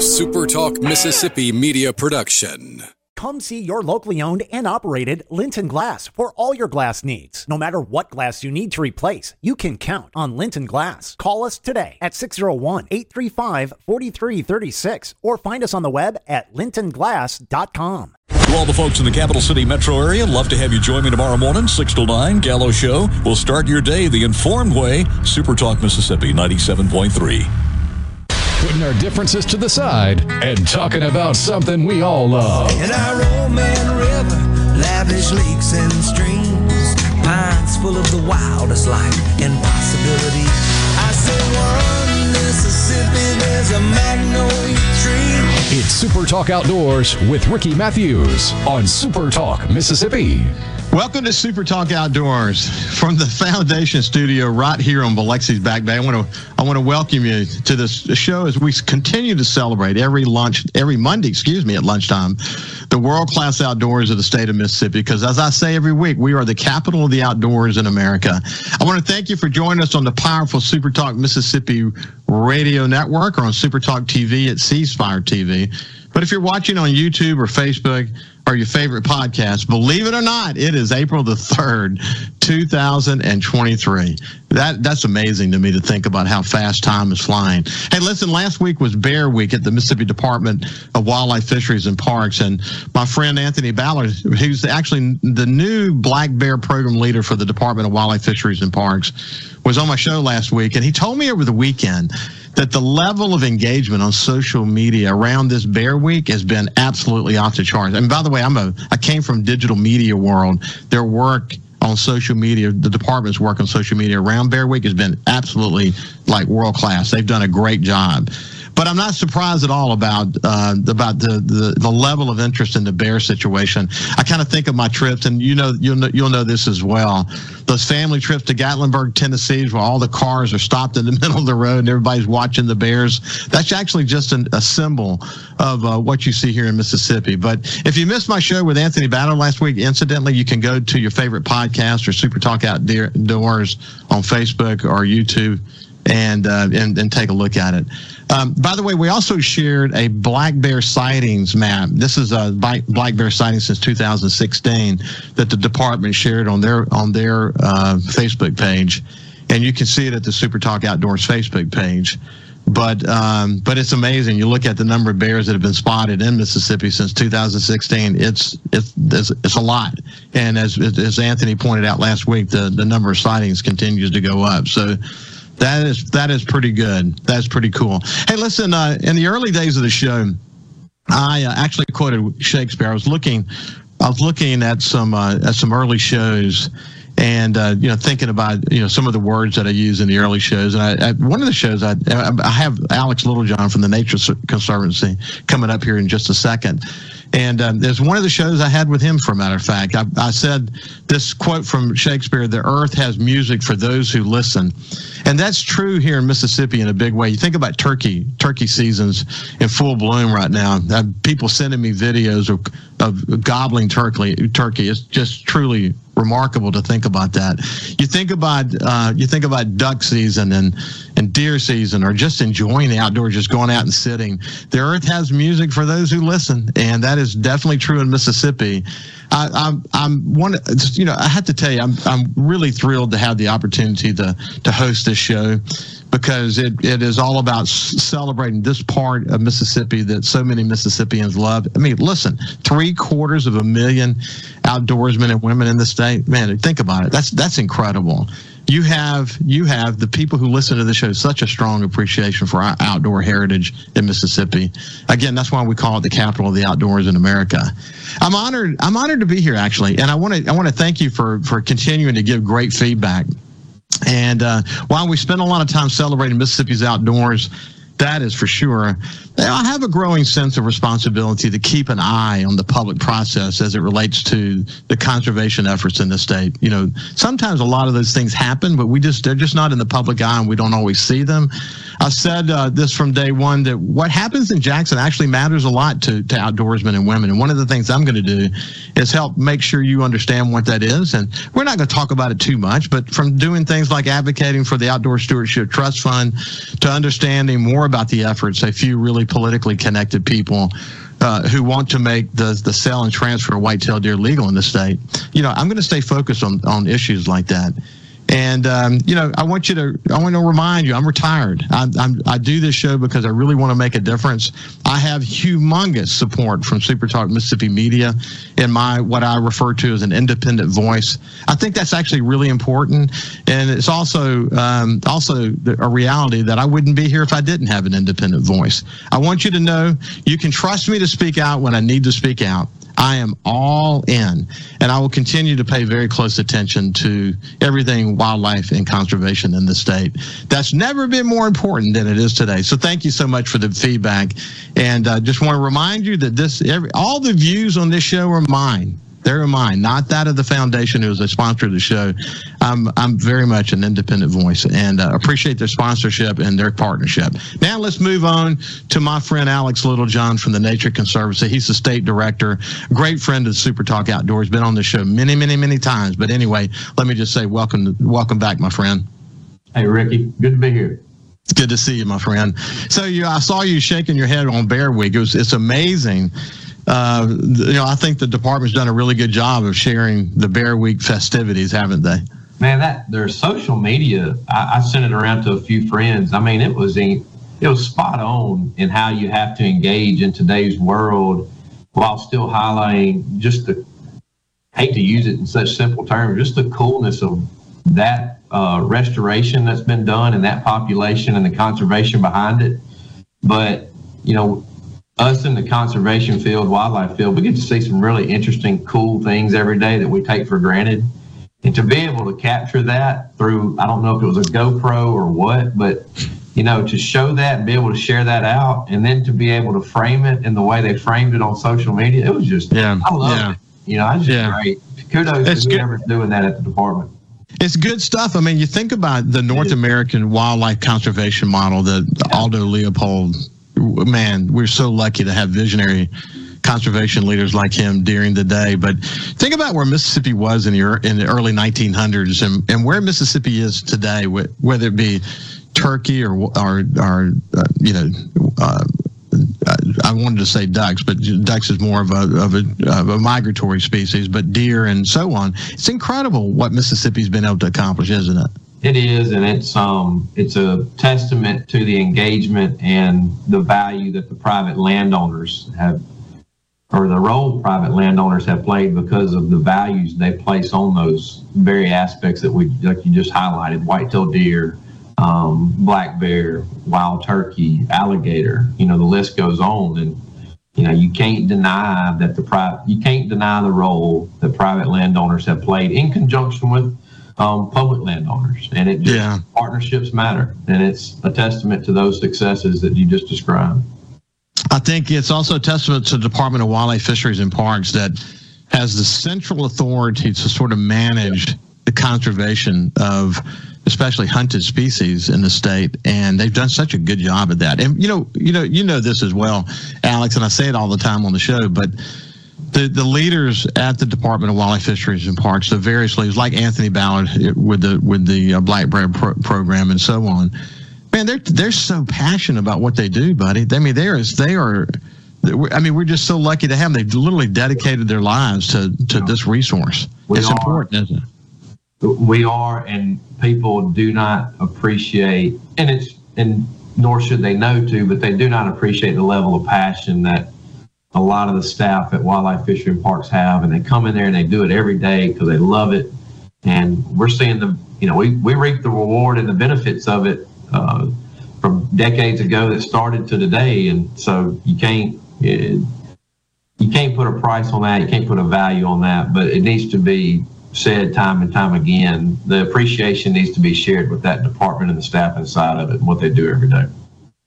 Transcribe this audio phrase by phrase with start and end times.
[0.00, 2.84] A SuperTalk Mississippi media production.
[3.16, 7.44] Come see your locally owned and operated Linton Glass for all your glass needs.
[7.46, 11.16] No matter what glass you need to replace, you can count on Linton Glass.
[11.16, 18.16] Call us today at 601 835 4336 or find us on the web at lintonglass.com.
[18.30, 21.04] To all the folks in the capital city metro area, love to have you join
[21.04, 23.06] me tomorrow morning, 6 to 9, Gallo Show.
[23.22, 25.04] We'll start your day the informed way.
[25.24, 27.69] Super Talk Mississippi 97.3
[28.60, 32.70] putting our differences to the side and talking about something we all love.
[32.72, 34.40] In our Roman River,
[34.76, 40.44] lavish lakes and streams, pines full of the wildest life and possibility.
[41.00, 44.99] I say one Mississippi, there's a magnolia.
[45.72, 50.44] It's Super Talk Outdoors with Ricky Mathews on Super Talk Mississippi.
[50.92, 52.68] Welcome to Super Talk Outdoors
[52.98, 55.94] from the Foundation Studio right here on Biloxi's Back Bay.
[55.94, 59.44] I want to I want to welcome you to this show as we continue to
[59.44, 62.36] celebrate every lunch every Monday, excuse me, at lunchtime,
[62.90, 65.00] the world class outdoors of the state of Mississippi.
[65.00, 68.40] Because as I say every week, we are the capital of the outdoors in America.
[68.80, 71.84] I want to thank you for joining us on the powerful Super Talk Mississippi
[72.26, 74.58] radio network or on Super Talk TV at
[75.00, 75.72] Ceasefire TV.
[76.12, 78.08] But if you're watching on YouTube or Facebook
[78.46, 82.00] or your favorite podcast, believe it or not, it is April the 3rd,
[82.40, 84.16] 2023.
[84.48, 87.64] That That's amazing to me to think about how fast time is flying.
[87.92, 90.64] Hey, listen, last week was Bear Week at the Mississippi Department
[90.96, 92.40] of Wildlife, Fisheries, and Parks.
[92.40, 92.60] And
[92.92, 97.86] my friend Anthony Ballard, who's actually the new Black Bear Program Leader for the Department
[97.86, 99.12] of Wildlife, Fisheries, and Parks,
[99.64, 100.74] was on my show last week.
[100.74, 102.12] And he told me over the weekend
[102.60, 107.38] that the level of engagement on social media around this Bear Week has been absolutely
[107.38, 107.96] off the charts.
[107.96, 110.62] And by the way, I'm a I came from digital media world.
[110.90, 114.92] Their work on social media, the department's work on social media around Bear Week has
[114.92, 115.92] been absolutely
[116.26, 117.10] like world class.
[117.10, 118.28] They've done a great job.
[118.80, 122.76] But I'm not surprised at all about uh, about the, the, the level of interest
[122.76, 123.90] in the bear situation.
[124.16, 126.66] I kind of think of my trips, and you know you'll know, you'll know this
[126.66, 127.28] as well.
[127.66, 131.36] Those family trips to Gatlinburg, Tennessee, where all the cars are stopped in the middle
[131.36, 133.46] of the road and everybody's watching the bears.
[133.48, 135.20] That's actually just an, a symbol
[135.58, 137.36] of uh, what you see here in Mississippi.
[137.36, 140.80] But if you missed my show with Anthony Ballard last week, incidentally, you can go
[140.80, 143.76] to your favorite podcast or Super Talk Outdoors
[144.08, 145.60] on Facebook or YouTube
[146.06, 147.84] and uh, and, and take a look at it.
[148.30, 151.88] Um, by the way, we also shared a black bear sightings map.
[151.92, 154.98] This is a black bear sighting since 2016
[155.34, 159.02] that the department shared on their on their uh, Facebook page,
[159.48, 162.18] and you can see it at the Super Talk Outdoors Facebook page.
[162.66, 164.36] But um, but it's amazing.
[164.36, 168.14] You look at the number of bears that have been spotted in Mississippi since 2016.
[168.14, 169.94] It's it's it's, it's a lot.
[170.34, 174.20] And as as Anthony pointed out last week, the the number of sightings continues to
[174.20, 174.68] go up.
[174.68, 174.94] So
[175.60, 177.18] that is that is pretty good.
[177.20, 178.00] That's pretty cool.
[178.26, 178.74] Hey, listen.
[178.74, 180.32] Uh, in the early days of the show,
[181.08, 182.88] I uh, actually quoted Shakespeare.
[182.88, 183.46] I was looking,
[184.00, 186.70] I was looking at some uh, at some early shows,
[187.18, 190.00] and uh, you know, thinking about you know some of the words that I use
[190.00, 190.74] in the early shows.
[190.74, 194.16] And I, one of the shows I I have Alex Littlejohn from the Nature
[194.48, 195.16] Conservancy
[195.46, 196.84] coming up here in just a second.
[197.32, 199.62] And um, there's one of the shows I had with him, for a matter of
[199.62, 199.94] fact.
[199.94, 200.72] I, I, said
[201.06, 204.72] this quote from Shakespeare The earth has music for those who listen.
[205.26, 207.28] And that's true here in Mississippi in a big way.
[207.28, 210.80] You think about turkey, turkey seasons in full bloom right now.
[210.90, 212.66] Uh, people sending me videos of,
[213.00, 214.34] of gobbling turkey.
[214.48, 214.88] Turkey.
[214.88, 217.58] It's just truly remarkable to think about that.
[217.98, 220.74] You think about uh, you think about duck season and
[221.16, 224.40] and deer season, or just enjoying the outdoors, just going out and sitting.
[224.70, 228.84] The earth has music for those who listen, and that is definitely true in Mississippi.
[229.32, 230.54] I, I'm I'm one.
[230.92, 234.12] You know, I have to tell you, I'm I'm really thrilled to have the opportunity
[234.14, 235.58] to to host this show
[236.10, 241.36] because it, it is all about celebrating this part of Mississippi that so many Mississippians
[241.36, 241.68] love.
[241.74, 244.14] I mean, listen, three quarters of a million
[244.64, 246.26] outdoorsmen and women in the state.
[246.28, 247.12] Man, think about it.
[247.12, 248.28] That's that's incredible.
[248.66, 252.46] You have you have the people who listen to the show such a strong appreciation
[252.46, 254.70] for our outdoor heritage in Mississippi.
[255.08, 257.62] Again, that's why we call it the capital of the outdoors in America.
[258.20, 258.76] I'm honored.
[258.78, 261.10] I'm honored to be here actually, and I want to I want to thank you
[261.10, 263.26] for for continuing to give great feedback.
[264.06, 267.50] And uh, while we spend a lot of time celebrating Mississippi's outdoors,
[267.98, 268.96] that is for sure.
[269.48, 273.60] I have a growing sense of responsibility to keep an eye on the public process
[273.60, 276.56] as it relates to the conservation efforts in the state.
[276.60, 279.72] You know, sometimes a lot of those things happen, but we just they're just not
[279.72, 281.48] in the public eye and we don't always see them.
[282.00, 285.70] I've said uh, this from day one that what happens in Jackson actually matters a
[285.70, 287.28] lot to, to outdoorsmen and women.
[287.28, 288.48] And one of the things I'm going to do
[288.96, 291.12] is help make sure you understand what that is.
[291.12, 294.06] And we're not going to talk about it too much, but from doing things like
[294.06, 296.32] advocating for the Outdoor Stewardship Trust Fund
[296.80, 300.70] to understanding more about the efforts a few really politically connected people
[301.20, 304.54] uh, who want to make the the sale and transfer of white-tailed deer legal in
[304.54, 304.98] the state.
[305.32, 307.72] You know, I'm going to stay focused on on issues like that.
[308.30, 311.64] And um, you know, I want you to I want to remind you, I'm retired.
[311.70, 314.52] I, I'm, I do this show because I really want to make a difference.
[314.84, 318.14] I have humongous support from Super Talk Mississippi Media
[318.56, 321.18] in my what I refer to as an independent voice.
[321.48, 323.10] I think that's actually really important,
[323.48, 327.66] and it's also um, also a reality that I wouldn't be here if I didn't
[327.66, 328.84] have an independent voice.
[329.10, 332.04] I want you to know you can trust me to speak out when I need
[332.04, 332.68] to speak out.
[333.00, 334.46] I am all in,
[334.80, 337.32] and I will continue to pay very close attention to
[337.62, 340.14] everything wildlife and conservation in the state.
[340.48, 342.60] That's never been more important than it is today.
[342.60, 344.32] So thank you so much for the feedback,
[344.76, 348.04] and uh, just want to remind you that this every, all the views on this
[348.04, 349.00] show are mine.
[349.30, 352.12] They're mine, not that of the foundation who is a sponsor of the show.
[352.60, 357.34] I'm I'm very much an independent voice and uh, appreciate their sponsorship and their partnership.
[357.60, 361.46] Now let's move on to my friend Alex Littlejohn from the Nature Conservancy.
[361.46, 362.58] He's the state director,
[362.92, 364.48] great friend of Super Talk Outdoors.
[364.48, 366.16] Been on the show many, many, many times.
[366.16, 366.68] But anyway,
[366.98, 369.06] let me just say welcome, welcome back, my friend.
[369.76, 371.00] Hey Ricky, good to be here.
[371.44, 372.58] It's good to see you, my friend.
[372.88, 375.14] So you, I saw you shaking your head on Bear Week.
[375.14, 376.32] It was, it's amazing
[376.86, 380.48] uh, you know, I think the department's done a really good job of sharing the
[380.48, 382.18] Bear Week festivities, haven't they?
[382.58, 386.34] Man, that their social media, I, I sent it around to a few friends.
[386.34, 387.22] I mean, it was it
[387.62, 391.50] was spot on in how you have to engage in today's world
[391.92, 393.84] while still highlighting just the
[394.74, 397.42] hate to use it in such simple terms, just the coolness of
[397.86, 402.78] that uh, restoration that's been done and that population and the conservation behind it.
[403.42, 403.88] But
[404.22, 404.66] you know,
[405.20, 409.22] us in the conservation field, wildlife field, we get to see some really interesting, cool
[409.22, 411.04] things every day that we take for granted.
[411.62, 414.50] And to be able to capture that through, I don't know if it was a
[414.50, 416.06] GoPro or what, but
[416.54, 419.32] you know, to show that and be able to share that out, and then to
[419.32, 422.34] be able to frame it in the way they framed it on social media, it
[422.34, 423.52] was just, yeah, I love yeah.
[423.52, 423.58] it.
[423.86, 424.60] You know, it's just yeah.
[424.60, 424.78] great.
[425.10, 427.10] Kudos it's to whoever's doing that at the department.
[427.60, 428.36] It's good stuff.
[428.36, 432.06] I mean, you think about the North American wildlife conservation model that.
[432.32, 433.36] Aldo Leopold
[433.80, 436.08] man, we're so lucky to have visionary
[436.62, 438.74] conservation leaders like him during the day.
[438.74, 443.00] But think about where Mississippi was in the, in the early 1900s and, and where
[443.00, 445.20] Mississippi is today, whether it be
[445.74, 448.10] turkey or, or, or uh, you know,
[448.60, 448.84] uh,
[450.04, 452.64] I wanted to say ducks, but ducks is more of a, of a,
[453.00, 455.54] of a migratory species, but deer and so on.
[455.70, 458.50] It's incredible what Mississippi's been able to accomplish, isn't it?
[458.82, 464.30] It is, and it's um it's a testament to the engagement and the value that
[464.30, 466.00] the private landowners have,
[466.90, 471.44] or the role private landowners have played because of the values they place on those
[471.56, 474.78] very aspects that we like you just highlighted: white-tailed deer,
[475.18, 478.66] um, black bear, wild turkey, alligator.
[478.78, 480.18] You know the list goes on, and
[480.74, 484.88] you know you can't deny that the private you can't deny the role that private
[484.88, 486.96] landowners have played in conjunction with
[487.40, 489.38] um, public landowners, and it just yeah.
[489.56, 493.82] partnerships matter, and it's a testament to those successes that you just described.
[494.70, 498.12] I think it's also a testament to the Department of Wildlife, Fisheries, and Parks that
[498.70, 501.56] has the central authority to sort of manage
[501.86, 503.40] the conservation of
[503.86, 507.80] especially hunted species in the state and they've done such a good job at that
[507.80, 509.66] and you know you know you know this as well
[510.04, 511.88] alex and i say it all the time on the show but
[512.72, 516.52] the, the leaders at the Department of Wildlife, Fisheries, and Parks, the various leaders like
[516.52, 520.50] Anthony Ballard with the with the uh, Black Bear pro- program and so on,
[521.12, 523.66] man, they're they're so passionate about what they do, buddy.
[523.70, 524.88] I mean, there is they are.
[525.72, 527.02] I mean, we're just so lucky to have them.
[527.02, 530.08] They've literally dedicated their lives to to this resource.
[530.28, 531.22] We it's are, important, isn't
[532.02, 532.06] it?
[532.06, 538.06] We are, and people do not appreciate, and it's and nor should they know to,
[538.06, 540.48] but they do not appreciate the level of passion that
[541.12, 544.14] a lot of the staff at Wildlife Fishery and Parks have, and they come in
[544.14, 546.06] there and they do it every day because they love it.
[546.62, 550.26] And we're seeing the, you know, we, we reap the reward and the benefits of
[550.26, 551.08] it uh,
[551.60, 553.88] from decades ago that started to today.
[553.88, 555.80] And so you can't, it,
[556.78, 558.00] you can't put a price on that.
[558.00, 561.52] You can't put a value on that, but it needs to be said time and
[561.52, 562.38] time again.
[562.46, 565.96] The appreciation needs to be shared with that department and the staff inside of it
[565.96, 566.84] and what they do every day.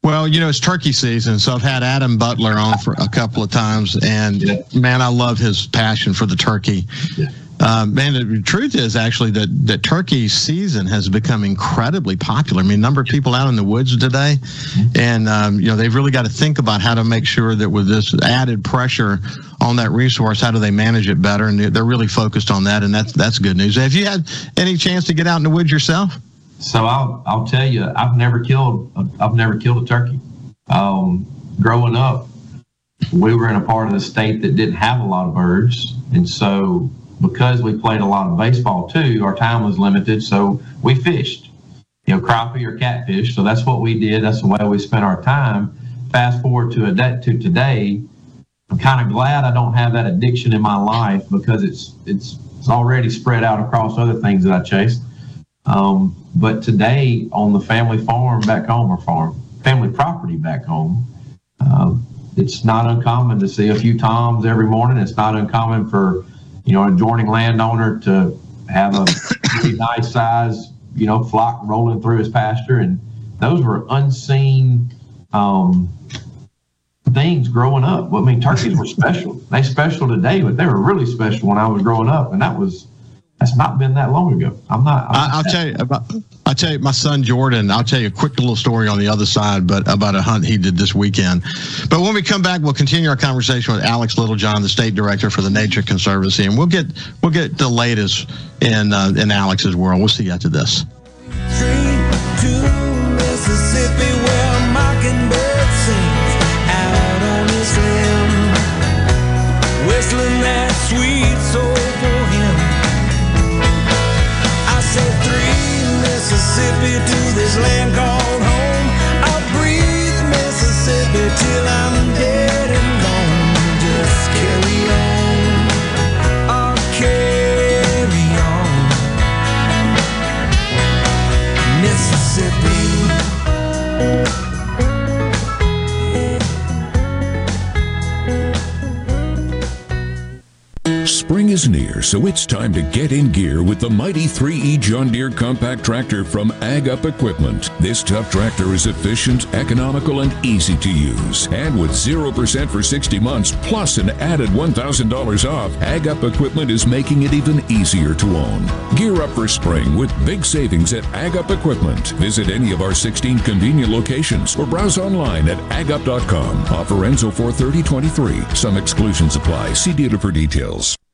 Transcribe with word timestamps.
Well, 0.03 0.27
you 0.27 0.41
know, 0.41 0.49
it's 0.49 0.59
turkey 0.59 0.91
season, 0.91 1.39
so 1.39 1.53
I've 1.53 1.61
had 1.61 1.81
Adam 1.81 2.17
Butler 2.17 2.53
on 2.53 2.77
for 2.79 2.93
a 2.97 3.07
couple 3.07 3.41
of 3.41 3.49
times, 3.49 3.97
and 4.03 4.41
yeah. 4.41 4.61
man, 4.73 5.01
I 5.01 5.07
love 5.07 5.37
his 5.37 5.65
passion 5.67 6.13
for 6.13 6.25
the 6.25 6.35
turkey. 6.35 6.85
Yeah. 7.17 7.27
Uh, 7.61 7.85
man, 7.85 8.13
the 8.13 8.41
truth 8.41 8.75
is 8.75 8.97
actually 8.97 9.31
that 9.31 9.47
that 9.65 9.81
turkey 9.81 10.27
season 10.27 10.85
has 10.87 11.07
become 11.07 11.45
incredibly 11.45 12.17
popular. 12.17 12.61
I 12.61 12.65
mean, 12.65 12.81
number 12.81 12.99
of 12.99 13.07
people 13.07 13.33
out 13.33 13.47
in 13.47 13.55
the 13.55 13.63
woods 13.63 13.95
today, 13.95 14.35
mm-hmm. 14.41 14.99
and 14.99 15.29
um, 15.29 15.59
you 15.61 15.67
know 15.67 15.77
they've 15.77 15.95
really 15.95 16.11
got 16.11 16.25
to 16.25 16.31
think 16.31 16.59
about 16.59 16.81
how 16.81 16.93
to 16.95 17.05
make 17.05 17.25
sure 17.25 17.55
that 17.55 17.69
with 17.69 17.87
this 17.87 18.13
added 18.23 18.61
pressure 18.65 19.19
on 19.61 19.77
that 19.77 19.91
resource, 19.91 20.41
how 20.41 20.51
do 20.51 20.59
they 20.59 20.71
manage 20.71 21.07
it 21.07 21.21
better? 21.21 21.47
And 21.47 21.57
they're 21.57 21.85
really 21.85 22.07
focused 22.07 22.51
on 22.51 22.65
that, 22.65 22.83
and 22.83 22.93
that's 22.93 23.13
that's 23.13 23.39
good 23.39 23.55
news. 23.55 23.77
Have 23.77 23.93
you 23.93 24.05
had 24.05 24.29
any 24.57 24.75
chance 24.75 25.05
to 25.05 25.13
get 25.13 25.27
out 25.27 25.37
in 25.37 25.43
the 25.43 25.49
woods 25.49 25.71
yourself? 25.71 26.13
So 26.63 26.85
I'll 26.85 27.21
I'll 27.25 27.45
tell 27.45 27.67
you, 27.67 27.91
I've 27.95 28.15
never 28.15 28.39
killed 28.39 28.91
I've 29.19 29.35
never 29.35 29.57
killed 29.57 29.83
a 29.83 29.85
turkey. 29.85 30.19
Um, 30.69 31.27
growing 31.59 31.95
up, 31.95 32.27
we 33.11 33.35
were 33.35 33.49
in 33.49 33.57
a 33.57 33.61
part 33.61 33.87
of 33.87 33.93
the 33.93 33.99
state 33.99 34.41
that 34.41 34.55
didn't 34.55 34.75
have 34.75 35.01
a 35.01 35.03
lot 35.03 35.27
of 35.27 35.35
birds. 35.35 35.93
And 36.13 36.27
so, 36.27 36.89
because 37.21 37.61
we 37.61 37.77
played 37.77 37.99
a 37.99 38.05
lot 38.05 38.27
of 38.27 38.37
baseball 38.37 38.87
too, 38.87 39.23
our 39.25 39.35
time 39.35 39.63
was 39.65 39.77
limited. 39.77 40.23
So, 40.23 40.61
we 40.81 40.95
fished, 40.95 41.51
you 42.05 42.15
know, 42.15 42.21
crappie 42.21 42.65
or 42.65 42.77
catfish. 42.77 43.35
So, 43.35 43.43
that's 43.43 43.65
what 43.65 43.81
we 43.81 43.99
did. 43.99 44.23
That's 44.23 44.41
the 44.41 44.47
way 44.47 44.65
we 44.65 44.79
spent 44.79 45.03
our 45.03 45.21
time. 45.21 45.77
Fast 46.11 46.41
forward 46.41 46.71
to, 46.73 46.85
a 46.85 46.91
de- 46.93 47.19
to 47.23 47.37
today, 47.39 48.01
I'm 48.69 48.79
kind 48.79 49.05
of 49.05 49.11
glad 49.11 49.43
I 49.43 49.53
don't 49.53 49.73
have 49.73 49.91
that 49.93 50.05
addiction 50.05 50.53
in 50.53 50.61
my 50.61 50.77
life 50.77 51.23
because 51.29 51.63
it's, 51.63 51.93
it's, 52.05 52.37
it's 52.57 52.69
already 52.69 53.09
spread 53.09 53.43
out 53.43 53.59
across 53.59 53.97
other 53.97 54.13
things 54.21 54.45
that 54.45 54.53
I 54.53 54.63
chase. 54.63 54.99
Um, 55.65 56.15
but 56.35 56.61
today, 56.61 57.27
on 57.31 57.53
the 57.53 57.59
family 57.59 57.97
farm 57.97 58.41
back 58.41 58.65
home, 58.65 58.91
or 58.91 58.97
farm, 58.97 59.41
family 59.63 59.89
property 59.89 60.35
back 60.35 60.65
home, 60.65 61.05
um, 61.59 62.05
it's 62.35 62.65
not 62.65 62.89
uncommon 62.89 63.39
to 63.39 63.47
see 63.47 63.69
a 63.69 63.75
few 63.75 63.97
toms 63.97 64.45
every 64.45 64.65
morning. 64.65 64.97
It's 64.97 65.15
not 65.15 65.35
uncommon 65.35 65.89
for, 65.89 66.25
you 66.65 66.73
know, 66.73 66.83
an 66.83 66.95
adjoining 66.95 67.27
landowner 67.27 67.99
to 67.99 68.37
have 68.69 68.95
a 68.95 69.05
nice 69.75 70.11
size, 70.11 70.71
you 70.95 71.05
know, 71.05 71.23
flock 71.23 71.61
rolling 71.63 72.01
through 72.01 72.17
his 72.17 72.29
pasture. 72.29 72.79
And 72.79 72.99
those 73.39 73.61
were 73.61 73.85
unseen 73.89 74.93
um, 75.31 75.89
things 77.13 77.47
growing 77.47 77.83
up. 77.83 78.11
I 78.13 78.21
mean, 78.21 78.41
turkeys 78.41 78.77
were 78.77 78.85
special. 78.85 79.33
They 79.33 79.61
special 79.63 80.07
today, 80.07 80.41
but 80.41 80.57
they 80.57 80.65
were 80.65 80.81
really 80.81 81.05
special 81.05 81.49
when 81.49 81.57
I 81.57 81.67
was 81.67 81.81
growing 81.81 82.09
up. 82.09 82.33
And 82.33 82.41
that 82.41 82.57
was 82.57 82.87
that's 83.43 83.57
not 83.57 83.77
been 83.77 83.93
that 83.93 84.11
long 84.11 84.33
ago. 84.33 84.57
I'm 84.69 84.85
not. 84.85 85.07
I'm 85.09 85.31
I, 85.31 85.37
will 85.37 85.43
tell 85.43 85.67
you 85.67 85.75
about. 85.77 86.03
I'll 86.45 86.55
tell 86.55 86.71
you, 86.71 86.79
my 86.79 86.91
son 86.91 87.23
Jordan. 87.23 87.69
I'll 87.69 87.83
tell 87.83 87.99
you 87.99 88.07
a 88.07 88.11
quick 88.11 88.39
little 88.39 88.55
story 88.55 88.87
on 88.87 88.97
the 88.97 89.07
other 89.07 89.25
side, 89.25 89.67
but 89.67 89.85
about 89.91 90.15
a 90.15 90.21
hunt 90.21 90.45
he 90.45 90.57
did 90.57 90.77
this 90.77 90.95
weekend. 90.95 91.43
But 91.89 91.99
when 91.99 92.13
we 92.13 92.21
come 92.21 92.41
back, 92.41 92.61
we'll 92.61 92.73
continue 92.73 93.09
our 93.09 93.17
conversation 93.17 93.73
with 93.73 93.83
Alex 93.83 94.17
Littlejohn, 94.17 94.61
the 94.61 94.69
state 94.69 94.95
director 94.95 95.29
for 95.29 95.41
the 95.41 95.49
Nature 95.49 95.81
Conservancy, 95.81 96.45
and 96.45 96.57
we'll 96.57 96.67
get 96.67 96.85
we'll 97.21 97.33
get 97.33 97.57
the 97.57 97.67
latest 97.67 98.29
in 98.61 98.93
uh, 98.93 99.11
in 99.17 99.29
Alex's 99.29 99.75
world. 99.75 99.99
We'll 99.99 100.07
see 100.07 100.23
you 100.23 100.31
after 100.31 100.47
this. 100.47 100.85
Is 141.53 141.69
near, 141.69 142.01
so 142.01 142.25
it's 142.25 142.47
time 142.47 142.73
to 142.73 142.81
get 142.81 143.11
in 143.11 143.31
gear 143.31 143.61
with 143.61 143.79
the 143.79 143.89
mighty 143.89 144.25
3E 144.25 144.79
John 144.79 145.11
Deere 145.11 145.29
compact 145.29 145.85
tractor 145.85 146.23
from 146.23 146.51
Ag 146.63 146.89
Up 146.89 147.05
Equipment. 147.05 147.69
This 147.79 148.01
tough 148.01 148.31
tractor 148.31 148.73
is 148.73 148.87
efficient, 148.87 149.45
economical, 149.53 150.21
and 150.21 150.33
easy 150.43 150.75
to 150.77 150.91
use. 150.91 151.45
And 151.51 151.79
with 151.79 151.91
0% 151.91 152.67
for 152.67 152.81
60 152.81 153.19
months, 153.19 153.51
plus 153.61 153.99
an 153.99 154.09
added 154.19 154.49
$1,000 154.49 155.49
off, 155.49 155.71
Ag 155.83 156.07
Up 156.07 156.23
Equipment 156.23 156.71
is 156.71 156.87
making 156.87 157.21
it 157.21 157.33
even 157.33 157.63
easier 157.69 158.15
to 158.15 158.35
own. 158.35 158.65
Gear 158.95 159.21
up 159.21 159.29
for 159.29 159.47
spring 159.47 159.95
with 159.95 160.25
big 160.25 160.43
savings 160.43 160.91
at 160.93 161.05
Ag 161.13 161.37
Up 161.37 161.51
Equipment. 161.51 162.13
Visit 162.13 162.49
any 162.49 162.71
of 162.71 162.81
our 162.81 162.95
16 162.95 163.37
convenient 163.39 163.91
locations 163.91 164.55
or 164.55 164.65
browse 164.65 164.97
online 164.97 165.47
at 165.47 165.59
agup.com. 165.69 166.63
Offer 166.73 167.05
ends 167.05 167.21
43023. 167.21 168.55
Some 168.55 168.75
exclusions 168.75 169.35
apply. 169.35 169.73
See 169.73 169.93
dealer 169.93 170.17
for 170.17 170.31
details. 170.31 170.97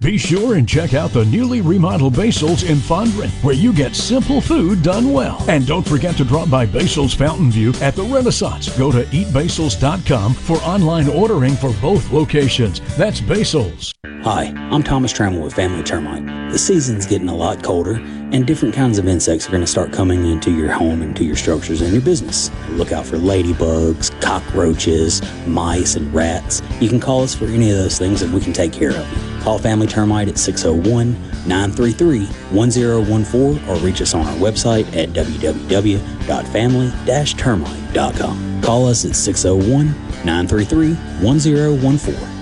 Be 0.00 0.16
sure 0.16 0.54
and 0.54 0.68
check 0.68 0.94
out 0.94 1.10
the 1.10 1.24
newly 1.24 1.60
remodeled 1.60 2.14
Basil's 2.14 2.62
in 2.62 2.76
Fondren, 2.76 3.30
where 3.42 3.56
you 3.56 3.72
get 3.72 3.96
simple 3.96 4.40
food 4.40 4.80
done 4.80 5.12
well. 5.12 5.44
And 5.48 5.66
don't 5.66 5.86
forget 5.86 6.14
to 6.18 6.24
drop 6.24 6.48
by 6.48 6.66
Basil's 6.66 7.14
Fountain 7.14 7.50
View 7.50 7.72
at 7.80 7.96
the 7.96 8.04
Renaissance. 8.04 8.68
Go 8.78 8.92
to 8.92 9.02
eatbasils.com 9.06 10.34
for 10.34 10.58
online 10.58 11.08
ordering 11.08 11.54
for 11.56 11.72
both 11.82 12.12
locations. 12.12 12.80
That's 12.96 13.20
Basil's. 13.20 13.92
Hi, 14.22 14.52
I'm 14.70 14.84
Thomas 14.84 15.12
Trammell 15.12 15.42
with 15.42 15.54
Family 15.54 15.82
Termite. 15.82 16.52
The 16.52 16.58
season's 16.58 17.04
getting 17.04 17.28
a 17.28 17.34
lot 17.34 17.64
colder, 17.64 17.94
and 17.94 18.46
different 18.46 18.74
kinds 18.74 18.98
of 18.98 19.08
insects 19.08 19.48
are 19.48 19.50
going 19.50 19.62
to 19.62 19.66
start 19.66 19.92
coming 19.92 20.26
into 20.26 20.52
your 20.52 20.70
home, 20.70 21.02
into 21.02 21.24
your 21.24 21.36
structures, 21.36 21.80
and 21.80 21.92
your 21.92 22.02
business. 22.02 22.52
Look 22.70 22.92
out 22.92 23.04
for 23.04 23.16
ladybugs, 23.16 24.20
cockroaches, 24.20 25.22
mice, 25.46 25.96
and 25.96 26.12
rats. 26.14 26.62
You 26.80 26.88
can 26.88 27.00
call 27.00 27.22
us 27.22 27.34
for 27.34 27.46
any 27.46 27.70
of 27.70 27.78
those 27.78 27.98
things, 27.98 28.22
and 28.22 28.32
we 28.32 28.40
can 28.40 28.52
take 28.52 28.72
care 28.72 28.90
of 28.90 28.96
them. 28.96 29.40
Call 29.40 29.58
Family 29.58 29.86
Termite 29.88 30.28
at 30.28 30.38
601 30.38 31.12
933 31.46 32.26
1014 32.26 33.68
or 33.68 33.76
reach 33.76 34.00
us 34.00 34.14
on 34.14 34.26
our 34.26 34.36
website 34.36 34.86
at 34.96 35.10
www.family 35.10 36.92
termite.com. 37.36 38.62
Call 38.62 38.86
us 38.86 39.04
at 39.04 39.16
601 39.16 39.86
933 40.24 40.94
1014. 41.24 42.37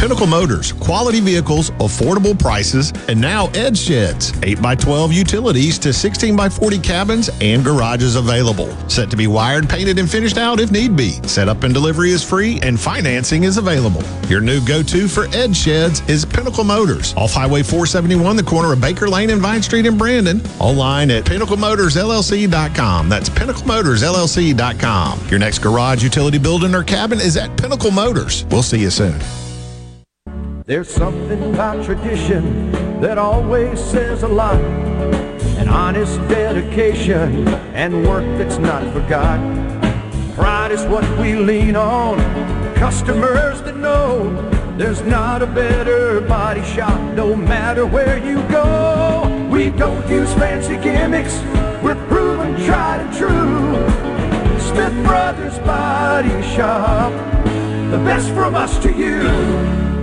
Pinnacle 0.00 0.26
Motors, 0.26 0.72
quality 0.72 1.20
vehicles, 1.20 1.70
affordable 1.72 2.36
prices, 2.36 2.90
and 3.08 3.20
now 3.20 3.48
Ed 3.48 3.76
Sheds, 3.76 4.32
8x12 4.32 5.12
utilities 5.12 5.78
to 5.78 5.90
16x40 5.90 6.82
cabins 6.82 7.28
and 7.42 7.62
garages 7.62 8.16
available. 8.16 8.74
Set 8.88 9.10
to 9.10 9.16
be 9.18 9.26
wired, 9.26 9.68
painted, 9.68 9.98
and 9.98 10.10
finished 10.10 10.38
out 10.38 10.58
if 10.58 10.70
need 10.70 10.96
be. 10.96 11.20
Setup 11.28 11.64
and 11.64 11.74
delivery 11.74 12.12
is 12.12 12.24
free 12.24 12.58
and 12.62 12.80
financing 12.80 13.44
is 13.44 13.58
available. 13.58 14.02
Your 14.26 14.40
new 14.40 14.64
go-to 14.64 15.06
for 15.06 15.26
Ed 15.36 15.54
Sheds 15.54 16.00
is 16.08 16.24
Pinnacle 16.24 16.64
Motors, 16.64 17.12
off 17.14 17.34
Highway 17.34 17.62
471, 17.62 18.36
the 18.36 18.42
corner 18.42 18.72
of 18.72 18.80
Baker 18.80 19.06
Lane 19.06 19.28
and 19.28 19.42
Vine 19.42 19.60
Street 19.60 19.84
in 19.84 19.98
Brandon. 19.98 20.40
Online 20.60 21.10
at 21.10 21.24
pinnaclemotorsllc.com. 21.24 23.08
That's 23.10 23.28
pinnaclemotorsllc.com. 23.28 25.28
Your 25.28 25.38
next 25.38 25.58
garage, 25.58 26.02
utility 26.02 26.38
building, 26.38 26.74
or 26.74 26.84
cabin 26.84 27.20
is 27.20 27.36
at 27.36 27.54
Pinnacle 27.58 27.90
Motors. 27.90 28.46
We'll 28.46 28.62
see 28.62 28.80
you 28.80 28.88
soon. 28.88 29.20
There's 30.70 30.88
something 30.88 31.42
about 31.52 31.84
tradition 31.84 32.70
that 33.00 33.18
always 33.18 33.82
says 33.82 34.22
a 34.22 34.28
lot. 34.28 34.60
An 35.58 35.68
honest 35.68 36.16
dedication 36.28 37.48
and 37.74 38.06
work 38.06 38.22
that's 38.38 38.58
not 38.58 38.84
forgot. 38.92 39.40
Pride 40.36 40.70
is 40.70 40.84
what 40.84 41.02
we 41.18 41.34
lean 41.34 41.74
on. 41.74 42.18
Customers 42.76 43.60
that 43.62 43.78
know 43.78 44.30
there's 44.76 45.02
not 45.02 45.42
a 45.42 45.46
better 45.46 46.20
body 46.20 46.62
shop 46.62 47.00
no 47.14 47.34
matter 47.34 47.84
where 47.84 48.24
you 48.24 48.40
go. 48.48 49.48
We 49.50 49.70
don't 49.70 50.08
use 50.08 50.32
fancy 50.34 50.76
gimmicks. 50.76 51.36
We're 51.82 52.00
proven 52.06 52.54
tried 52.64 53.00
and 53.00 53.16
true. 53.18 53.74
Smith 54.60 54.94
Brothers 55.04 55.58
Body 55.66 56.40
Shop. 56.54 57.10
The 57.90 58.00
best 58.04 58.28
from 58.28 58.54
us 58.54 58.78
to 58.84 58.92
you. 58.92 59.89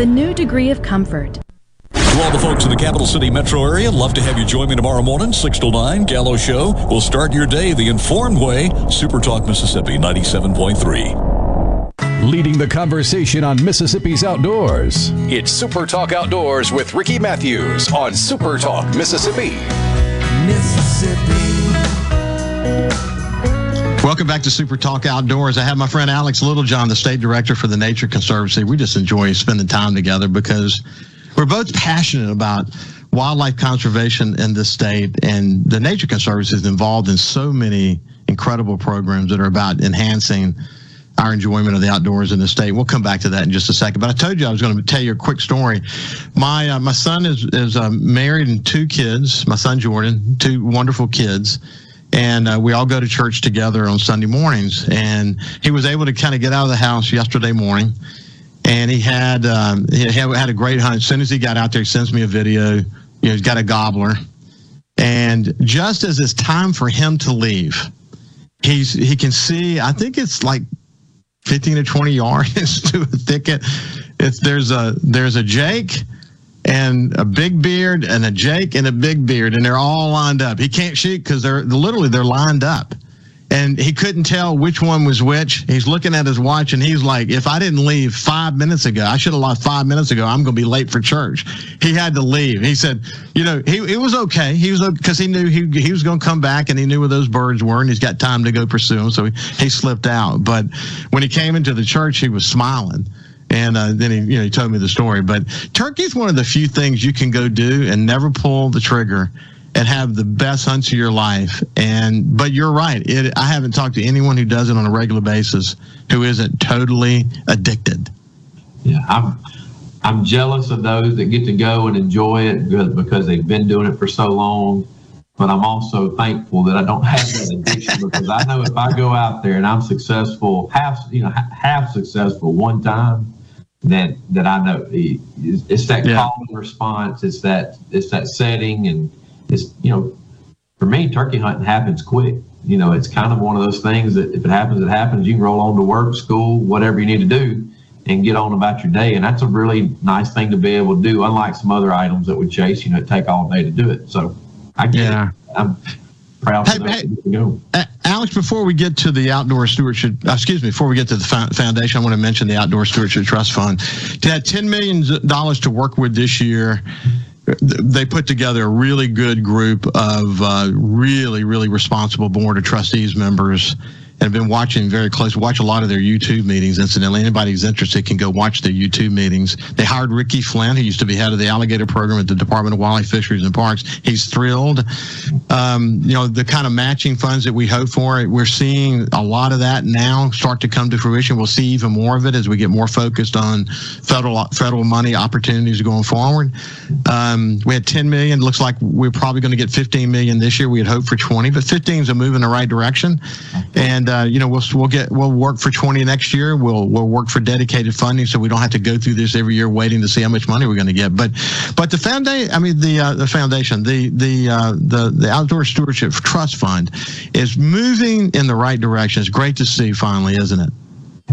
the 0.00 0.06
new 0.06 0.32
degree 0.34 0.70
of 0.70 0.82
comfort. 0.82 1.38
To 1.92 2.22
all 2.22 2.30
the 2.30 2.38
folks 2.38 2.64
in 2.64 2.70
the 2.70 2.76
capital 2.76 3.06
city 3.06 3.30
metro 3.30 3.64
area, 3.64 3.90
love 3.90 4.14
to 4.14 4.22
have 4.22 4.38
you 4.38 4.44
join 4.44 4.68
me 4.68 4.76
tomorrow 4.76 5.02
morning, 5.02 5.32
6 5.32 5.58
to 5.60 5.70
9, 5.70 6.04
Gallo 6.04 6.36
Show. 6.36 6.72
We'll 6.88 7.00
start 7.00 7.32
your 7.32 7.46
day 7.46 7.72
the 7.72 7.88
informed 7.88 8.38
way. 8.38 8.70
Super 8.90 9.20
Talk 9.20 9.46
Mississippi 9.46 9.96
97.3. 9.98 12.30
Leading 12.30 12.58
the 12.58 12.66
conversation 12.66 13.44
on 13.44 13.64
Mississippi's 13.64 14.24
outdoors. 14.24 15.10
It's 15.30 15.50
Super 15.50 15.86
Talk 15.86 16.12
Outdoors 16.12 16.70
with 16.70 16.92
Ricky 16.94 17.18
Mathews 17.18 17.90
on 17.92 18.14
Super 18.14 18.58
Talk 18.58 18.94
Mississippi. 18.94 19.50
Mississippi. 20.46 21.50
Welcome 24.02 24.26
back 24.26 24.40
to 24.44 24.50
Super 24.50 24.78
Talk 24.78 25.04
Outdoors. 25.04 25.58
I 25.58 25.62
have 25.62 25.76
my 25.76 25.86
friend 25.86 26.10
Alex 26.10 26.40
Littlejohn, 26.40 26.88
the 26.88 26.96
state 26.96 27.20
director 27.20 27.54
for 27.54 27.66
the 27.66 27.76
Nature 27.76 28.08
Conservancy. 28.08 28.64
We 28.64 28.78
just 28.78 28.96
enjoy 28.96 29.34
spending 29.34 29.66
time 29.66 29.94
together 29.94 30.26
because 30.26 30.80
we're 31.36 31.44
both 31.44 31.74
passionate 31.74 32.32
about 32.32 32.64
wildlife 33.12 33.58
conservation 33.58 34.40
in 34.40 34.54
this 34.54 34.70
state, 34.70 35.22
and 35.22 35.70
the 35.70 35.78
Nature 35.78 36.06
Conservancy 36.06 36.56
is 36.56 36.64
involved 36.64 37.10
in 37.10 37.18
so 37.18 37.52
many 37.52 38.00
incredible 38.26 38.78
programs 38.78 39.30
that 39.32 39.38
are 39.38 39.44
about 39.44 39.82
enhancing 39.82 40.54
our 41.18 41.34
enjoyment 41.34 41.74
of 41.74 41.82
the 41.82 41.88
outdoors 41.90 42.32
in 42.32 42.38
the 42.38 42.48
state. 42.48 42.72
We'll 42.72 42.86
come 42.86 43.02
back 43.02 43.20
to 43.20 43.28
that 43.28 43.42
in 43.42 43.50
just 43.50 43.68
a 43.68 43.74
second. 43.74 44.00
But 44.00 44.08
I 44.08 44.14
told 44.14 44.40
you 44.40 44.46
I 44.46 44.50
was 44.50 44.62
going 44.62 44.74
to 44.74 44.82
tell 44.82 45.02
you 45.02 45.12
a 45.12 45.16
quick 45.16 45.42
story. 45.42 45.82
My 46.34 46.70
uh, 46.70 46.80
my 46.80 46.92
son 46.92 47.26
is 47.26 47.44
is 47.52 47.76
uh, 47.76 47.90
married 47.90 48.48
and 48.48 48.64
two 48.64 48.86
kids. 48.86 49.46
My 49.46 49.56
son 49.56 49.78
Jordan, 49.78 50.36
two 50.38 50.64
wonderful 50.64 51.06
kids 51.06 51.58
and 52.12 52.48
uh, 52.48 52.58
we 52.60 52.72
all 52.72 52.86
go 52.86 53.00
to 53.00 53.06
church 53.06 53.40
together 53.40 53.86
on 53.86 53.98
Sunday 53.98 54.26
mornings. 54.26 54.88
And 54.90 55.40
he 55.62 55.70
was 55.70 55.86
able 55.86 56.06
to 56.06 56.12
kind 56.12 56.34
of 56.34 56.40
get 56.40 56.52
out 56.52 56.64
of 56.64 56.70
the 56.70 56.76
house 56.76 57.12
yesterday 57.12 57.52
morning, 57.52 57.92
and 58.64 58.90
he 58.90 59.00
had 59.00 59.46
um, 59.46 59.86
he 59.90 60.10
had 60.10 60.48
a 60.48 60.54
great 60.54 60.80
hunt. 60.80 60.96
As 60.96 61.04
soon 61.04 61.20
as 61.20 61.30
he 61.30 61.38
got 61.38 61.56
out 61.56 61.72
there, 61.72 61.82
he 61.82 61.86
sends 61.86 62.12
me 62.12 62.22
a 62.22 62.26
video. 62.26 62.74
You 62.74 62.82
know, 63.22 63.32
he's 63.32 63.42
got 63.42 63.58
a 63.58 63.62
gobbler, 63.62 64.14
and 64.96 65.54
just 65.60 66.04
as 66.04 66.18
it's 66.18 66.34
time 66.34 66.72
for 66.72 66.88
him 66.88 67.18
to 67.18 67.32
leave, 67.32 67.76
he's 68.62 68.92
he 68.92 69.16
can 69.16 69.32
see. 69.32 69.80
I 69.80 69.92
think 69.92 70.18
it's 70.18 70.42
like 70.42 70.62
fifteen 71.44 71.76
to 71.76 71.84
twenty 71.84 72.12
yards 72.12 72.82
to 72.92 73.02
a 73.02 73.06
thicket. 73.06 73.62
It's 74.18 74.40
there's 74.40 74.70
a 74.70 74.94
there's 75.02 75.36
a 75.36 75.42
Jake 75.42 76.02
and 76.64 77.18
a 77.18 77.24
big 77.24 77.62
beard 77.62 78.04
and 78.04 78.24
a 78.24 78.30
Jake 78.30 78.74
and 78.74 78.86
a 78.86 78.92
big 78.92 79.26
beard, 79.26 79.54
and 79.54 79.64
they're 79.64 79.76
all 79.76 80.10
lined 80.10 80.42
up. 80.42 80.58
He 80.58 80.68
can't 80.68 80.96
shoot 80.96 81.18
because 81.18 81.42
they're 81.42 81.62
literally 81.62 82.08
they're 82.08 82.24
lined 82.24 82.64
up, 82.64 82.94
and 83.50 83.78
he 83.78 83.92
couldn't 83.92 84.24
tell 84.24 84.56
which 84.56 84.82
one 84.82 85.04
was 85.04 85.22
which. 85.22 85.64
He's 85.66 85.88
looking 85.88 86.14
at 86.14 86.26
his 86.26 86.38
watch, 86.38 86.72
and 86.72 86.82
he's 86.82 87.02
like, 87.02 87.30
"If 87.30 87.46
I 87.46 87.58
didn't 87.58 87.84
leave 87.84 88.14
five 88.14 88.56
minutes 88.56 88.84
ago, 88.84 89.04
I 89.04 89.16
should 89.16 89.32
have 89.32 89.42
left 89.42 89.62
five 89.62 89.86
minutes 89.86 90.10
ago. 90.10 90.24
I'm 90.24 90.42
going 90.42 90.54
to 90.54 90.60
be 90.60 90.66
late 90.66 90.90
for 90.90 91.00
church." 91.00 91.46
He 91.82 91.94
had 91.94 92.14
to 92.14 92.22
leave. 92.22 92.60
He 92.60 92.74
said, 92.74 93.00
"You 93.34 93.44
know, 93.44 93.62
he 93.66 93.78
it 93.78 93.98
was 93.98 94.14
okay. 94.14 94.54
He 94.54 94.70
was 94.70 94.86
because 94.90 95.18
he 95.18 95.26
knew 95.26 95.46
he 95.46 95.66
he 95.80 95.92
was 95.92 96.02
going 96.02 96.20
to 96.20 96.24
come 96.24 96.40
back, 96.40 96.68
and 96.68 96.78
he 96.78 96.84
knew 96.84 97.00
where 97.00 97.08
those 97.08 97.28
birds 97.28 97.62
were, 97.62 97.80
and 97.80 97.88
he's 97.88 97.98
got 97.98 98.18
time 98.18 98.44
to 98.44 98.52
go 98.52 98.66
pursue 98.66 98.96
them. 98.96 99.10
So 99.10 99.24
he, 99.24 99.32
he 99.58 99.70
slipped 99.70 100.06
out. 100.06 100.44
But 100.44 100.66
when 101.10 101.22
he 101.22 101.28
came 101.28 101.56
into 101.56 101.72
the 101.72 101.84
church, 101.84 102.18
he 102.18 102.28
was 102.28 102.46
smiling." 102.46 103.06
And 103.50 103.76
uh, 103.76 103.90
then 103.92 104.10
he, 104.10 104.18
you 104.18 104.38
know, 104.38 104.44
he 104.44 104.50
told 104.50 104.70
me 104.70 104.78
the 104.78 104.88
story. 104.88 105.22
But 105.22 105.42
turkey 105.74 106.04
is 106.04 106.14
one 106.14 106.28
of 106.28 106.36
the 106.36 106.44
few 106.44 106.68
things 106.68 107.04
you 107.04 107.12
can 107.12 107.30
go 107.30 107.48
do 107.48 107.88
and 107.90 108.06
never 108.06 108.30
pull 108.30 108.70
the 108.70 108.80
trigger 108.80 109.30
and 109.74 109.86
have 109.86 110.14
the 110.14 110.24
best 110.24 110.66
hunts 110.66 110.88
of 110.88 110.94
your 110.94 111.12
life. 111.12 111.62
And 111.76 112.36
but 112.36 112.52
you're 112.52 112.72
right. 112.72 113.02
It, 113.04 113.32
I 113.36 113.46
haven't 113.46 113.72
talked 113.72 113.96
to 113.96 114.04
anyone 114.04 114.36
who 114.36 114.44
does 114.44 114.70
it 114.70 114.76
on 114.76 114.86
a 114.86 114.90
regular 114.90 115.20
basis 115.20 115.76
who 116.10 116.22
isn't 116.22 116.60
totally 116.60 117.24
addicted. 117.48 118.08
Yeah, 118.84 119.00
I'm 119.08 119.38
I'm 120.02 120.24
jealous 120.24 120.70
of 120.70 120.82
those 120.82 121.16
that 121.16 121.26
get 121.26 121.44
to 121.44 121.52
go 121.52 121.86
and 121.86 121.96
enjoy 121.96 122.42
it 122.42 122.94
because 122.94 123.26
they've 123.26 123.46
been 123.46 123.68
doing 123.68 123.86
it 123.86 123.98
for 123.98 124.06
so 124.06 124.28
long. 124.28 124.86
But 125.36 125.48
I'm 125.48 125.64
also 125.64 126.14
thankful 126.16 126.64
that 126.64 126.76
I 126.76 126.82
don't 126.84 127.02
have 127.02 127.26
that 127.26 127.54
addiction 127.54 128.00
because 128.10 128.28
I 128.28 128.44
know 128.44 128.62
if 128.62 128.76
I 128.76 128.94
go 128.94 129.14
out 129.14 129.42
there 129.42 129.54
and 129.54 129.66
I'm 129.66 129.80
successful, 129.80 130.68
half 130.68 130.98
you 131.10 131.22
know 131.22 131.30
half 131.30 131.90
successful 131.92 132.52
one 132.52 132.82
time, 132.82 133.32
that 133.82 134.14
that 134.30 134.46
I 134.46 134.64
know 134.64 134.86
it's 134.90 135.86
that 135.86 136.04
yeah. 136.04 136.14
call 136.16 136.44
and 136.48 136.58
response. 136.58 137.22
It's 137.22 137.40
that 137.40 137.76
it's 137.90 138.10
that 138.10 138.28
setting, 138.28 138.88
and 138.88 139.10
it's 139.48 139.74
you 139.82 139.90
know, 139.90 140.16
for 140.78 140.86
me, 140.86 141.10
turkey 141.10 141.38
hunting 141.38 141.64
happens 141.64 142.02
quick. 142.02 142.36
You 142.64 142.76
know, 142.76 142.92
it's 142.92 143.08
kind 143.08 143.32
of 143.32 143.38
one 143.38 143.56
of 143.56 143.62
those 143.62 143.80
things 143.80 144.14
that 144.14 144.34
if 144.34 144.44
it 144.44 144.50
happens, 144.50 144.82
it 144.82 144.88
happens. 144.88 145.26
You 145.26 145.34
can 145.34 145.42
roll 145.42 145.60
on 145.60 145.76
to 145.76 145.82
work, 145.82 146.14
school, 146.14 146.60
whatever 146.60 147.00
you 147.00 147.06
need 147.06 147.20
to 147.20 147.38
do, 147.38 147.66
and 148.06 148.22
get 148.22 148.36
on 148.36 148.52
about 148.52 148.84
your 148.84 148.92
day. 148.92 149.14
And 149.14 149.24
that's 149.24 149.40
a 149.40 149.46
really 149.46 149.90
nice 150.02 150.34
thing 150.34 150.50
to 150.50 150.58
be 150.58 150.76
able 150.76 150.96
to 150.96 151.02
do. 151.02 151.24
Unlike 151.24 151.54
some 151.56 151.70
other 151.70 151.92
items 151.92 152.26
that 152.26 152.36
would 152.36 152.50
chase, 152.50 152.84
you 152.84 152.92
know, 152.92 153.02
take 153.02 153.28
all 153.28 153.48
day 153.48 153.62
to 153.62 153.70
do 153.70 153.88
it. 153.90 154.10
So 154.10 154.36
I 154.76 154.86
get 154.88 155.10
yeah. 155.10 155.28
it. 155.28 155.34
I'm 155.56 155.76
proud 156.42 156.68
hey, 156.68 156.78
hey, 157.74 157.84
Alex, 158.04 158.34
before 158.34 158.64
we 158.64 158.72
get 158.72 158.96
to 158.98 159.12
the 159.12 159.30
Outdoor 159.30 159.66
Stewardship, 159.66 160.14
uh, 160.26 160.32
excuse 160.32 160.62
me, 160.62 160.70
before 160.70 160.88
we 160.88 160.96
get 160.96 161.08
to 161.08 161.16
the 161.16 161.48
foundation, 161.54 162.00
I 162.00 162.04
want 162.04 162.14
to 162.14 162.20
mention 162.20 162.48
the 162.48 162.56
Outdoor 162.56 162.84
Stewardship 162.84 163.24
Trust 163.24 163.52
Fund. 163.52 163.78
To 163.78 164.30
have 164.30 164.42
$10 164.42 164.68
million 164.68 165.02
to 165.60 165.70
work 165.70 165.98
with 165.98 166.14
this 166.14 166.40
year, 166.40 166.82
they 167.60 168.06
put 168.06 168.26
together 168.26 168.64
a 168.64 168.68
really 168.68 169.08
good 169.08 169.42
group 169.42 169.86
of 169.94 170.40
uh, 170.40 170.70
really, 170.72 171.44
really 171.44 171.68
responsible 171.68 172.28
board 172.28 172.56
of 172.56 172.64
trustees 172.64 173.16
members 173.16 173.76
and 174.20 174.24
have 174.24 174.32
been 174.32 174.48
watching 174.48 174.88
very 174.88 175.08
closely. 175.08 175.40
Watch 175.40 175.60
a 175.60 175.62
lot 175.62 175.82
of 175.82 175.88
their 175.88 175.98
YouTube 175.98 176.44
meetings. 176.44 176.78
Incidentally, 176.78 177.20
anybody 177.20 177.52
who's 177.52 177.64
interested 177.64 178.04
can 178.04 178.18
go 178.18 178.28
watch 178.28 178.60
their 178.60 178.72
YouTube 178.72 179.12
meetings. 179.12 179.56
They 179.72 179.84
hired 179.84 180.12
Ricky 180.12 180.42
Flynt, 180.42 180.76
who 180.76 180.84
used 180.84 180.98
to 181.00 181.06
be 181.06 181.16
head 181.16 181.32
of 181.32 181.38
the 181.38 181.48
alligator 181.48 181.86
program 181.86 182.20
at 182.20 182.28
the 182.28 182.34
Department 182.34 182.74
of 182.74 182.80
Wildlife, 182.80 183.08
Fisheries, 183.08 183.44
and 183.44 183.54
Parks. 183.54 184.00
He's 184.04 184.26
thrilled. 184.26 184.84
Um, 185.48 186.00
you 186.02 186.12
know, 186.12 186.26
the 186.26 186.44
kind 186.44 186.66
of 186.66 186.72
matching 186.74 187.16
funds 187.16 187.44
that 187.46 187.52
we 187.54 187.66
hope 187.66 187.88
for, 187.88 188.26
we're 188.28 188.44
seeing 188.44 189.08
a 189.12 189.22
lot 189.22 189.52
of 189.52 189.58
that 189.60 189.84
now 189.84 190.30
start 190.32 190.60
to 190.60 190.68
come 190.68 190.90
to 190.90 190.98
fruition. 190.98 191.36
We'll 191.36 191.46
see 191.46 191.64
even 191.68 191.92
more 191.92 192.16
of 192.16 192.26
it 192.26 192.34
as 192.34 192.46
we 192.46 192.58
get 192.58 192.68
more 192.68 192.88
focused 192.88 193.36
on 193.36 193.64
federal 194.02 194.44
federal 194.48 194.84
money 194.84 195.14
opportunities 195.14 195.80
going 195.80 196.02
forward. 196.02 196.52
Um, 197.10 197.60
we 197.64 197.72
had 197.72 197.86
10 197.86 198.10
million. 198.10 198.40
Looks 198.40 198.60
like 198.60 198.76
we're 198.82 199.10
probably 199.10 199.40
going 199.40 199.50
to 199.52 199.56
get 199.56 199.70
15 199.70 200.10
million 200.10 200.38
this 200.38 200.58
year. 200.58 200.68
We 200.68 200.78
had 200.80 200.88
hoped 200.88 201.08
for 201.08 201.16
20, 201.16 201.50
but 201.50 201.64
15 201.64 202.02
is 202.02 202.08
a 202.10 202.14
move 202.14 202.34
in 202.34 202.42
the 202.42 202.48
right 202.48 202.68
direction. 202.68 203.20
And 203.74 204.09
uh, 204.10 204.24
you 204.24 204.38
know, 204.38 204.48
we'll 204.48 204.62
we'll 204.74 204.88
get 204.88 205.10
we'll 205.10 205.32
work 205.32 205.58
for 205.58 205.70
20 205.70 206.04
next 206.04 206.34
year. 206.34 206.56
We'll 206.56 206.88
we'll 206.88 207.08
work 207.08 207.28
for 207.28 207.40
dedicated 207.40 207.94
funding, 207.94 208.26
so 208.26 208.38
we 208.38 208.48
don't 208.48 208.60
have 208.60 208.70
to 208.70 208.78
go 208.78 208.98
through 208.98 209.14
this 209.14 209.34
every 209.34 209.54
year 209.54 209.68
waiting 209.68 210.00
to 210.00 210.08
see 210.08 210.22
how 210.22 210.28
much 210.28 210.48
money 210.48 210.66
we're 210.66 210.74
going 210.74 210.86
to 210.86 210.92
get. 210.92 211.16
But 211.16 211.30
but 211.76 211.90
the 211.90 211.98
foundation, 211.98 212.52
I 212.52 212.58
mean 212.58 212.80
the 212.80 213.00
uh, 213.00 213.14
the 213.14 213.26
foundation, 213.26 213.82
the 213.82 214.10
the 214.10 214.48
uh, 214.50 214.72
the 214.72 215.10
the 215.14 215.30
Outdoor 215.30 215.64
Stewardship 215.64 216.12
Trust 216.12 216.56
Fund 216.56 216.90
is 217.32 217.56
moving 217.56 218.30
in 218.34 218.46
the 218.46 218.56
right 218.56 218.80
direction. 218.80 219.20
It's 219.20 219.30
great 219.30 219.56
to 219.56 219.66
see 219.66 219.92
finally, 219.92 220.36
isn't 220.36 220.60
it? 220.60 220.70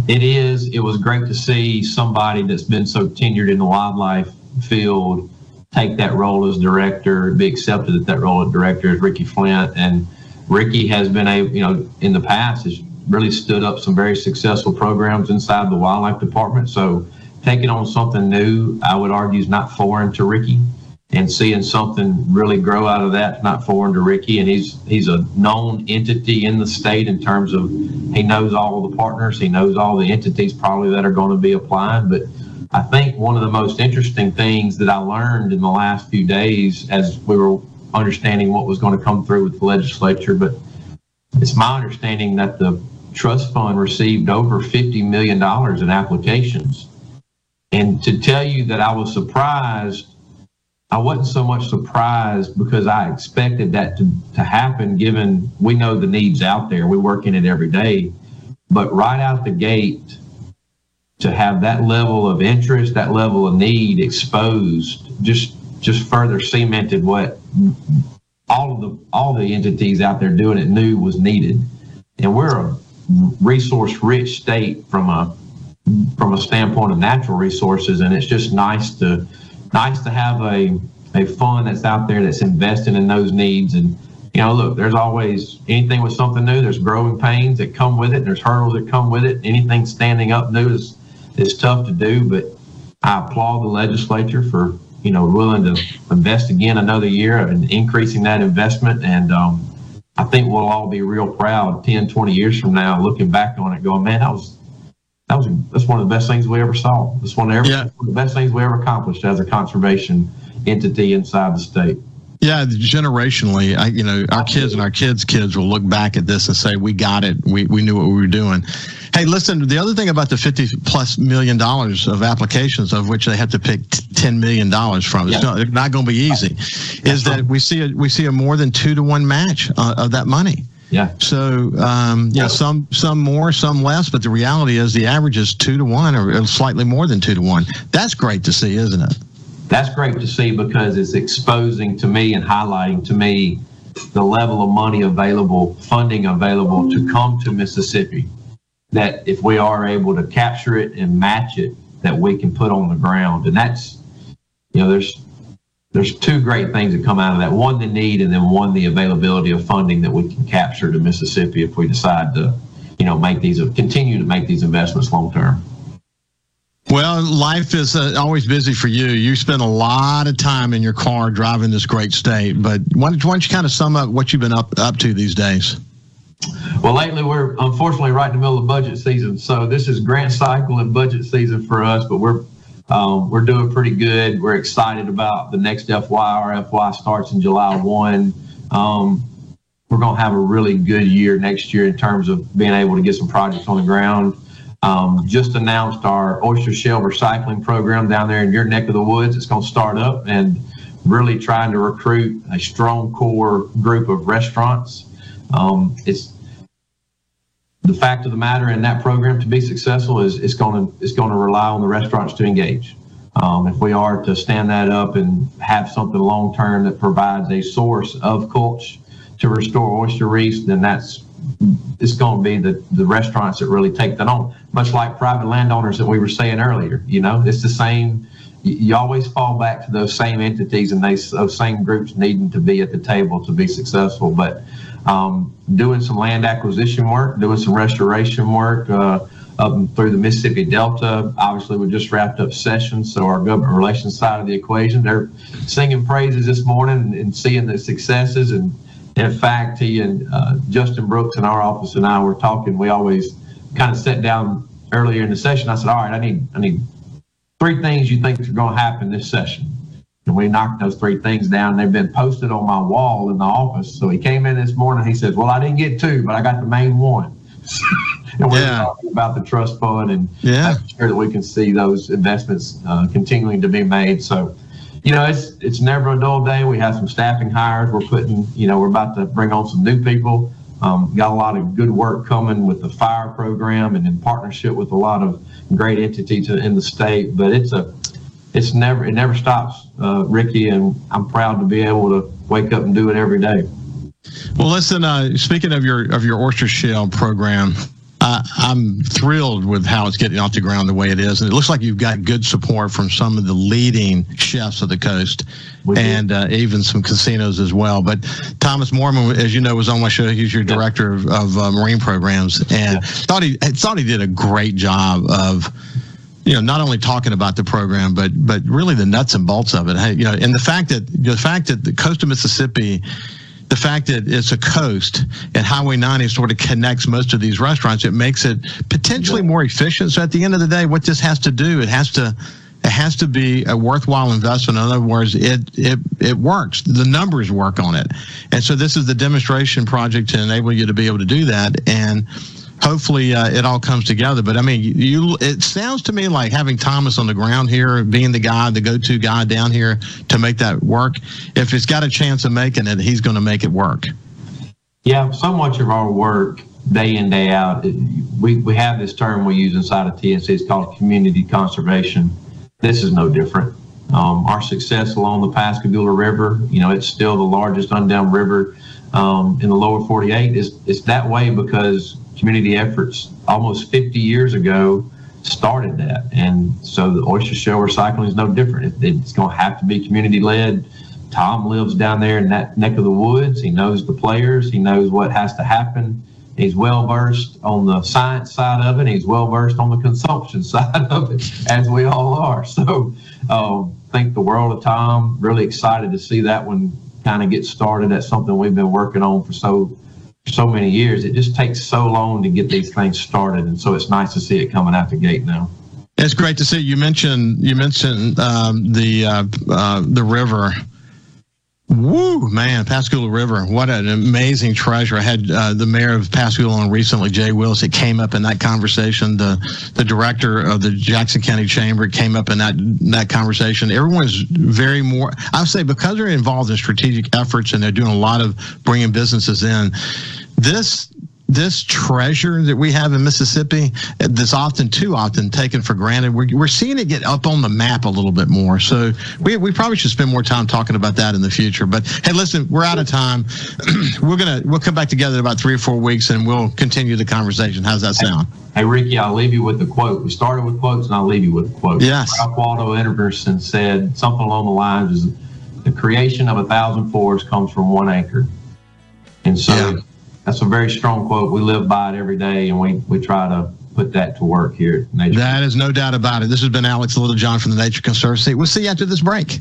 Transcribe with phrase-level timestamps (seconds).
[0.08, 0.68] It is.
[0.70, 4.30] It was great to see somebody that's been so tenured in the wildlife
[4.62, 5.30] field
[5.72, 9.74] take that role as director, be accepted at that role as director as Ricky Flynt
[9.76, 10.08] and
[10.50, 14.16] Ricky has been a you know in the past has really stood up some very
[14.16, 16.70] successful programs inside the wildlife department.
[16.70, 17.08] So
[17.44, 20.60] taking on something new, I would argue, is not foreign to Ricky.
[21.12, 24.40] And seeing something really grow out of that, not foreign to Ricky.
[24.40, 27.70] And he's he's a known entity in the state in terms of
[28.14, 31.38] he knows all the partners, he knows all the entities probably that are going to
[31.38, 32.10] be applying.
[32.10, 32.24] But
[32.72, 36.28] I think one of the most interesting things that I learned in the last few
[36.28, 37.60] days as we were
[37.98, 40.54] understanding what was going to come through with the legislature, but
[41.42, 42.82] it's my understanding that the
[43.14, 46.88] trust fund received over $50 million in applications.
[47.72, 50.08] And to tell you that I was surprised,
[50.90, 56.00] I wasn't so much surprised because I expected that to, to happen, given we know
[56.00, 56.88] the needs out there.
[56.88, 58.14] We work in it every day.
[58.70, 60.18] But right out the gate,
[61.20, 67.04] to have that level of interest, that level of need exposed, just just further cemented
[67.04, 67.40] what
[68.50, 71.60] all of the all the entities out there doing it knew was needed.
[72.20, 72.76] And we're a
[73.42, 75.36] resource rich state from a
[76.18, 79.26] from a standpoint of natural resources, and it's just nice to
[79.74, 80.80] nice to have a
[81.16, 83.74] a fund that's out there that's investing in those needs.
[83.74, 83.98] And
[84.34, 86.62] you know, look, there's always anything with something new.
[86.62, 88.24] There's growing pains that come with it.
[88.26, 89.40] There's hurdles that come with it.
[89.44, 90.98] Anything standing up new is
[91.38, 92.28] is tough to do.
[92.28, 92.46] But
[93.04, 95.82] I applaud the legislature for you know willing to
[96.12, 99.04] invest again another year and increasing that investment.
[99.04, 99.66] And um,
[100.18, 103.74] I think we'll all be real proud 10, 20 years from now, looking back on
[103.74, 104.58] it, going, man, that was
[105.28, 107.14] that was that's one of the best things we ever saw.
[107.22, 107.84] That's one of, every, yeah.
[107.84, 110.30] one of the best things we ever accomplished as a conservation
[110.66, 111.98] entity inside the state.
[112.40, 116.28] Yeah, generationally, I, you know, our kids and our kids' kids will look back at
[116.28, 117.38] this and say, "We got it.
[117.46, 118.64] We we knew what we were doing."
[119.16, 119.68] Hey, listen.
[119.68, 123.50] The other thing about the fifty plus million dollars of applications, of which they have
[123.52, 123.80] to pick
[124.14, 126.56] ten million dollars from, it's not, not going to be easy.
[127.10, 129.96] Is that we see a we see a more than two to one match uh,
[129.98, 130.66] of that money.
[130.90, 131.14] Yeah.
[131.20, 135.54] So, um, yeah, some some more, some less, but the reality is the average is
[135.54, 137.66] two to one, or slightly more than two to one.
[137.92, 139.18] That's great to see, isn't it?
[139.68, 143.60] That's great to see because it's exposing to me and highlighting to me
[144.14, 148.26] the level of money available, funding available to come to Mississippi.
[148.92, 152.72] That if we are able to capture it and match it, that we can put
[152.72, 153.46] on the ground.
[153.46, 153.98] And that's,
[154.72, 155.22] you know, there's
[155.92, 157.52] there's two great things that come out of that.
[157.52, 161.00] One, the need, and then one, the availability of funding that we can capture to
[161.00, 162.54] Mississippi if we decide to,
[163.00, 165.64] you know, make these continue to make these investments long term.
[166.90, 169.08] Well, life is uh, always busy for you.
[169.08, 172.62] You spend a lot of time in your car driving this great state.
[172.62, 174.96] But why don't, why don't you kind of sum up what you've been up up
[174.98, 175.78] to these days?
[176.82, 180.32] Well, lately we're unfortunately right in the middle of budget season, so this is grant
[180.32, 182.06] cycle and budget season for us.
[182.06, 182.46] But we're
[182.90, 184.42] um, we're doing pretty good.
[184.42, 186.02] We're excited about the next FY.
[186.10, 188.34] Our FY starts in July one.
[188.72, 189.24] Um,
[189.90, 192.96] we're going to have a really good year next year in terms of being able
[192.96, 194.38] to get some projects on the ground.
[194.88, 199.04] Um, just announced our oyster shell recycling program down there in your neck of the
[199.04, 199.36] woods.
[199.36, 200.58] It's going to start up and
[201.04, 205.04] really trying to recruit a strong core group of restaurants.
[205.54, 206.32] Um, it's
[207.82, 211.04] the fact of the matter in that program to be successful is it's going to
[211.04, 212.96] it's going to rely on the restaurants to engage.
[213.36, 217.52] Um, if we are to stand that up and have something long term that provides
[217.52, 219.00] a source of culture
[219.40, 221.26] to restore oyster reefs, then that's
[222.00, 225.48] it's going to be the, the restaurants that really take that on, much like private
[225.48, 227.04] landowners that we were saying earlier.
[227.08, 228.28] You know, it's the same.
[228.64, 232.60] You always fall back to those same entities and they, those same groups needing to
[232.60, 234.32] be at the table to be successful.
[234.32, 234.64] But
[235.06, 239.26] um, doing some land acquisition work, doing some restoration work uh,
[239.60, 241.34] up through the Mississippi Delta.
[241.38, 245.30] Obviously, we just wrapped up sessions, so our government relations side of the equation, they're
[245.66, 248.74] singing praises this morning and, and seeing the successes and
[249.18, 252.78] in fact, he and uh, Justin Brooks in our office and I were talking.
[252.78, 253.34] We always
[253.76, 255.70] kind of sat down earlier in the session.
[255.70, 256.82] I said, "All right, I need I need
[257.60, 259.72] three things you think are going to happen this session."
[260.26, 261.78] And we knocked those three things down.
[261.78, 263.98] They've been posted on my wall in the office.
[263.98, 265.06] So he came in this morning.
[265.06, 267.34] He says, "Well, I didn't get two, but I got the main one."
[268.40, 268.84] and we're yeah.
[268.84, 270.74] talking about the trust fund and yeah.
[270.74, 274.24] making sure that we can see those investments uh, continuing to be made.
[274.24, 274.56] So
[275.04, 276.64] you know, it's it's never a dull day.
[276.64, 277.92] We have some staffing hires.
[277.92, 280.54] We're putting, you know, we're about to bring on some new people.
[280.82, 284.74] Um, got a lot of good work coming with the fire program and in partnership
[284.74, 285.44] with a lot of
[285.76, 287.36] great entities in the state.
[287.36, 287.94] But it's a
[288.54, 292.74] it's never it never stops, uh, Ricky, and I'm proud to be able to wake
[292.74, 293.68] up and do it every day.
[294.58, 295.04] Well, listen.
[295.04, 297.74] Uh, speaking of your of your oyster shell program,
[298.28, 301.50] uh, I'm thrilled with how it's getting off the ground the way it is, and
[301.50, 304.98] it looks like you've got good support from some of the leading chefs of the
[304.98, 305.46] coast,
[305.96, 308.02] and uh, even some casinos as well.
[308.02, 308.22] But
[308.60, 310.28] Thomas Mohrman, as you know, was on my show.
[310.28, 313.00] He's your director of, of uh, marine programs, and yeah.
[313.00, 315.72] thought he thought he did a great job of
[316.44, 319.74] you know, not only talking about the program, but but really the nuts and bolts
[319.74, 319.96] of it.
[319.96, 323.02] Hey, you know, and the fact that the fact that the coast of Mississippi
[323.70, 327.60] the fact that it's a coast and Highway 90 sort of connects most of these
[327.60, 330.12] restaurants, it makes it potentially more efficient.
[330.12, 332.36] So at the end of the day, what this has to do, it has to
[332.84, 334.78] it has to be a worthwhile investment.
[334.78, 336.82] In other words, it it it works.
[336.84, 338.08] The numbers work on it,
[338.52, 341.46] and so this is the demonstration project to enable you to be able to do
[341.46, 341.82] that.
[341.90, 342.26] And
[342.82, 344.42] hopefully uh, it all comes together.
[344.42, 348.04] But I mean, you it sounds to me like having Thomas on the ground here,
[348.04, 351.16] being the guy, the go-to guy down here to make that work.
[351.56, 354.06] If it's got a chance of making it, he's going to make it work.
[355.04, 356.62] Yeah, so much of our work
[356.92, 357.86] day in day out,
[358.42, 360.50] we we have this term we use inside of TNC.
[360.50, 362.32] It's called community conservation.
[362.80, 363.76] This is no different.
[364.14, 368.78] Um, our success along the Pascagoula River, you know, it's still the largest undammed river
[369.14, 370.56] um, in the lower 48.
[370.56, 375.10] Is it's that way because community efforts almost 50 years ago
[375.44, 376.26] started that.
[376.32, 379.04] And so the oyster shell recycling is no different.
[379.04, 380.86] It, it's going to have to be community led.
[381.32, 383.62] Tom lives down there in that neck of the woods.
[383.62, 384.72] He knows the players.
[384.72, 386.24] He knows what has to happen.
[386.58, 389.08] He's well versed on the science side of it.
[389.08, 392.66] He's well versed on the consumption side of it, as we all are.
[392.66, 393.14] So,
[393.50, 395.38] um, think the world of Tom.
[395.40, 398.10] Really excited to see that one kind of get started.
[398.10, 399.96] That's something we've been working on for so
[400.48, 401.26] so many years.
[401.26, 404.40] It just takes so long to get these things started, and so it's nice to
[404.40, 405.70] see it coming out the gate now.
[406.18, 406.80] It's great to see.
[406.80, 410.74] You mentioned you mentioned um, the uh, uh, the river.
[411.90, 413.64] Woo, man, Pascagoula River.
[413.64, 415.16] What an amazing treasure.
[415.16, 417.82] I had uh, the mayor of Pascagoula on recently, Jay Willis.
[417.82, 419.38] It came up in that conversation.
[419.38, 419.56] The
[419.96, 422.76] the director of the Jackson County Chamber came up in that
[423.12, 423.90] that conversation.
[423.90, 428.12] Everyone's very more, I would say, because they're involved in strategic efforts and they're doing
[428.12, 429.92] a lot of bringing businesses in.
[430.58, 431.14] This
[431.50, 436.34] this treasure that we have in Mississippi that's often too often taken for granted.
[436.34, 438.80] We're, we're seeing it get up on the map a little bit more.
[438.80, 441.86] So we, we probably should spend more time talking about that in the future.
[441.86, 443.46] But hey, listen, we're out of time.
[444.22, 447.16] we're gonna we'll come back together in about three or four weeks and we'll continue
[447.16, 447.84] the conversation.
[447.84, 448.48] How's that sound?
[448.76, 450.24] Hey Ricky, I'll leave you with the quote.
[450.24, 452.02] We started with quotes, and I'll leave you with a quote.
[452.02, 452.32] Yes.
[452.40, 455.34] Ralph Waldo Emerson said something along the lines: "Is
[455.84, 458.46] the creation of a thousand forests comes from one acre."
[459.46, 459.74] And so.
[459.74, 460.02] Yeah
[460.48, 461.52] that's a very strong quote.
[461.52, 464.76] We live by it every day, and we, we try to put that to work
[464.76, 465.40] here at Nature.
[465.40, 466.48] That is no doubt about it.
[466.50, 468.56] This has been Alex Littlejohn from the Nature Conservancy.
[468.56, 469.60] We'll see you after this break.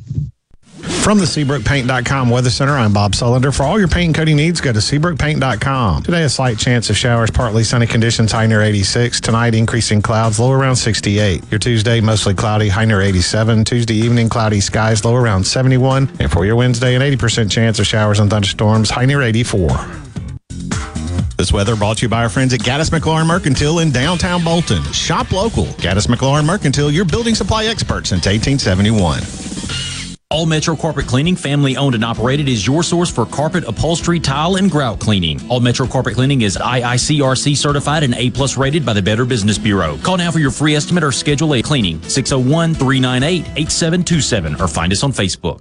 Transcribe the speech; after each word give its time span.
From 1.03 1.19
the 1.19 1.25
SeabrookPaint.com 1.25 2.31
Weather 2.31 2.51
Center, 2.51 2.75
I'm 2.75 2.93
Bob 2.93 3.13
Sullender. 3.13 3.53
For 3.53 3.65
all 3.65 3.81
your 3.81 3.89
paint 3.89 4.07
and 4.07 4.15
coating 4.15 4.37
needs, 4.37 4.61
go 4.61 4.73
to 4.73 4.79
SeabrookPaint.com. 4.79 6.05
Today, 6.05 6.23
a 6.23 6.29
slight 6.29 6.57
chance 6.57 6.89
of 6.89 6.97
showers, 6.97 7.33
partly 7.33 7.65
sunny 7.65 7.89
conditions, 7.89 8.31
high 8.31 8.47
near 8.47 8.63
86. 8.63 9.21
Tonight, 9.21 9.57
increasing 9.57 10.01
clouds, 10.01 10.39
low 10.39 10.53
around 10.53 10.77
68. 10.77 11.51
Your 11.51 11.59
Tuesday, 11.59 12.01
mostly 12.01 12.35
cloudy, 12.35 12.69
high 12.69 12.85
near 12.85 13.01
87. 13.01 13.65
Tuesday 13.65 13.95
evening, 13.95 14.29
cloudy 14.29 14.61
skies, 14.61 15.05
low 15.05 15.17
around 15.17 15.45
71. 15.45 16.13
And 16.21 16.31
for 16.31 16.47
your 16.47 16.55
Wednesday, 16.55 16.95
an 16.95 17.03
80% 17.03 17.51
chance 17.51 17.81
of 17.81 17.89
showers 17.89 18.21
and 18.21 18.31
thunderstorms, 18.31 18.91
high 18.91 19.07
near 19.07 19.23
84. 19.23 20.06
This 21.37 21.53
weather 21.53 21.77
brought 21.77 21.99
to 21.99 22.03
you 22.03 22.09
by 22.09 22.23
our 22.23 22.31
friends 22.31 22.55
at 22.55 22.61
Gaddis 22.61 22.91
McLaurin 22.91 23.27
Mercantile 23.27 23.81
in 23.81 23.91
downtown 23.91 24.43
Bolton. 24.43 24.83
Shop 24.93 25.31
local. 25.33 25.65
Gaddis 25.65 26.07
McLaurin 26.07 26.47
Mercantile, 26.47 26.91
your 26.91 27.05
building 27.05 27.35
supply 27.35 27.67
expert 27.67 28.07
since 28.07 28.25
1871. 28.27 29.21
All 30.31 30.47
Metro 30.47 30.75
Carpet 30.75 31.07
Cleaning, 31.07 31.37
family 31.37 31.77
owned 31.77 31.95
and 31.95 32.05
operated, 32.05 32.49
is 32.49 32.67
your 32.67 32.83
source 32.83 33.11
for 33.11 33.27
carpet, 33.27 33.65
upholstery, 33.65 34.19
tile, 34.19 34.57
and 34.57 34.71
grout 34.71 34.99
cleaning. 34.99 35.39
All 35.49 35.61
Metro 35.61 35.87
Carpet 35.87 36.15
Cleaning 36.15 36.41
is 36.41 36.57
IICRC 36.57 37.57
certified 37.57 38.03
and 38.03 38.15
A 38.15 38.31
plus 38.31 38.57
rated 38.57 38.85
by 38.85 38.93
the 38.93 39.03
Better 39.03 39.25
Business 39.25 39.59
Bureau. 39.59 39.99
Call 39.99 40.17
now 40.17 40.31
for 40.31 40.39
your 40.39 40.51
free 40.51 40.75
estimate 40.75 41.05
or 41.05 41.13
schedule 41.13 41.55
a 41.55 41.63
cleaning 41.63 42.03
601 42.03 42.75
398 42.75 43.41
8727 43.57 44.61
or 44.61 44.67
find 44.67 44.91
us 44.91 45.05
on 45.05 45.13
Facebook. 45.13 45.61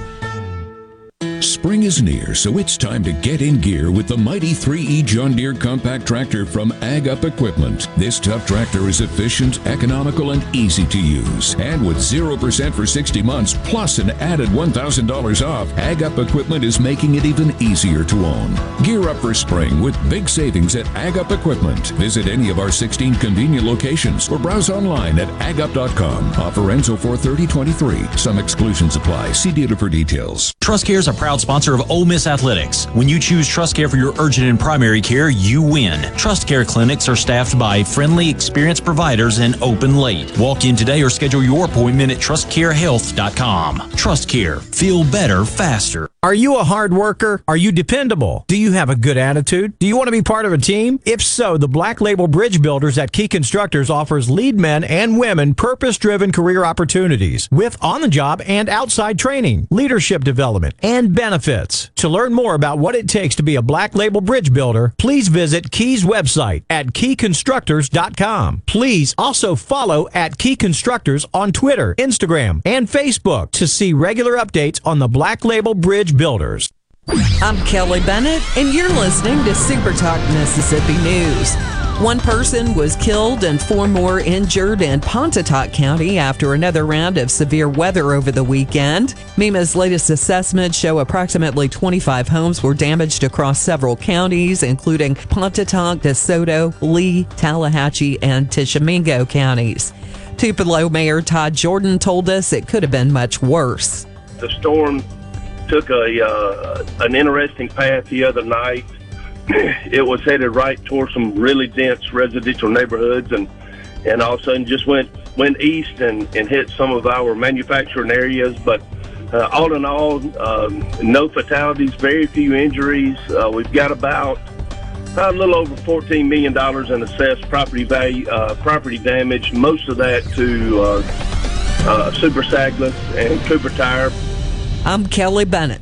Spring 1.61 1.83
is 1.83 2.01
near, 2.01 2.33
so 2.33 2.57
it's 2.57 2.75
time 2.75 3.03
to 3.03 3.13
get 3.13 3.39
in 3.39 3.61
gear 3.61 3.91
with 3.91 4.07
the 4.07 4.17
mighty 4.17 4.51
3E 4.51 5.05
John 5.05 5.35
Deere 5.35 5.53
compact 5.53 6.07
tractor 6.07 6.43
from 6.43 6.71
Ag 6.81 7.07
Up 7.07 7.23
Equipment. 7.23 7.87
This 7.95 8.19
tough 8.19 8.47
tractor 8.47 8.89
is 8.89 8.99
efficient, 8.99 9.63
economical, 9.67 10.31
and 10.31 10.43
easy 10.55 10.87
to 10.87 10.99
use. 10.99 11.53
And 11.59 11.85
with 11.85 11.97
0% 11.97 12.73
for 12.73 12.87
60 12.87 13.21
months, 13.21 13.53
plus 13.63 13.99
an 13.99 14.09
added 14.21 14.49
$1,000 14.49 15.47
off, 15.47 15.71
Ag 15.77 16.01
Up 16.01 16.17
Equipment 16.17 16.63
is 16.63 16.79
making 16.79 17.13
it 17.13 17.25
even 17.25 17.53
easier 17.61 18.03
to 18.05 18.25
own. 18.25 18.55
Gear 18.83 19.07
up 19.07 19.17
for 19.17 19.35
spring 19.35 19.81
with 19.81 20.09
big 20.09 20.27
savings 20.27 20.75
at 20.75 20.87
Ag 20.95 21.19
Up 21.19 21.31
Equipment. 21.31 21.91
Visit 21.91 22.27
any 22.27 22.49
of 22.49 22.57
our 22.57 22.71
16 22.71 23.13
convenient 23.19 23.67
locations 23.67 24.29
or 24.29 24.39
browse 24.39 24.71
online 24.71 25.19
at 25.19 25.27
agup.com. 25.39 26.27
Offer 26.43 26.61
Enzo 26.61 26.97
43023. 26.97 28.17
Some 28.17 28.39
exclusions 28.39 28.95
apply. 28.95 29.33
See 29.33 29.51
dealer 29.51 29.75
for 29.75 29.89
details. 29.89 30.55
Trust 30.59 30.87
Care 30.87 30.97
is 30.97 31.07
a 31.07 31.13
proud 31.13 31.39
sponsor 31.39 31.50
of 31.51 31.91
Ole 31.91 32.05
Miss 32.05 32.27
Athletics. 32.27 32.85
When 32.93 33.09
you 33.09 33.19
choose 33.19 33.45
Trust 33.45 33.75
Care 33.75 33.89
for 33.89 33.97
your 33.97 34.13
urgent 34.19 34.47
and 34.47 34.57
primary 34.57 35.01
care, 35.01 35.29
you 35.29 35.61
win. 35.61 36.01
Trust 36.15 36.47
Care 36.47 36.63
clinics 36.63 37.09
are 37.09 37.15
staffed 37.17 37.59
by 37.59 37.83
friendly, 37.83 38.29
experienced 38.29 38.85
providers 38.85 39.39
and 39.39 39.61
open 39.61 39.97
late. 39.97 40.31
Walk 40.39 40.63
in 40.63 40.77
today 40.77 41.03
or 41.03 41.09
schedule 41.09 41.43
your 41.43 41.65
appointment 41.65 42.09
at 42.09 42.19
trustcarehealth.com. 42.19 43.91
Trust 43.97 44.29
Care. 44.29 44.61
Feel 44.61 45.03
better 45.03 45.43
faster. 45.43 46.07
Are 46.23 46.33
you 46.33 46.57
a 46.57 46.63
hard 46.63 46.93
worker? 46.93 47.43
Are 47.49 47.57
you 47.57 47.73
dependable? 47.73 48.45
Do 48.47 48.55
you 48.55 48.71
have 48.71 48.89
a 48.89 48.95
good 48.95 49.17
attitude? 49.17 49.77
Do 49.77 49.87
you 49.87 49.97
want 49.97 50.07
to 50.07 50.11
be 50.11 50.21
part 50.21 50.45
of 50.45 50.53
a 50.53 50.57
team? 50.57 51.01
If 51.03 51.21
so, 51.21 51.57
the 51.57 51.67
Black 51.67 51.99
Label 51.99 52.27
Bridge 52.27 52.61
Builders 52.61 52.97
at 52.97 53.11
Key 53.11 53.27
Constructors 53.27 53.89
offers 53.89 54.29
lead 54.29 54.55
men 54.55 54.85
and 54.85 55.19
women 55.19 55.53
purpose 55.53 55.97
driven 55.97 56.31
career 56.31 56.63
opportunities 56.63 57.49
with 57.51 57.75
on 57.83 57.99
the 57.99 58.07
job 58.07 58.41
and 58.47 58.69
outside 58.69 59.19
training, 59.19 59.67
leadership 59.69 60.23
development, 60.23 60.75
and 60.81 61.13
benefits. 61.13 61.40
To 61.95 62.09
learn 62.09 62.33
more 62.33 62.53
about 62.55 62.79
what 62.79 62.95
it 62.95 63.09
takes 63.09 63.35
to 63.35 63.43
be 63.43 63.55
a 63.55 63.61
Black 63.61 63.95
Label 63.95 64.21
Bridge 64.21 64.53
Builder, 64.53 64.93
please 64.97 65.27
visit 65.27 65.71
Key's 65.71 66.03
website 66.03 66.63
at 66.69 66.87
keyconstructors.com. 66.87 68.63
Please 68.65 69.15
also 69.17 69.55
follow 69.55 70.07
at 70.13 70.37
Key 70.37 70.55
Constructors 70.55 71.25
on 71.33 71.51
Twitter, 71.51 71.95
Instagram, 71.95 72.61
and 72.65 72.87
Facebook 72.87 73.51
to 73.51 73.67
see 73.67 73.93
regular 73.93 74.33
updates 74.33 74.79
on 74.85 74.99
the 74.99 75.07
Black 75.07 75.43
Label 75.43 75.73
Bridge 75.73 76.15
Builders. 76.15 76.69
I'm 77.41 77.57
Kelly 77.65 77.99
Bennett, 78.01 78.41
and 78.57 78.73
you're 78.73 78.89
listening 78.89 79.43
to 79.45 79.55
Super 79.55 79.91
Talk 79.93 80.19
Mississippi 80.29 80.97
News. 81.03 81.80
One 82.01 82.19
person 82.19 82.73
was 82.73 82.95
killed 82.95 83.43
and 83.43 83.61
four 83.61 83.87
more 83.87 84.19
injured 84.19 84.81
in 84.81 85.01
Pontotoc 85.01 85.71
County 85.71 86.17
after 86.17 86.55
another 86.55 86.87
round 86.87 87.19
of 87.19 87.29
severe 87.29 87.69
weather 87.69 88.13
over 88.13 88.31
the 88.31 88.43
weekend. 88.43 89.13
MEMA's 89.37 89.75
latest 89.75 90.09
assessments 90.09 90.75
show 90.75 90.97
approximately 90.97 91.69
25 91.69 92.27
homes 92.27 92.63
were 92.63 92.73
damaged 92.73 93.23
across 93.23 93.61
several 93.61 93.95
counties, 93.95 94.63
including 94.63 95.13
Pontotoc, 95.13 95.99
DeSoto, 95.99 96.73
Lee, 96.81 97.25
Tallahatchie, 97.37 98.17
and 98.23 98.51
Tishomingo 98.51 99.23
counties. 99.23 99.93
Tupelo 100.37 100.89
Mayor 100.89 101.21
Todd 101.21 101.53
Jordan 101.53 101.99
told 101.99 102.31
us 102.31 102.51
it 102.51 102.67
could 102.67 102.81
have 102.81 102.91
been 102.91 103.13
much 103.13 103.43
worse. 103.43 104.07
The 104.39 104.49
storm 104.49 105.03
took 105.67 105.91
a 105.91 106.27
uh, 106.27 106.83
an 107.01 107.13
interesting 107.13 107.69
path 107.69 108.05
the 108.05 108.23
other 108.23 108.41
night. 108.41 108.85
it 109.91 110.05
was 110.05 110.21
headed 110.21 110.55
right 110.55 110.83
towards 110.85 111.13
some 111.13 111.35
really 111.35 111.67
dense 111.67 112.13
residential 112.13 112.69
neighborhoods, 112.69 113.31
and 113.31 113.49
and 114.05 114.21
all 114.21 114.33
of 114.33 114.41
a 114.41 114.43
sudden 114.43 114.65
just 114.65 114.87
went 114.87 115.09
went 115.37 115.59
east 115.61 116.01
and, 116.01 116.23
and 116.35 116.49
hit 116.49 116.69
some 116.69 116.91
of 116.91 117.05
our 117.05 117.35
manufacturing 117.35 118.11
areas. 118.11 118.57
But 118.59 118.81
uh, 119.33 119.49
all 119.51 119.73
in 119.73 119.85
all, 119.85 120.15
um, 120.41 120.85
no 121.01 121.29
fatalities, 121.29 121.93
very 121.95 122.25
few 122.25 122.53
injuries. 122.53 123.17
Uh, 123.29 123.49
we've 123.53 123.71
got 123.71 123.91
about 123.91 124.39
a 125.17 125.31
little 125.31 125.55
over 125.55 125.75
$14 125.75 126.27
million 126.27 126.57
in 126.93 127.03
assessed 127.03 127.41
property 127.49 127.83
value, 127.83 128.27
uh, 128.29 128.55
property 128.55 128.97
damage, 128.97 129.53
most 129.53 129.87
of 129.89 129.97
that 129.97 130.23
to 130.35 130.81
uh, 130.81 131.03
uh, 131.89 132.11
Super 132.13 132.43
Sagless 132.43 132.93
and 133.15 133.39
Cooper 133.45 133.69
Tire. 133.69 134.11
I'm 134.85 135.05
Kelly 135.05 135.45
Bennett. 135.45 135.81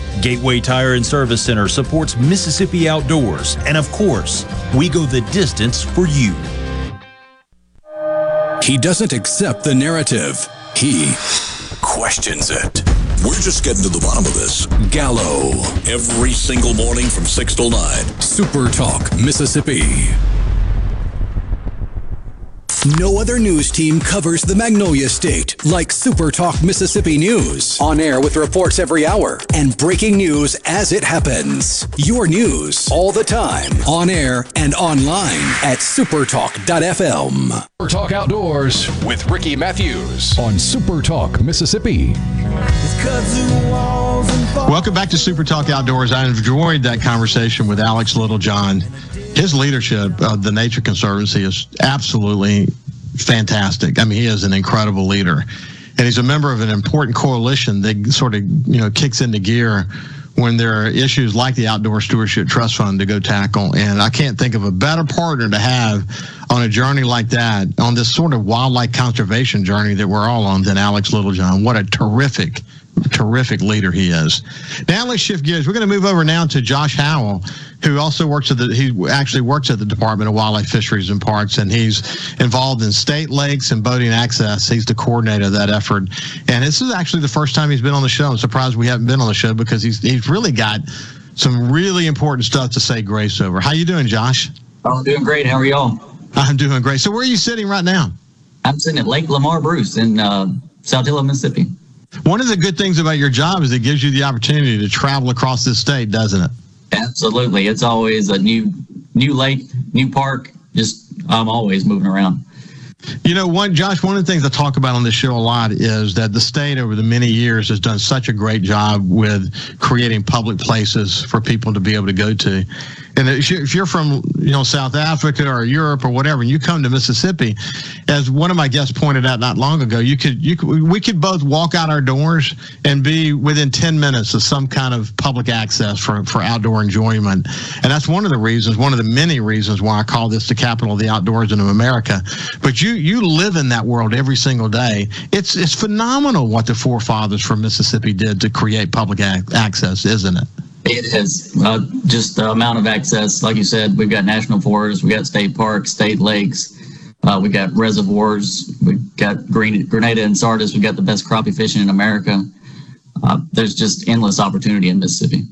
Gateway 0.21 0.59
Tire 0.59 0.95
and 0.95 1.05
Service 1.05 1.41
Center 1.41 1.67
supports 1.67 2.17
Mississippi 2.17 2.89
outdoors, 2.89 3.55
and 3.65 3.77
of 3.77 3.89
course, 3.91 4.45
we 4.75 4.89
go 4.89 5.05
the 5.05 5.21
distance 5.31 5.83
for 5.83 6.07
you. 6.07 6.33
He 8.61 8.77
doesn't 8.77 9.13
accept 9.13 9.63
the 9.63 9.73
narrative, 9.73 10.47
he 10.75 11.13
questions 11.81 12.49
it. 12.49 12.83
We're 13.23 13.35
just 13.35 13.63
getting 13.63 13.83
to 13.83 13.89
the 13.89 13.99
bottom 14.01 14.25
of 14.25 14.33
this. 14.33 14.65
Gallo. 14.91 15.51
Every 15.91 16.31
single 16.31 16.73
morning 16.73 17.05
from 17.05 17.25
6 17.25 17.55
till 17.55 17.69
9. 17.69 18.19
Super 18.19 18.67
Talk, 18.69 19.11
Mississippi. 19.13 19.81
No 22.83 23.19
other 23.19 23.37
news 23.37 23.69
team 23.69 23.99
covers 23.99 24.41
the 24.41 24.55
Magnolia 24.55 25.07
State 25.07 25.63
like 25.63 25.91
Super 25.91 26.31
Talk 26.31 26.63
Mississippi 26.63 27.15
News. 27.15 27.79
On 27.79 27.99
air 27.99 28.19
with 28.19 28.35
reports 28.35 28.79
every 28.79 29.05
hour 29.05 29.39
and 29.53 29.77
breaking 29.77 30.17
news 30.17 30.55
as 30.65 30.91
it 30.91 31.03
happens. 31.03 31.87
Your 31.97 32.25
news 32.25 32.89
all 32.91 33.11
the 33.11 33.23
time. 33.23 33.71
On 33.87 34.09
air 34.09 34.45
and 34.55 34.73
online 34.73 35.41
at 35.63 35.77
supertalk.fm. 35.77 37.51
Super 37.79 37.87
Talk 37.87 38.11
Outdoors 38.13 38.89
with 39.05 39.29
Ricky 39.29 39.55
Mathews 39.55 40.39
on 40.39 40.57
Super 40.57 41.03
Talk 41.03 41.39
Mississippi. 41.39 42.15
Welcome 44.55 44.95
back 44.95 45.09
to 45.09 45.19
Super 45.19 45.43
Talk 45.43 45.69
Outdoors. 45.69 46.11
I 46.11 46.25
enjoyed 46.27 46.81
that 46.81 46.99
conversation 46.99 47.67
with 47.67 47.79
Alex 47.79 48.15
Littlejohn. 48.15 48.83
His 49.35 49.53
leadership 49.53 50.21
of 50.21 50.43
the 50.43 50.51
Nature 50.51 50.81
Conservancy 50.81 51.43
is 51.43 51.67
absolutely 51.79 52.67
fantastic. 53.17 53.99
I 53.99 54.03
mean, 54.03 54.19
he 54.19 54.27
is 54.27 54.43
an 54.43 54.53
incredible 54.53 55.07
leader. 55.07 55.43
And 55.97 56.05
he's 56.05 56.17
a 56.17 56.23
member 56.23 56.51
of 56.51 56.61
an 56.61 56.69
important 56.69 57.15
coalition 57.15 57.81
that 57.81 58.11
sort 58.11 58.35
of, 58.35 58.43
you 58.67 58.79
know, 58.79 58.89
kicks 58.89 59.21
into 59.21 59.39
gear 59.39 59.85
when 60.35 60.57
there 60.57 60.73
are 60.73 60.87
issues 60.87 61.35
like 61.35 61.55
the 61.55 61.67
Outdoor 61.67 62.01
Stewardship 62.01 62.47
Trust 62.47 62.77
Fund 62.77 62.99
to 62.99 63.05
go 63.05 63.19
tackle. 63.19 63.75
And 63.75 64.01
I 64.01 64.09
can't 64.09 64.39
think 64.39 64.55
of 64.55 64.63
a 64.63 64.71
better 64.71 65.03
partner 65.03 65.49
to 65.49 65.59
have 65.59 66.07
on 66.49 66.63
a 66.63 66.69
journey 66.69 67.03
like 67.03 67.29
that, 67.29 67.67
on 67.79 67.93
this 67.93 68.13
sort 68.13 68.33
of 68.33 68.45
wildlife 68.45 68.93
conservation 68.93 69.63
journey 69.65 69.93
that 69.95 70.07
we're 70.07 70.27
all 70.27 70.45
on, 70.45 70.63
than 70.63 70.77
Alex 70.77 71.13
Littlejohn. 71.13 71.63
What 71.63 71.77
a 71.77 71.83
terrific 71.83 72.61
terrific 73.11 73.61
leader 73.61 73.91
he 73.91 74.09
is. 74.09 74.43
Now 74.87 75.05
let's 75.05 75.21
shift 75.21 75.43
gears. 75.43 75.67
We're 75.67 75.73
going 75.73 75.87
to 75.87 75.93
move 75.93 76.05
over 76.05 76.23
now 76.23 76.45
to 76.47 76.61
Josh 76.61 76.95
Howell, 76.95 77.43
who 77.83 77.97
also 77.97 78.27
works 78.27 78.51
at 78.51 78.57
the 78.57 78.73
he 78.73 78.93
actually 79.09 79.41
works 79.41 79.69
at 79.69 79.79
the 79.79 79.85
Department 79.85 80.27
of 80.27 80.35
Wildlife, 80.35 80.67
Fisheries 80.67 81.09
and 81.09 81.21
Parks, 81.21 81.57
and 81.57 81.71
he's 81.71 81.99
involved 82.39 82.81
in 82.83 82.91
state 82.91 83.29
lakes 83.29 83.71
and 83.71 83.83
boating 83.83 84.09
access. 84.09 84.67
He's 84.67 84.85
the 84.85 84.95
coordinator 84.95 85.45
of 85.45 85.53
that 85.53 85.69
effort, 85.69 86.03
and 86.47 86.63
this 86.63 86.81
is 86.81 86.93
actually 86.93 87.21
the 87.21 87.27
first 87.27 87.55
time 87.55 87.69
he's 87.69 87.81
been 87.81 87.93
on 87.93 88.03
the 88.03 88.09
show. 88.09 88.31
I'm 88.31 88.37
surprised 88.37 88.75
we 88.75 88.87
haven't 88.87 89.07
been 89.07 89.21
on 89.21 89.27
the 89.27 89.33
show 89.33 89.53
because 89.53 89.81
he's 89.81 90.01
he's 90.01 90.29
really 90.29 90.51
got 90.51 90.81
some 91.35 91.71
really 91.71 92.07
important 92.07 92.45
stuff 92.45 92.71
to 92.71 92.79
say 92.79 93.01
grace 93.01 93.41
over. 93.41 93.59
How 93.59 93.71
you 93.71 93.85
doing, 93.85 94.07
Josh? 94.07 94.49
I'm 94.85 95.03
doing 95.03 95.23
great. 95.23 95.45
How 95.45 95.57
are 95.57 95.65
y'all? 95.65 95.99
I'm 96.33 96.57
doing 96.57 96.81
great. 96.81 96.99
So 96.99 97.11
where 97.11 97.21
are 97.21 97.25
you 97.25 97.37
sitting 97.37 97.67
right 97.67 97.83
now? 97.83 98.11
I'm 98.63 98.79
sitting 98.79 98.99
at 98.99 99.07
Lake 99.07 99.27
Lamar 99.27 99.61
Bruce 99.61 99.97
in 99.97 100.19
uh, 100.19 100.47
Saltillo, 100.83 101.25
Mississippi. 101.25 101.65
One 102.23 102.41
of 102.41 102.47
the 102.47 102.57
good 102.57 102.77
things 102.77 102.99
about 102.99 103.17
your 103.17 103.29
job 103.29 103.63
is 103.63 103.71
it 103.71 103.83
gives 103.83 104.03
you 104.03 104.11
the 104.11 104.23
opportunity 104.23 104.77
to 104.77 104.89
travel 104.89 105.29
across 105.29 105.63
this 105.63 105.79
state, 105.79 106.11
doesn't 106.11 106.41
it? 106.41 106.51
Absolutely. 106.91 107.67
It's 107.67 107.83
always 107.83 108.29
a 108.29 108.37
new 108.37 108.73
new 109.15 109.33
lake, 109.33 109.63
new 109.93 110.09
park. 110.09 110.51
Just 110.75 111.11
I'm 111.29 111.47
always 111.47 111.85
moving 111.85 112.07
around. 112.07 112.43
You 113.23 113.33
know, 113.33 113.47
one 113.47 113.73
Josh, 113.73 114.03
one 114.03 114.15
of 114.15 114.25
the 114.25 114.31
things 114.31 114.45
I 114.45 114.49
talk 114.49 114.77
about 114.77 114.95
on 114.95 115.03
this 115.03 115.13
show 115.13 115.31
a 115.31 115.37
lot 115.37 115.71
is 115.71 116.13
that 116.15 116.33
the 116.33 116.41
state 116.41 116.77
over 116.77 116.95
the 116.95 117.03
many 117.03 117.27
years 117.27 117.69
has 117.69 117.79
done 117.79 117.97
such 117.97 118.29
a 118.29 118.33
great 118.33 118.61
job 118.61 119.01
with 119.09 119.79
creating 119.79 120.23
public 120.23 120.59
places 120.59 121.23
for 121.23 121.41
people 121.41 121.73
to 121.73 121.79
be 121.79 121.95
able 121.95 122.07
to 122.07 122.13
go 122.13 122.33
to. 122.33 122.63
And 123.17 123.27
if 123.27 123.75
you're 123.75 123.85
from, 123.85 124.23
you 124.37 124.51
know, 124.51 124.63
South 124.63 124.95
Africa 124.95 125.47
or 125.47 125.63
Europe 125.63 126.05
or 126.05 126.09
whatever, 126.09 126.41
and 126.41 126.49
you 126.49 126.59
come 126.59 126.81
to 126.83 126.89
Mississippi, 126.89 127.55
as 128.07 128.31
one 128.31 128.51
of 128.51 128.57
my 128.57 128.67
guests 128.67 128.97
pointed 128.97 129.25
out 129.25 129.39
not 129.39 129.57
long 129.57 129.81
ago, 129.81 129.99
you 129.99 130.17
could, 130.17 130.43
you 130.43 130.55
could, 130.55 130.83
we 130.83 130.99
could 130.99 131.19
both 131.19 131.43
walk 131.43 131.75
out 131.75 131.89
our 131.89 132.01
doors 132.01 132.55
and 132.85 133.03
be 133.03 133.33
within 133.33 133.69
10 133.69 133.99
minutes 133.99 134.33
of 134.33 134.43
some 134.43 134.67
kind 134.67 134.93
of 134.93 135.15
public 135.17 135.49
access 135.49 135.99
for, 135.99 136.23
for 136.23 136.41
outdoor 136.41 136.81
enjoyment. 136.81 137.47
And 137.83 137.91
that's 137.91 138.07
one 138.07 138.25
of 138.25 138.31
the 138.31 138.37
reasons, 138.37 138.77
one 138.77 138.93
of 138.93 138.97
the 138.97 139.03
many 139.03 139.39
reasons 139.39 139.81
why 139.81 139.99
I 139.99 140.03
call 140.03 140.29
this 140.29 140.47
the 140.47 140.55
capital 140.55 140.93
of 140.93 140.99
the 140.99 141.09
outdoors 141.09 141.51
in 141.51 141.59
America. 141.59 142.21
But 142.61 142.81
you, 142.81 142.91
you 142.91 143.21
live 143.21 143.55
in 143.55 143.69
that 143.69 143.85
world 143.85 144.13
every 144.13 144.35
single 144.35 144.69
day. 144.69 145.07
It's, 145.31 145.55
it's 145.55 145.75
phenomenal 145.75 146.47
what 146.47 146.65
the 146.65 146.75
forefathers 146.75 147.41
from 147.41 147.61
Mississippi 147.61 148.13
did 148.13 148.41
to 148.41 148.49
create 148.49 148.91
public 148.91 149.19
access, 149.19 150.05
isn't 150.05 150.37
it? 150.37 150.47
It 150.85 151.13
is 151.13 151.55
uh, 151.63 151.79
just 152.05 152.35
the 152.35 152.49
amount 152.49 152.79
of 152.79 152.87
access. 152.87 153.43
Like 153.43 153.55
you 153.55 153.63
said, 153.63 153.97
we've 153.97 154.09
got 154.09 154.25
national 154.25 154.61
forests, 154.61 155.03
we've 155.03 155.15
got 155.15 155.25
state 155.25 155.55
parks, 155.55 155.91
state 155.91 156.19
lakes, 156.19 156.77
uh, 157.23 157.39
we 157.41 157.49
got 157.49 157.71
reservoirs, 157.73 158.73
we've 158.85 159.15
got 159.17 159.45
Green, 159.47 159.85
Grenada 159.85 160.23
and 160.23 160.35
Sardis. 160.35 160.73
we've 160.73 160.81
got 160.81 160.95
the 160.95 161.01
best 161.01 161.25
crappie 161.25 161.55
fishing 161.55 161.81
in 161.81 161.89
America. 161.89 162.43
Uh, 163.23 163.41
there's 163.51 163.75
just 163.75 164.07
endless 164.09 164.39
opportunity 164.39 164.89
in 164.89 164.99
Mississippi. 164.99 165.43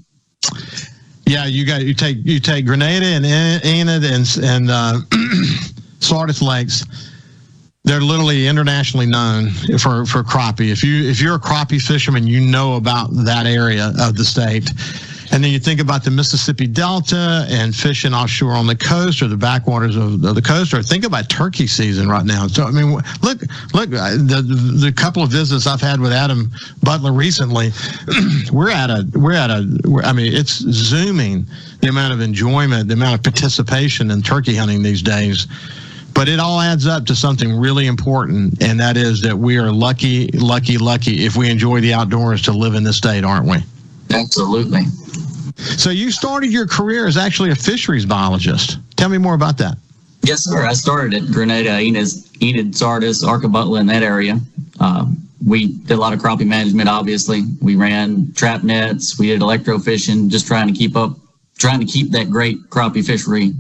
Yeah, 1.28 1.46
you 1.46 1.63
got 1.63 1.84
you 1.84 1.94
take 1.94 2.18
you 2.24 2.39
take 2.39 2.65
Grenada 2.65 3.06
and 3.06 3.24
Enid 3.24 4.04
and 4.04 4.26
and 4.44 4.72
uh, 4.72 5.00
Sardis 6.00 6.42
lakes 6.42 6.84
they're 7.84 8.02
literally 8.02 8.48
internationally 8.48 9.06
known 9.06 9.50
for 9.80 10.06
for 10.06 10.24
crappie. 10.24 10.72
If 10.72 10.84
you 10.84 11.10
if 11.10 11.22
you're 11.22 11.36
a 11.36 11.39
crappie 11.39 11.82
fisherman, 11.82 12.28
you 12.28 12.39
know 12.39 12.76
about 12.76 13.10
that 13.26 13.45
area 13.45 13.93
of 13.99 14.16
the 14.16 14.26
state. 14.26 14.70
And 15.32 15.43
then 15.43 15.51
you 15.51 15.59
think 15.59 15.80
about 15.80 16.03
the 16.03 16.11
Mississippi 16.11 16.65
Delta 16.65 17.45
and 17.49 17.75
fishing 17.75 18.13
offshore 18.13 18.53
on 18.53 18.65
the 18.65 18.75
coast 18.75 19.21
or 19.21 19.27
the 19.27 19.38
backwaters 19.38 19.95
of, 19.95 20.21
the 20.21 20.41
coast, 20.41 20.73
or 20.73 20.82
think 20.82 21.05
about 21.05 21.30
turkey 21.30 21.67
season 21.67 22.09
right 22.09 22.25
now. 22.25 22.47
So 22.47 22.63
I 22.63 22.71
mean, 22.71 22.93
look, 23.21 23.41
look, 23.73 23.93
uh, 23.93 24.15
the 24.15 24.41
the 24.41 24.91
couple 24.91 25.21
of 25.21 25.30
visits 25.30 25.67
I've 25.67 25.82
had 25.82 25.99
with 25.99 26.11
Adam 26.11 26.49
Butler 26.82 27.11
recently, 27.11 27.71
we're 28.51 28.71
at 28.71 28.89
a 28.89 29.07
we're 29.13 29.34
at 29.34 29.51
a 29.51 30.01
I 30.03 30.13
mean, 30.13 30.34
it's 30.34 30.59
zooming 30.59 31.45
the 31.82 31.89
amount 31.89 32.13
of 32.13 32.21
enjoyment, 32.21 32.88
the 32.88 32.95
amount 32.95 33.15
of 33.15 33.23
participation 33.23 34.11
in 34.11 34.21
turkey 34.21 34.55
hunting 34.55 34.82
these 34.82 35.01
days. 35.01 35.47
But 36.15 36.27
it 36.27 36.39
all 36.39 36.59
adds 36.59 36.88
up 36.88 37.05
to 37.05 37.15
something 37.15 37.55
really 37.55 37.86
important, 37.86 38.61
and 38.63 38.80
that 38.80 38.97
is 38.97 39.21
that 39.21 39.38
we 39.38 39.57
are 39.57 39.71
lucky, 39.71 40.27
lucky, 40.34 40.77
lucky 40.77 41.23
if 41.23 41.36
we 41.38 41.49
enjoy 41.49 41.82
the 41.82 41.93
outdoors 41.93 42.41
to 42.43 42.51
live 42.51 42.73
in 42.73 42.84
this 42.84 42.97
state, 42.97 43.23
aren't 43.23 43.45
we? 43.45 43.57
Absolutely. 44.11 44.82
So 45.60 45.89
you 45.89 46.12
started 46.12 46.51
your 46.51 46.68
career 46.68 47.05
as 47.05 47.18
actually 47.18 47.51
a 47.51 47.55
fisheries 47.55 48.05
biologist. 48.05 48.78
Tell 48.95 49.10
me 49.10 49.18
more 49.18 49.34
about 49.34 49.57
that. 49.57 49.78
Yes, 50.24 50.43
sir. 50.43 50.66
I 50.66 50.74
started 50.74 51.14
at 51.14 51.32
Grenada, 51.32 51.80
Enid, 51.80 52.07
Enid 52.41 52.76
Sardis, 52.76 53.24
Arkabutla 53.24 53.80
in 53.80 53.88
that 53.88 54.03
area. 54.03 54.39
Um, 54.80 55.18
we 55.45 55.68
did 55.68 55.93
a 55.93 55.97
lot 55.97 56.14
of 56.14 56.20
crappie 56.20 56.45
management, 56.45 56.89
obviously. 56.89 57.43
We 57.62 57.76
ran 57.76 58.34
trap 58.34 58.64
nets. 58.64 59.18
We 59.18 59.28
did 59.28 59.41
electrofishing, 59.41 60.30
just 60.30 60.47
trying 60.47 60.68
to 60.68 60.74
keep 60.74 60.95
up, 60.95 61.18
trying 61.57 61.80
to 61.80 61.86
keep 61.86 62.12
that 62.12 62.30
great 62.30 62.57
crappie 62.70 63.05
fishery 63.05 63.53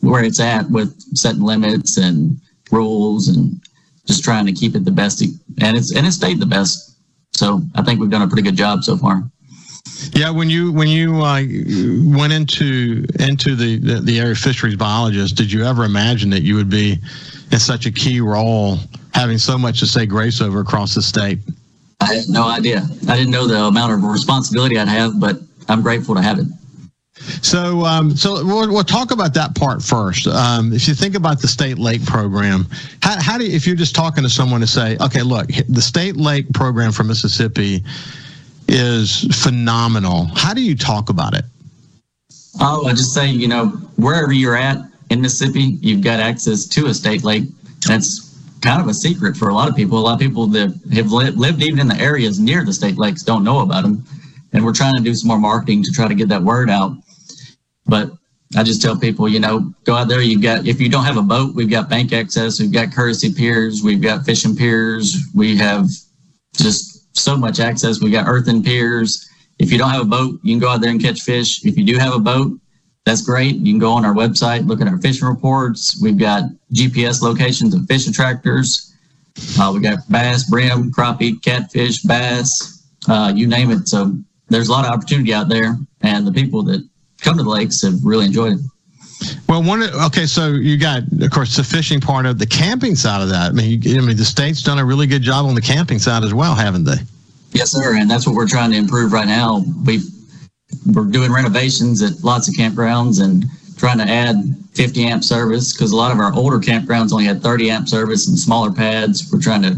where 0.00 0.24
it's 0.24 0.40
at 0.40 0.70
with 0.70 0.94
setting 1.16 1.42
limits 1.42 1.96
and 1.96 2.38
rules 2.70 3.28
and 3.28 3.60
just 4.06 4.24
trying 4.24 4.46
to 4.46 4.52
keep 4.52 4.74
it 4.74 4.84
the 4.84 4.90
best. 4.90 5.22
And 5.22 5.76
it's, 5.76 5.94
and 5.94 6.06
it 6.06 6.12
stayed 6.12 6.40
the 6.40 6.46
best. 6.46 6.96
So 7.32 7.62
I 7.74 7.82
think 7.82 8.00
we've 8.00 8.10
done 8.10 8.22
a 8.22 8.28
pretty 8.28 8.42
good 8.42 8.56
job 8.56 8.84
so 8.84 8.96
far. 8.96 9.22
Yeah, 10.12 10.30
when 10.30 10.50
you 10.50 10.72
when 10.72 10.88
you 10.88 11.16
uh, 11.22 11.42
went 12.16 12.32
into 12.32 13.04
into 13.18 13.54
the, 13.54 13.78
the, 13.78 14.00
the 14.00 14.18
area 14.18 14.32
of 14.32 14.38
fisheries 14.38 14.76
biologist, 14.76 15.36
did 15.36 15.52
you 15.52 15.64
ever 15.64 15.84
imagine 15.84 16.30
that 16.30 16.42
you 16.42 16.54
would 16.56 16.70
be 16.70 16.98
in 17.52 17.58
such 17.58 17.86
a 17.86 17.90
key 17.90 18.20
role, 18.20 18.78
having 19.12 19.38
so 19.38 19.58
much 19.58 19.80
to 19.80 19.86
say 19.86 20.06
grace 20.06 20.40
over 20.40 20.60
across 20.60 20.94
the 20.94 21.02
state? 21.02 21.38
I 22.00 22.14
had 22.14 22.28
no 22.28 22.48
idea. 22.48 22.82
I 23.08 23.16
didn't 23.16 23.30
know 23.30 23.46
the 23.46 23.62
amount 23.64 23.92
of 23.92 24.02
responsibility 24.04 24.78
I'd 24.78 24.88
have, 24.88 25.20
but 25.20 25.38
I'm 25.68 25.82
grateful 25.82 26.14
to 26.14 26.22
have 26.22 26.38
it. 26.38 26.46
So, 27.42 27.84
um, 27.84 28.16
so 28.16 28.44
we'll, 28.44 28.72
we'll, 28.72 28.82
talk 28.82 29.10
about 29.10 29.34
that 29.34 29.54
part 29.54 29.82
first. 29.82 30.26
Um, 30.26 30.72
if 30.72 30.88
you 30.88 30.94
think 30.94 31.14
about 31.14 31.40
the 31.40 31.48
state 31.48 31.78
lake 31.78 32.04
program, 32.06 32.66
how, 33.02 33.20
how 33.20 33.38
do 33.38 33.44
you, 33.44 33.54
if 33.54 33.66
you're 33.66 33.76
just 33.76 33.94
talking 33.94 34.24
to 34.24 34.30
someone 34.30 34.62
to 34.62 34.66
say, 34.66 34.96
okay, 35.00 35.22
look, 35.22 35.48
the 35.68 35.82
state 35.82 36.16
lake 36.16 36.50
program 36.54 36.92
for 36.92 37.04
Mississippi 37.04 37.84
is 38.70 39.26
phenomenal. 39.42 40.26
How 40.34 40.54
do 40.54 40.62
you 40.62 40.76
talk 40.76 41.10
about 41.10 41.34
it? 41.34 41.44
Oh, 42.60 42.86
I 42.86 42.92
just 42.92 43.12
say, 43.12 43.28
you 43.28 43.48
know, 43.48 43.68
wherever 43.96 44.32
you're 44.32 44.56
at 44.56 44.78
in 45.10 45.20
Mississippi, 45.20 45.78
you've 45.80 46.02
got 46.02 46.20
access 46.20 46.66
to 46.66 46.86
a 46.86 46.94
state 46.94 47.24
lake. 47.24 47.44
That's 47.86 48.28
kind 48.60 48.80
of 48.80 48.88
a 48.88 48.94
secret 48.94 49.36
for 49.36 49.48
a 49.48 49.54
lot 49.54 49.68
of 49.68 49.74
people. 49.74 49.98
A 49.98 50.00
lot 50.00 50.14
of 50.14 50.20
people 50.20 50.46
that 50.48 50.68
have 50.92 51.10
lived 51.10 51.62
even 51.62 51.80
in 51.80 51.88
the 51.88 51.96
areas 51.96 52.38
near 52.38 52.64
the 52.64 52.72
state 52.72 52.96
lakes 52.96 53.22
don't 53.22 53.44
know 53.44 53.60
about 53.60 53.82
them. 53.82 54.04
And 54.52 54.64
we're 54.64 54.72
trying 54.72 54.96
to 54.96 55.02
do 55.02 55.14
some 55.14 55.28
more 55.28 55.38
marketing 55.38 55.82
to 55.84 55.90
try 55.92 56.08
to 56.08 56.14
get 56.14 56.28
that 56.28 56.42
word 56.42 56.70
out. 56.70 56.96
But 57.86 58.12
I 58.56 58.62
just 58.62 58.82
tell 58.82 58.98
people, 58.98 59.28
you 59.28 59.40
know, 59.40 59.72
go 59.84 59.94
out 59.94 60.08
there. 60.08 60.20
You've 60.20 60.42
got, 60.42 60.66
if 60.66 60.80
you 60.80 60.88
don't 60.88 61.04
have 61.04 61.16
a 61.16 61.22
boat, 61.22 61.54
we've 61.54 61.70
got 61.70 61.88
bank 61.88 62.12
access, 62.12 62.60
we've 62.60 62.72
got 62.72 62.92
courtesy 62.92 63.32
piers, 63.32 63.82
we've 63.82 64.02
got 64.02 64.24
fishing 64.24 64.56
piers, 64.56 65.16
we 65.34 65.56
have 65.56 65.88
just 66.56 66.99
so 67.20 67.36
much 67.36 67.60
access. 67.60 68.00
We 68.00 68.10
got 68.10 68.26
earthen 68.26 68.62
piers. 68.62 69.28
If 69.58 69.70
you 69.70 69.78
don't 69.78 69.90
have 69.90 70.02
a 70.02 70.06
boat, 70.06 70.40
you 70.42 70.52
can 70.52 70.58
go 70.58 70.68
out 70.68 70.80
there 70.80 70.90
and 70.90 71.00
catch 71.00 71.20
fish. 71.20 71.64
If 71.64 71.76
you 71.76 71.84
do 71.84 71.98
have 71.98 72.14
a 72.14 72.18
boat, 72.18 72.58
that's 73.04 73.22
great. 73.22 73.56
You 73.56 73.72
can 73.72 73.78
go 73.78 73.92
on 73.92 74.04
our 74.04 74.14
website, 74.14 74.66
look 74.66 74.80
at 74.80 74.88
our 74.88 74.98
fishing 74.98 75.28
reports. 75.28 76.00
We've 76.02 76.18
got 76.18 76.44
GPS 76.72 77.22
locations 77.22 77.74
of 77.74 77.86
fish 77.86 78.06
attractors. 78.06 78.94
Uh, 79.58 79.72
we 79.74 79.80
got 79.80 79.98
bass, 80.10 80.48
brim, 80.48 80.92
crappie, 80.92 81.42
catfish, 81.42 82.02
bass, 82.02 82.86
uh, 83.08 83.32
you 83.34 83.46
name 83.46 83.70
it. 83.70 83.88
So 83.88 84.16
there's 84.48 84.68
a 84.68 84.72
lot 84.72 84.84
of 84.84 84.92
opportunity 84.92 85.32
out 85.32 85.48
there, 85.48 85.76
and 86.02 86.26
the 86.26 86.32
people 86.32 86.62
that 86.64 86.86
come 87.20 87.36
to 87.36 87.42
the 87.42 87.48
lakes 87.48 87.82
have 87.82 88.04
really 88.04 88.26
enjoyed 88.26 88.54
it. 88.54 88.60
Well, 89.48 89.62
one 89.62 89.82
okay, 89.82 90.26
so 90.26 90.48
you 90.48 90.76
got, 90.78 91.02
of 91.20 91.30
course, 91.30 91.56
the 91.56 91.64
fishing 91.64 92.00
part 92.00 92.26
of 92.26 92.38
the 92.38 92.46
camping 92.46 92.94
side 92.94 93.22
of 93.22 93.28
that. 93.30 93.50
I 93.50 93.52
mean, 93.52 93.82
you, 93.82 93.98
I 93.98 94.00
mean, 94.00 94.16
the 94.16 94.24
state's 94.24 94.62
done 94.62 94.78
a 94.78 94.84
really 94.84 95.06
good 95.06 95.22
job 95.22 95.46
on 95.46 95.54
the 95.54 95.60
camping 95.60 95.98
side 95.98 96.22
as 96.22 96.32
well, 96.32 96.54
haven't 96.54 96.84
they? 96.84 96.96
Yes, 97.52 97.72
sir, 97.72 97.96
and 97.96 98.08
that's 98.08 98.26
what 98.26 98.36
we're 98.36 98.48
trying 98.48 98.70
to 98.70 98.76
improve 98.76 99.12
right 99.12 99.26
now. 99.26 99.64
We 99.84 100.00
we're 100.86 101.04
doing 101.04 101.32
renovations 101.32 102.00
at 102.02 102.22
lots 102.22 102.48
of 102.48 102.54
campgrounds 102.54 103.22
and 103.22 103.44
trying 103.76 103.98
to 103.98 104.04
add 104.04 104.36
50 104.74 105.04
amp 105.04 105.24
service 105.24 105.72
because 105.72 105.90
a 105.90 105.96
lot 105.96 106.12
of 106.12 106.18
our 106.18 106.32
older 106.34 106.58
campgrounds 106.58 107.12
only 107.12 107.24
had 107.24 107.42
30 107.42 107.70
amp 107.70 107.88
service 107.88 108.28
and 108.28 108.38
smaller 108.38 108.70
pads. 108.70 109.32
We're 109.32 109.40
trying 109.40 109.62
to 109.62 109.76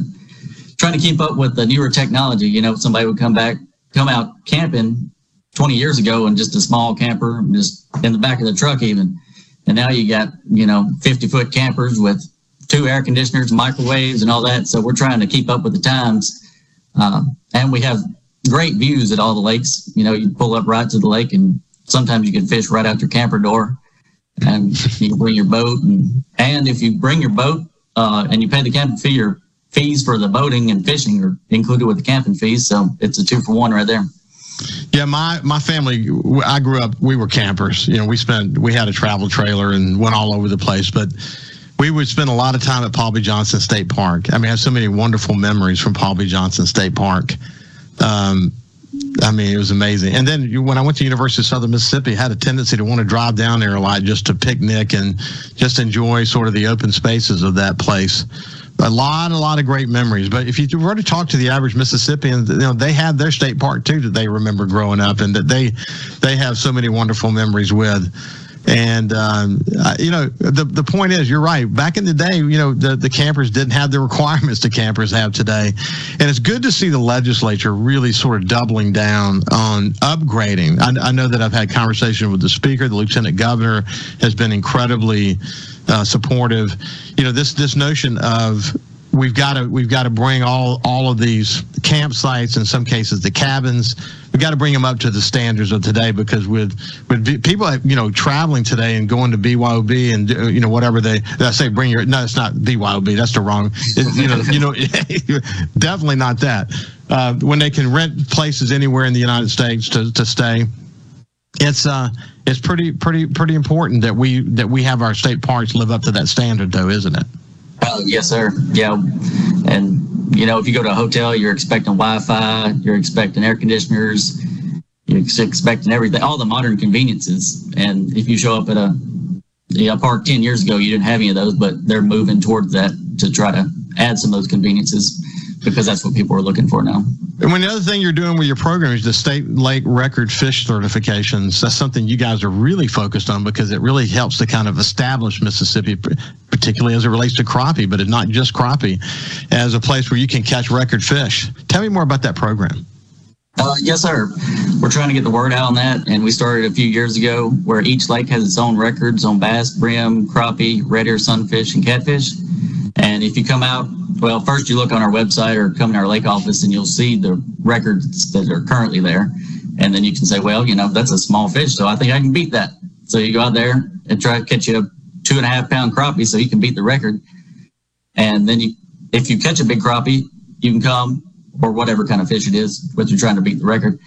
trying 0.78 0.92
to 0.92 0.98
keep 0.98 1.20
up 1.20 1.36
with 1.36 1.56
the 1.56 1.64
newer 1.64 1.88
technology. 1.88 2.48
You 2.48 2.60
know, 2.60 2.74
somebody 2.74 3.06
would 3.06 3.18
come 3.18 3.32
back, 3.32 3.56
come 3.94 4.08
out 4.08 4.32
camping 4.44 5.10
20 5.54 5.74
years 5.74 5.98
ago 5.98 6.26
in 6.26 6.36
just 6.36 6.54
a 6.56 6.60
small 6.60 6.94
camper, 6.94 7.42
just 7.52 7.86
in 8.02 8.12
the 8.12 8.18
back 8.18 8.40
of 8.40 8.46
the 8.46 8.52
truck, 8.52 8.82
even 8.82 9.18
and 9.66 9.76
now 9.76 9.90
you 9.90 10.08
got, 10.08 10.28
you 10.50 10.66
know, 10.66 10.90
50 11.02 11.28
foot 11.28 11.52
campers 11.52 12.00
with 12.00 12.22
two 12.68 12.88
air 12.88 13.02
conditioners, 13.02 13.52
microwaves, 13.52 14.22
and 14.22 14.30
all 14.30 14.42
that. 14.42 14.66
So 14.66 14.80
we're 14.80 14.94
trying 14.94 15.20
to 15.20 15.26
keep 15.26 15.48
up 15.48 15.62
with 15.62 15.74
the 15.74 15.80
times. 15.80 16.40
Um, 16.94 17.36
and 17.54 17.70
we 17.70 17.80
have 17.82 17.98
great 18.48 18.74
views 18.74 19.12
at 19.12 19.18
all 19.18 19.34
the 19.34 19.40
lakes. 19.40 19.90
You 19.94 20.04
know, 20.04 20.12
you 20.12 20.30
pull 20.30 20.54
up 20.54 20.66
right 20.66 20.88
to 20.88 20.98
the 20.98 21.08
lake, 21.08 21.32
and 21.32 21.60
sometimes 21.84 22.26
you 22.26 22.32
can 22.32 22.46
fish 22.46 22.70
right 22.70 22.86
out 22.86 23.00
your 23.00 23.10
camper 23.10 23.38
door. 23.38 23.76
And 24.46 24.72
you 25.00 25.10
can 25.10 25.18
bring 25.18 25.34
your 25.34 25.44
boat. 25.44 25.82
And, 25.82 26.24
and 26.38 26.66
if 26.66 26.82
you 26.82 26.98
bring 26.98 27.20
your 27.20 27.30
boat 27.30 27.62
uh, 27.96 28.26
and 28.30 28.42
you 28.42 28.48
pay 28.48 28.62
the 28.62 28.70
camping 28.70 28.96
fee, 28.96 29.10
your 29.10 29.38
fees 29.70 30.04
for 30.04 30.18
the 30.18 30.28
boating 30.28 30.70
and 30.70 30.84
fishing 30.84 31.22
are 31.22 31.36
included 31.50 31.86
with 31.86 31.98
the 31.98 32.02
camping 32.02 32.34
fees. 32.34 32.66
So 32.66 32.90
it's 33.00 33.18
a 33.18 33.24
two 33.24 33.40
for 33.40 33.54
one 33.54 33.72
right 33.72 33.86
there. 33.86 34.04
Yeah, 34.92 35.06
my 35.06 35.40
my 35.42 35.58
family. 35.58 36.08
I 36.44 36.60
grew 36.60 36.80
up. 36.80 36.94
We 37.00 37.16
were 37.16 37.26
campers. 37.26 37.88
You 37.88 37.96
know, 37.96 38.06
we 38.06 38.16
spent 38.16 38.58
we 38.58 38.72
had 38.72 38.88
a 38.88 38.92
travel 38.92 39.28
trailer 39.28 39.72
and 39.72 39.98
went 39.98 40.14
all 40.14 40.34
over 40.34 40.48
the 40.48 40.58
place, 40.58 40.90
but. 40.90 41.08
We 41.78 41.90
would 41.90 42.06
spend 42.06 42.30
a 42.30 42.32
lot 42.32 42.54
of 42.54 42.62
time 42.62 42.84
at 42.84 42.92
Paul 42.92 43.10
B. 43.10 43.20
Johnson 43.20 43.58
State 43.58 43.88
Park. 43.88 44.32
I 44.32 44.38
mean, 44.38 44.44
I 44.44 44.50
have 44.50 44.60
so 44.60 44.70
many 44.70 44.86
wonderful 44.86 45.34
memories 45.34 45.80
from 45.80 45.94
Paul 45.94 46.14
B. 46.14 46.28
Johnson 46.28 46.64
State 46.64 46.94
Park. 46.94 47.34
Um, 47.98 48.52
I 49.22 49.32
mean, 49.32 49.52
it 49.52 49.56
was 49.56 49.72
amazing. 49.72 50.14
And 50.14 50.28
then 50.28 50.64
when 50.64 50.78
I 50.78 50.82
went 50.82 50.98
to 50.98 51.04
University 51.04 51.42
of 51.42 51.46
Southern 51.46 51.70
Mississippi, 51.70 52.12
I 52.12 52.16
had 52.16 52.30
a 52.30 52.36
tendency 52.36 52.76
to 52.76 52.84
want 52.84 52.98
to 53.00 53.04
drive 53.04 53.34
down 53.34 53.58
there 53.58 53.74
a 53.74 53.80
lot 53.80 54.02
just 54.02 54.26
to 54.26 54.34
picnic 54.34 54.92
and 54.92 55.18
just 55.56 55.80
enjoy 55.80 56.22
sort 56.22 56.46
of 56.46 56.54
the 56.54 56.68
open 56.68 56.92
spaces 56.92 57.42
of 57.42 57.56
that 57.56 57.78
place 57.78 58.26
a 58.78 58.90
lot, 58.90 59.30
a 59.30 59.38
lot 59.38 59.58
of 59.58 59.66
great 59.66 59.88
memories. 59.88 60.28
But 60.28 60.48
if 60.48 60.58
you 60.58 60.78
were 60.78 60.94
to 60.94 61.02
talk 61.02 61.28
to 61.30 61.36
the 61.36 61.48
average 61.48 61.74
Mississippian, 61.74 62.46
you 62.46 62.58
know 62.58 62.72
they 62.72 62.92
have 62.92 63.18
their 63.18 63.30
state 63.30 63.58
park 63.58 63.84
too 63.84 64.00
that 64.00 64.10
they 64.10 64.28
remember 64.28 64.66
growing 64.66 65.00
up, 65.00 65.20
and 65.20 65.34
that 65.36 65.48
they 65.48 65.70
they 66.20 66.36
have 66.36 66.56
so 66.56 66.72
many 66.72 66.88
wonderful 66.88 67.30
memories 67.30 67.72
with. 67.72 68.12
And 68.66 69.12
um, 69.12 69.60
you 69.98 70.10
know 70.10 70.26
the 70.26 70.64
the 70.64 70.84
point 70.84 71.12
is, 71.12 71.28
you're 71.28 71.40
right. 71.40 71.72
Back 71.72 71.96
in 71.96 72.04
the 72.04 72.14
day, 72.14 72.36
you 72.36 72.58
know 72.58 72.72
the 72.72 72.94
the 72.94 73.10
campers 73.10 73.50
didn't 73.50 73.72
have 73.72 73.90
the 73.90 74.00
requirements 74.08 74.60
the 74.60 74.70
campers 74.70 75.10
have 75.10 75.32
today, 75.32 75.72
and 76.20 76.22
it's 76.22 76.38
good 76.38 76.62
to 76.62 76.70
see 76.70 76.88
the 76.88 76.98
legislature 76.98 77.74
really 77.74 78.12
sort 78.12 78.42
of 78.42 78.48
doubling 78.48 78.92
down 78.92 79.42
on 79.50 79.90
upgrading. 79.94 80.78
I, 80.80 81.08
I 81.08 81.12
know 81.12 81.28
that 81.28 81.42
I've 81.42 81.52
had 81.52 81.70
conversation 81.70 82.30
with 82.30 82.40
the 82.40 82.48
speaker, 82.48 82.88
the 82.88 82.94
lieutenant 82.94 83.36
governor 83.36 83.82
has 84.20 84.34
been 84.34 84.52
incredibly 84.52 85.38
uh, 85.88 86.04
supportive. 86.04 86.70
You 87.16 87.24
know, 87.24 87.32
this 87.32 87.54
this 87.54 87.76
notion 87.76 88.18
of 88.18 88.74
we've 89.12 89.34
got 89.34 89.54
to 89.54 89.68
we've 89.68 89.88
got 89.88 90.04
to 90.04 90.10
bring 90.10 90.42
all 90.42 90.80
all 90.84 91.10
of 91.10 91.18
these 91.18 91.62
campsites 91.82 92.56
in 92.56 92.64
some 92.64 92.84
cases 92.84 93.20
the 93.20 93.30
cabins 93.30 93.94
we've 94.32 94.40
got 94.40 94.50
to 94.50 94.56
bring 94.56 94.72
them 94.72 94.84
up 94.84 94.98
to 94.98 95.10
the 95.10 95.20
standards 95.20 95.70
of 95.72 95.82
today 95.82 96.10
because 96.10 96.46
with 96.46 96.78
with 97.08 97.42
people 97.44 97.74
you 97.78 97.94
know 97.94 98.10
traveling 98.10 98.64
today 98.64 98.96
and 98.96 99.08
going 99.08 99.30
to 99.30 99.38
BYOB 99.38 100.14
and 100.14 100.30
uh, 100.30 100.42
you 100.44 100.60
know 100.60 100.68
whatever 100.68 101.00
they 101.00 101.20
I 101.40 101.50
say 101.50 101.68
bring 101.68 101.90
your 101.90 102.04
no 102.06 102.22
it's 102.22 102.36
not 102.36 102.54
BYOB 102.54 103.16
that's 103.16 103.32
the 103.32 103.40
wrong 103.40 103.70
it, 103.74 104.16
you 104.16 104.28
know 104.60 104.72
you 104.72 105.34
know 105.34 105.40
definitely 105.78 106.16
not 106.16 106.40
that 106.40 106.72
uh, 107.10 107.34
when 107.34 107.58
they 107.58 107.70
can 107.70 107.92
rent 107.92 108.30
places 108.30 108.72
anywhere 108.72 109.04
in 109.04 109.12
the 109.12 109.20
United 109.20 109.50
States 109.50 109.88
to 109.90 110.12
to 110.12 110.24
stay 110.24 110.64
it's 111.60 111.86
uh 111.86 112.08
it's 112.46 112.60
pretty 112.60 112.92
pretty 112.92 113.26
pretty 113.26 113.54
important 113.54 114.02
that 114.02 114.14
we 114.14 114.40
that 114.40 114.68
we 114.68 114.82
have 114.82 115.02
our 115.02 115.14
state 115.14 115.42
parks 115.42 115.74
live 115.74 115.90
up 115.90 116.02
to 116.02 116.10
that 116.12 116.28
standard 116.28 116.72
though 116.72 116.88
isn't 116.88 117.16
it? 117.16 117.26
Uh, 117.82 118.00
yes 118.04 118.28
sir. 118.28 118.52
Yeah. 118.72 118.94
And 119.66 120.36
you 120.36 120.46
know 120.46 120.58
if 120.58 120.66
you 120.66 120.74
go 120.74 120.82
to 120.82 120.90
a 120.90 120.94
hotel 120.94 121.34
you're 121.36 121.52
expecting 121.52 121.96
wi-fi 121.96 122.70
you're 122.80 122.96
expecting 122.96 123.44
air 123.44 123.56
conditioners 123.56 124.42
you're 125.06 125.18
expecting 125.18 125.92
everything 125.92 126.22
all 126.22 126.38
the 126.38 126.44
modern 126.44 126.76
conveniences. 126.76 127.72
And 127.76 128.16
if 128.16 128.28
you 128.28 128.38
show 128.38 128.56
up 128.56 128.68
at 128.68 128.76
a, 128.76 128.96
a 129.78 129.98
park 129.98 130.24
10 130.24 130.42
years 130.42 130.64
ago 130.64 130.78
you 130.78 130.90
didn't 130.90 131.04
have 131.04 131.20
any 131.20 131.28
of 131.28 131.34
those 131.34 131.54
but 131.54 131.86
they're 131.86 132.02
moving 132.02 132.40
towards 132.40 132.72
that 132.72 132.92
to 133.18 133.30
try 133.30 133.50
to 133.52 133.70
add 133.98 134.18
some 134.18 134.32
of 134.32 134.38
those 134.38 134.48
conveniences 134.48 135.21
because 135.64 135.86
that's 135.86 136.04
what 136.04 136.14
people 136.14 136.36
are 136.36 136.42
looking 136.42 136.68
for 136.68 136.82
now. 136.82 137.04
And 137.40 137.50
when 137.50 137.60
the 137.60 137.66
other 137.66 137.80
thing 137.80 138.00
you're 138.00 138.12
doing 138.12 138.38
with 138.38 138.46
your 138.46 138.56
program 138.56 138.92
is 138.92 139.04
the 139.04 139.12
state 139.12 139.48
lake 139.48 139.82
record 139.86 140.30
fish 140.30 140.66
certifications, 140.66 141.60
that's 141.60 141.74
something 141.74 142.06
you 142.06 142.16
guys 142.16 142.44
are 142.44 142.50
really 142.50 142.86
focused 142.86 143.30
on 143.30 143.42
because 143.42 143.72
it 143.72 143.80
really 143.80 144.06
helps 144.06 144.38
to 144.38 144.46
kind 144.46 144.68
of 144.68 144.78
establish 144.78 145.42
Mississippi, 145.42 145.96
particularly 146.50 146.94
as 146.94 147.04
it 147.04 147.08
relates 147.08 147.34
to 147.36 147.44
crappie, 147.44 147.88
but 147.88 148.00
it's 148.00 148.10
not 148.10 148.28
just 148.28 148.52
crappie, 148.52 149.02
as 149.52 149.74
a 149.74 149.80
place 149.80 150.10
where 150.10 150.20
you 150.20 150.28
can 150.28 150.42
catch 150.42 150.70
record 150.70 151.02
fish. 151.02 151.48
Tell 151.68 151.82
me 151.82 151.88
more 151.88 152.04
about 152.04 152.22
that 152.22 152.36
program. 152.36 152.86
Uh, 153.58 153.74
yes, 153.82 154.02
sir. 154.02 154.30
We're 154.80 154.90
trying 154.90 155.08
to 155.08 155.14
get 155.14 155.24
the 155.24 155.30
word 155.30 155.52
out 155.52 155.66
on 155.68 155.74
that, 155.74 156.08
and 156.08 156.24
we 156.24 156.30
started 156.30 156.70
a 156.70 156.74
few 156.74 156.86
years 156.86 157.16
ago 157.16 157.50
where 157.64 157.82
each 157.82 158.08
lake 158.08 158.28
has 158.28 158.44
its 158.44 158.56
own 158.56 158.76
records 158.76 159.24
on 159.24 159.38
bass, 159.38 159.70
brim, 159.70 160.26
crappie, 160.26 160.82
red 160.86 161.06
ear 161.06 161.18
sunfish, 161.18 161.74
and 161.74 161.84
catfish. 161.84 162.30
And 162.96 163.22
if 163.22 163.36
you 163.36 163.44
come 163.44 163.62
out 163.62 163.88
well, 164.22 164.40
first 164.40 164.68
you 164.68 164.76
look 164.76 164.92
on 164.92 165.02
our 165.02 165.10
website 165.10 165.56
or 165.56 165.70
come 165.70 165.92
to 165.92 165.98
our 165.98 166.06
lake 166.06 166.26
office 166.26 166.62
and 166.62 166.72
you'll 166.72 166.86
see 166.86 167.16
the 167.16 167.42
records 167.62 168.30
that 168.32 168.48
are 168.50 168.62
currently 168.62 169.00
there. 169.00 169.30
And 169.78 169.94
then 169.94 170.04
you 170.04 170.12
can 170.12 170.26
say, 170.26 170.38
well, 170.38 170.66
you 170.66 170.76
know, 170.76 170.88
that's 170.88 171.10
a 171.10 171.18
small 171.18 171.48
fish, 171.48 171.74
so 171.74 171.88
I 171.88 171.96
think 171.96 172.12
I 172.12 172.20
can 172.20 172.32
beat 172.32 172.52
that. 172.52 172.70
So 173.04 173.18
you 173.18 173.32
go 173.32 173.40
out 173.40 173.54
there 173.54 173.90
and 174.08 174.20
try 174.20 174.38
to 174.38 174.44
catch 174.44 174.68
a 174.68 174.82
two 175.24 175.36
and 175.36 175.44
a 175.44 175.48
half 175.48 175.70
pound 175.70 175.96
crappie 175.96 176.26
so 176.26 176.36
you 176.36 176.48
can 176.48 176.60
beat 176.60 176.74
the 176.74 176.82
record. 176.82 177.20
And 178.14 178.48
then 178.48 178.60
you, 178.60 178.74
if 179.12 179.28
you 179.30 179.38
catch 179.38 179.60
a 179.60 179.64
big 179.64 179.80
crappie, 179.80 180.22
you 180.60 180.70
can 180.70 180.80
come, 180.80 181.22
or 181.62 181.72
whatever 181.72 182.06
kind 182.06 182.20
of 182.20 182.28
fish 182.28 182.46
it 182.46 182.54
is, 182.54 182.92
what 182.94 183.08
you're 183.08 183.18
trying 183.18 183.36
to 183.36 183.42
beat 183.42 183.58
the 183.58 183.64
record. 183.64 183.98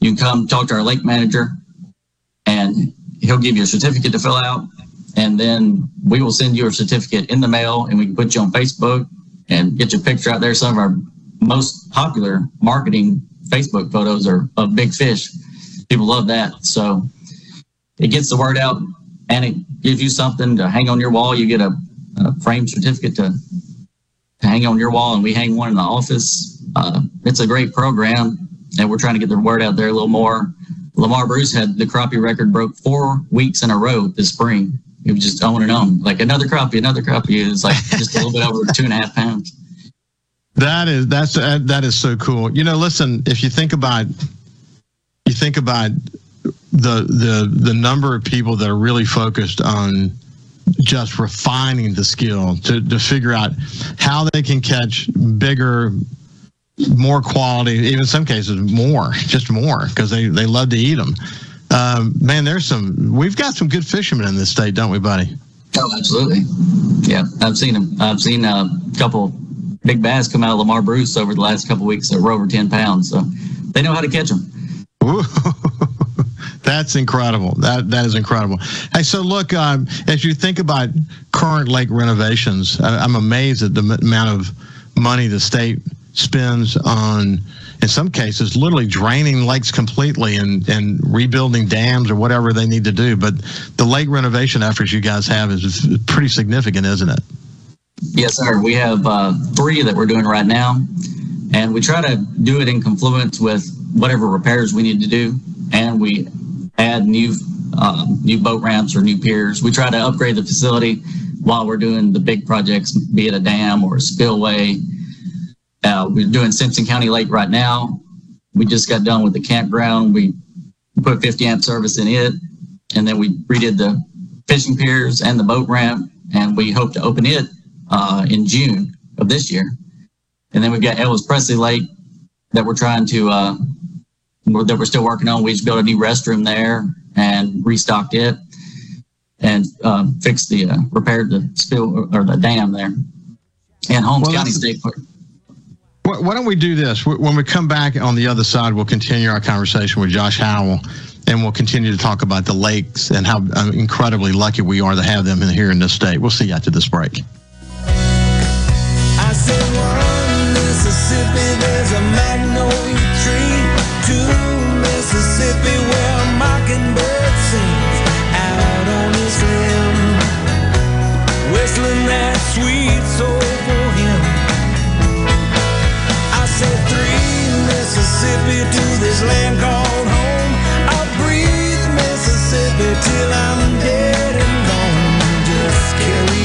You 0.00 0.14
can 0.14 0.16
come 0.16 0.48
talk 0.48 0.68
to 0.68 0.74
our 0.74 0.82
lake 0.82 1.04
manager, 1.04 1.50
and 2.46 2.92
he'll 3.20 3.38
give 3.38 3.56
you 3.56 3.62
a 3.62 3.66
certificate 3.66 4.12
to 4.12 4.18
fill 4.18 4.36
out. 4.36 4.66
And 5.16 5.38
then 5.38 5.88
we 6.04 6.22
will 6.22 6.32
send 6.32 6.56
you 6.56 6.66
a 6.66 6.72
certificate 6.72 7.30
in 7.30 7.40
the 7.40 7.48
mail, 7.48 7.86
and 7.86 7.98
we 7.98 8.06
can 8.06 8.16
put 8.16 8.34
you 8.34 8.40
on 8.40 8.50
Facebook 8.50 9.08
and 9.48 9.78
get 9.78 9.92
your 9.92 10.00
picture 10.00 10.30
out 10.30 10.40
there. 10.40 10.54
Some 10.54 10.72
of 10.72 10.78
our 10.78 10.96
most 11.40 11.90
popular 11.92 12.42
marketing 12.60 13.22
Facebook 13.48 13.92
photos 13.92 14.26
are 14.26 14.48
of 14.56 14.74
big 14.74 14.92
fish. 14.92 15.30
People 15.88 16.06
love 16.06 16.26
that. 16.28 16.64
So 16.64 17.08
it 17.98 18.08
gets 18.08 18.30
the 18.30 18.36
word 18.36 18.58
out 18.58 18.80
and 19.28 19.44
it 19.44 19.80
gives 19.80 20.02
you 20.02 20.08
something 20.08 20.56
to 20.56 20.68
hang 20.68 20.88
on 20.88 20.98
your 20.98 21.10
wall. 21.10 21.34
You 21.34 21.46
get 21.46 21.60
a, 21.60 21.70
a 22.18 22.40
frame 22.40 22.66
certificate 22.66 23.16
to, 23.16 23.32
to 24.40 24.46
hang 24.46 24.66
on 24.66 24.78
your 24.78 24.90
wall, 24.90 25.14
and 25.14 25.22
we 25.22 25.32
hang 25.34 25.56
one 25.56 25.68
in 25.68 25.74
the 25.74 25.82
office. 25.82 26.62
Uh, 26.76 27.02
it's 27.24 27.40
a 27.40 27.46
great 27.46 27.72
program, 27.72 28.48
and 28.78 28.90
we're 28.90 28.98
trying 28.98 29.14
to 29.14 29.20
get 29.20 29.28
the 29.28 29.38
word 29.38 29.62
out 29.62 29.76
there 29.76 29.88
a 29.88 29.92
little 29.92 30.08
more. 30.08 30.52
Lamar 30.96 31.26
Bruce 31.26 31.52
had 31.52 31.76
the 31.76 31.84
crappie 31.84 32.22
record 32.22 32.52
broke 32.52 32.76
four 32.76 33.20
weeks 33.30 33.62
in 33.62 33.70
a 33.70 33.76
row 33.76 34.08
this 34.08 34.30
spring. 34.30 34.78
He 35.04 35.12
was 35.12 35.22
just 35.22 35.42
on 35.44 35.62
and 35.62 35.70
on, 35.70 36.02
like 36.02 36.20
another 36.20 36.46
crappie, 36.46 36.78
another 36.78 37.02
crappie. 37.02 37.46
It's 37.46 37.62
like 37.62 37.76
just 37.84 38.14
a 38.16 38.18
little 38.18 38.32
bit 38.32 38.46
over 38.46 38.72
two 38.72 38.84
and 38.84 38.92
a 38.92 38.96
half 38.96 39.14
pounds. 39.14 39.54
That 40.56 40.88
is 40.88 41.08
that's 41.08 41.34
that 41.34 41.82
is 41.82 41.94
so 41.94 42.16
cool. 42.16 42.50
You 42.56 42.64
know, 42.64 42.76
listen, 42.76 43.22
if 43.26 43.42
you 43.42 43.50
think 43.50 43.72
about 43.72 44.06
you 45.26 45.34
think 45.34 45.56
about 45.56 45.90
the 46.72 47.02
the 47.02 47.50
the 47.50 47.74
number 47.74 48.14
of 48.14 48.24
people 48.24 48.56
that 48.56 48.68
are 48.68 48.76
really 48.76 49.04
focused 49.04 49.60
on 49.60 50.12
just 50.80 51.18
refining 51.18 51.94
the 51.94 52.04
skill 52.04 52.56
to, 52.56 52.80
to 52.80 52.98
figure 52.98 53.32
out 53.32 53.50
how 53.98 54.28
they 54.32 54.42
can 54.42 54.60
catch 54.60 55.08
bigger 55.38 55.92
more 56.96 57.20
quality 57.20 57.72
even 57.72 58.00
in 58.00 58.06
some 58.06 58.24
cases 58.24 58.56
more 58.72 59.12
just 59.12 59.50
more 59.50 59.86
because 59.88 60.10
they 60.10 60.28
they 60.28 60.46
love 60.46 60.70
to 60.70 60.76
eat 60.76 60.94
them 60.94 61.14
um, 61.70 62.14
man 62.20 62.44
there's 62.44 62.64
some 62.64 63.14
we've 63.14 63.36
got 63.36 63.54
some 63.54 63.68
good 63.68 63.86
fishermen 63.86 64.26
in 64.26 64.36
this 64.36 64.50
state 64.50 64.74
don't 64.74 64.90
we 64.90 64.98
buddy 64.98 65.36
oh 65.78 65.90
absolutely 65.96 66.40
yeah 67.02 67.24
i've 67.42 67.56
seen 67.56 67.74
them 67.74 67.96
i've 68.00 68.20
seen 68.20 68.44
a 68.44 68.68
couple 68.98 69.32
big 69.84 70.02
bass 70.02 70.28
come 70.28 70.42
out 70.42 70.52
of 70.52 70.58
lamar 70.58 70.82
bruce 70.82 71.16
over 71.16 71.34
the 71.34 71.40
last 71.40 71.68
couple 71.68 71.84
weeks 71.84 72.08
that 72.08 72.20
were 72.20 72.32
over 72.32 72.46
10 72.46 72.70
pounds 72.70 73.10
so 73.10 73.20
they 73.72 73.82
know 73.82 73.92
how 73.92 74.00
to 74.00 74.08
catch 74.08 74.28
them 74.28 74.50
That's 76.64 76.96
incredible. 76.96 77.54
That 77.58 77.90
that 77.90 78.06
is 78.06 78.14
incredible. 78.14 78.56
Hey, 78.92 79.02
so 79.02 79.20
look, 79.20 79.52
um, 79.52 79.86
as 80.08 80.24
you 80.24 80.34
think 80.34 80.58
about 80.58 80.88
current 81.32 81.68
lake 81.68 81.88
renovations, 81.90 82.80
I, 82.80 83.04
am 83.04 83.16
amazed 83.16 83.62
at 83.62 83.74
the 83.74 83.98
amount 84.02 84.40
of 84.40 84.50
money 84.96 85.28
the 85.28 85.40
state 85.40 85.80
spends 86.14 86.76
on, 86.78 87.40
in 87.84 87.88
some 87.88 88.10
cases, 88.10 88.56
literally 88.56 88.86
draining 88.86 89.42
lakes 89.42 89.70
completely 89.70 90.36
and 90.36 90.66
and 90.70 90.98
rebuilding 91.04 91.68
dams 91.68 92.10
or 92.10 92.14
whatever 92.14 92.50
they 92.54 92.66
need 92.66 92.82
to 92.84 92.92
do. 92.92 93.14
But 93.14 93.34
the 93.76 93.84
lake 93.84 94.08
renovation 94.08 94.62
efforts 94.62 94.90
you 94.90 95.02
guys 95.02 95.26
have 95.26 95.50
is 95.50 95.86
pretty 96.06 96.28
significant, 96.28 96.86
isn't 96.86 97.10
it? 97.10 97.20
Yes, 98.00 98.36
sir. 98.36 98.60
We 98.62 98.72
have 98.74 99.06
uh, 99.06 99.34
three 99.54 99.82
that 99.82 99.94
we're 99.94 100.06
doing 100.06 100.24
right 100.24 100.46
now, 100.46 100.76
and 101.52 101.74
we 101.74 101.82
try 101.82 102.00
to 102.00 102.16
do 102.42 102.62
it 102.62 102.68
in 102.70 102.80
confluence 102.82 103.38
with 103.38 103.68
whatever 103.92 104.28
repairs 104.28 104.72
we 104.72 104.82
need 104.82 105.02
to 105.02 105.06
do, 105.06 105.38
and 105.74 106.00
we 106.00 106.26
add 106.78 107.04
new 107.04 107.34
um, 107.78 108.18
new 108.22 108.38
boat 108.38 108.62
ramps 108.62 108.96
or 108.96 109.02
new 109.02 109.18
piers. 109.18 109.62
We 109.62 109.70
try 109.70 109.90
to 109.90 109.98
upgrade 109.98 110.36
the 110.36 110.42
facility 110.42 111.02
while 111.42 111.66
we're 111.66 111.76
doing 111.76 112.14
the 112.14 112.20
big 112.20 112.46
projects, 112.46 112.92
be 112.92 113.28
it 113.28 113.34
a 113.34 113.40
dam 113.40 113.84
or 113.84 113.96
a 113.96 114.00
spillway. 114.00 114.76
Uh, 115.84 116.08
we're 116.10 116.26
doing 116.26 116.50
Simpson 116.50 116.86
County 116.86 117.10
Lake 117.10 117.30
right 117.30 117.50
now. 117.50 118.00
We 118.54 118.64
just 118.64 118.88
got 118.88 119.04
done 119.04 119.22
with 119.22 119.34
the 119.34 119.40
campground. 119.40 120.14
We 120.14 120.32
put 121.02 121.20
50 121.20 121.46
amp 121.46 121.62
service 121.62 121.98
in 121.98 122.08
it, 122.08 122.32
and 122.96 123.06
then 123.06 123.18
we 123.18 123.38
redid 123.44 123.76
the 123.76 124.02
fishing 124.48 124.76
piers 124.76 125.20
and 125.20 125.38
the 125.38 125.44
boat 125.44 125.68
ramp, 125.68 126.10
and 126.34 126.56
we 126.56 126.72
hope 126.72 126.92
to 126.94 127.02
open 127.02 127.26
it 127.26 127.44
uh, 127.90 128.26
in 128.30 128.46
June 128.46 128.96
of 129.18 129.28
this 129.28 129.52
year. 129.52 129.72
And 130.52 130.62
then 130.62 130.72
we've 130.72 130.82
got 130.82 130.96
Elvis 130.96 131.26
Presley 131.26 131.56
Lake 131.56 131.82
that 132.52 132.64
we're 132.64 132.76
trying 132.76 133.06
to 133.06 133.28
uh, 133.28 133.56
that 134.46 134.76
we're 134.78 134.84
still 134.84 135.04
working 135.04 135.28
on. 135.28 135.42
We 135.42 135.52
just 135.52 135.64
built 135.64 135.78
a 135.78 135.82
new 135.82 135.98
restroom 135.98 136.44
there 136.44 136.84
and 137.16 137.64
restocked 137.66 138.14
it 138.14 138.36
and 139.40 139.66
um, 139.82 140.18
fixed 140.20 140.48
the 140.48 140.70
uh, 140.70 140.76
repaired 140.92 141.30
the 141.30 141.50
spill 141.54 142.08
or 142.14 142.24
the 142.24 142.36
dam 142.36 142.72
there. 142.72 142.92
And 143.90 144.04
Holmes 144.04 144.28
well, 144.28 144.36
County 144.36 144.50
State 144.50 144.80
Park. 144.80 144.96
Why 146.04 146.34
don't 146.34 146.44
we 146.44 146.54
do 146.54 146.74
this? 146.74 147.06
When 147.06 147.34
we 147.34 147.42
come 147.42 147.66
back 147.66 147.96
on 147.96 148.14
the 148.14 148.26
other 148.26 148.44
side, 148.44 148.74
we'll 148.74 148.84
continue 148.84 149.30
our 149.30 149.40
conversation 149.40 150.02
with 150.02 150.10
Josh 150.10 150.38
Howell 150.38 150.80
and 151.26 151.42
we'll 151.42 151.52
continue 151.52 151.90
to 151.92 151.96
talk 151.96 152.20
about 152.20 152.44
the 152.44 152.52
lakes 152.52 153.10
and 153.10 153.26
how 153.26 153.42
uh, 153.56 153.70
incredibly 153.72 154.32
lucky 154.32 154.60
we 154.60 154.82
are 154.82 154.94
to 154.94 155.02
have 155.02 155.24
them 155.24 155.40
here 155.40 155.70
in 155.70 155.78
this 155.78 155.94
state. 155.94 156.18
We'll 156.18 156.30
see 156.30 156.48
you 156.48 156.52
after 156.54 156.70
this 156.70 156.86
break. 156.86 157.22
This 179.14 179.22
land 179.28 179.60
called 179.60 180.08
home. 180.08 180.52
I'll 180.92 181.10
breathe 181.22 181.86
Mississippi 181.94 182.90
till 183.06 183.32
I'm 183.32 183.78
dead 183.80 184.34
and 184.42 184.56
gone. 184.68 185.44
Just 185.46 185.96
carry 186.02 186.44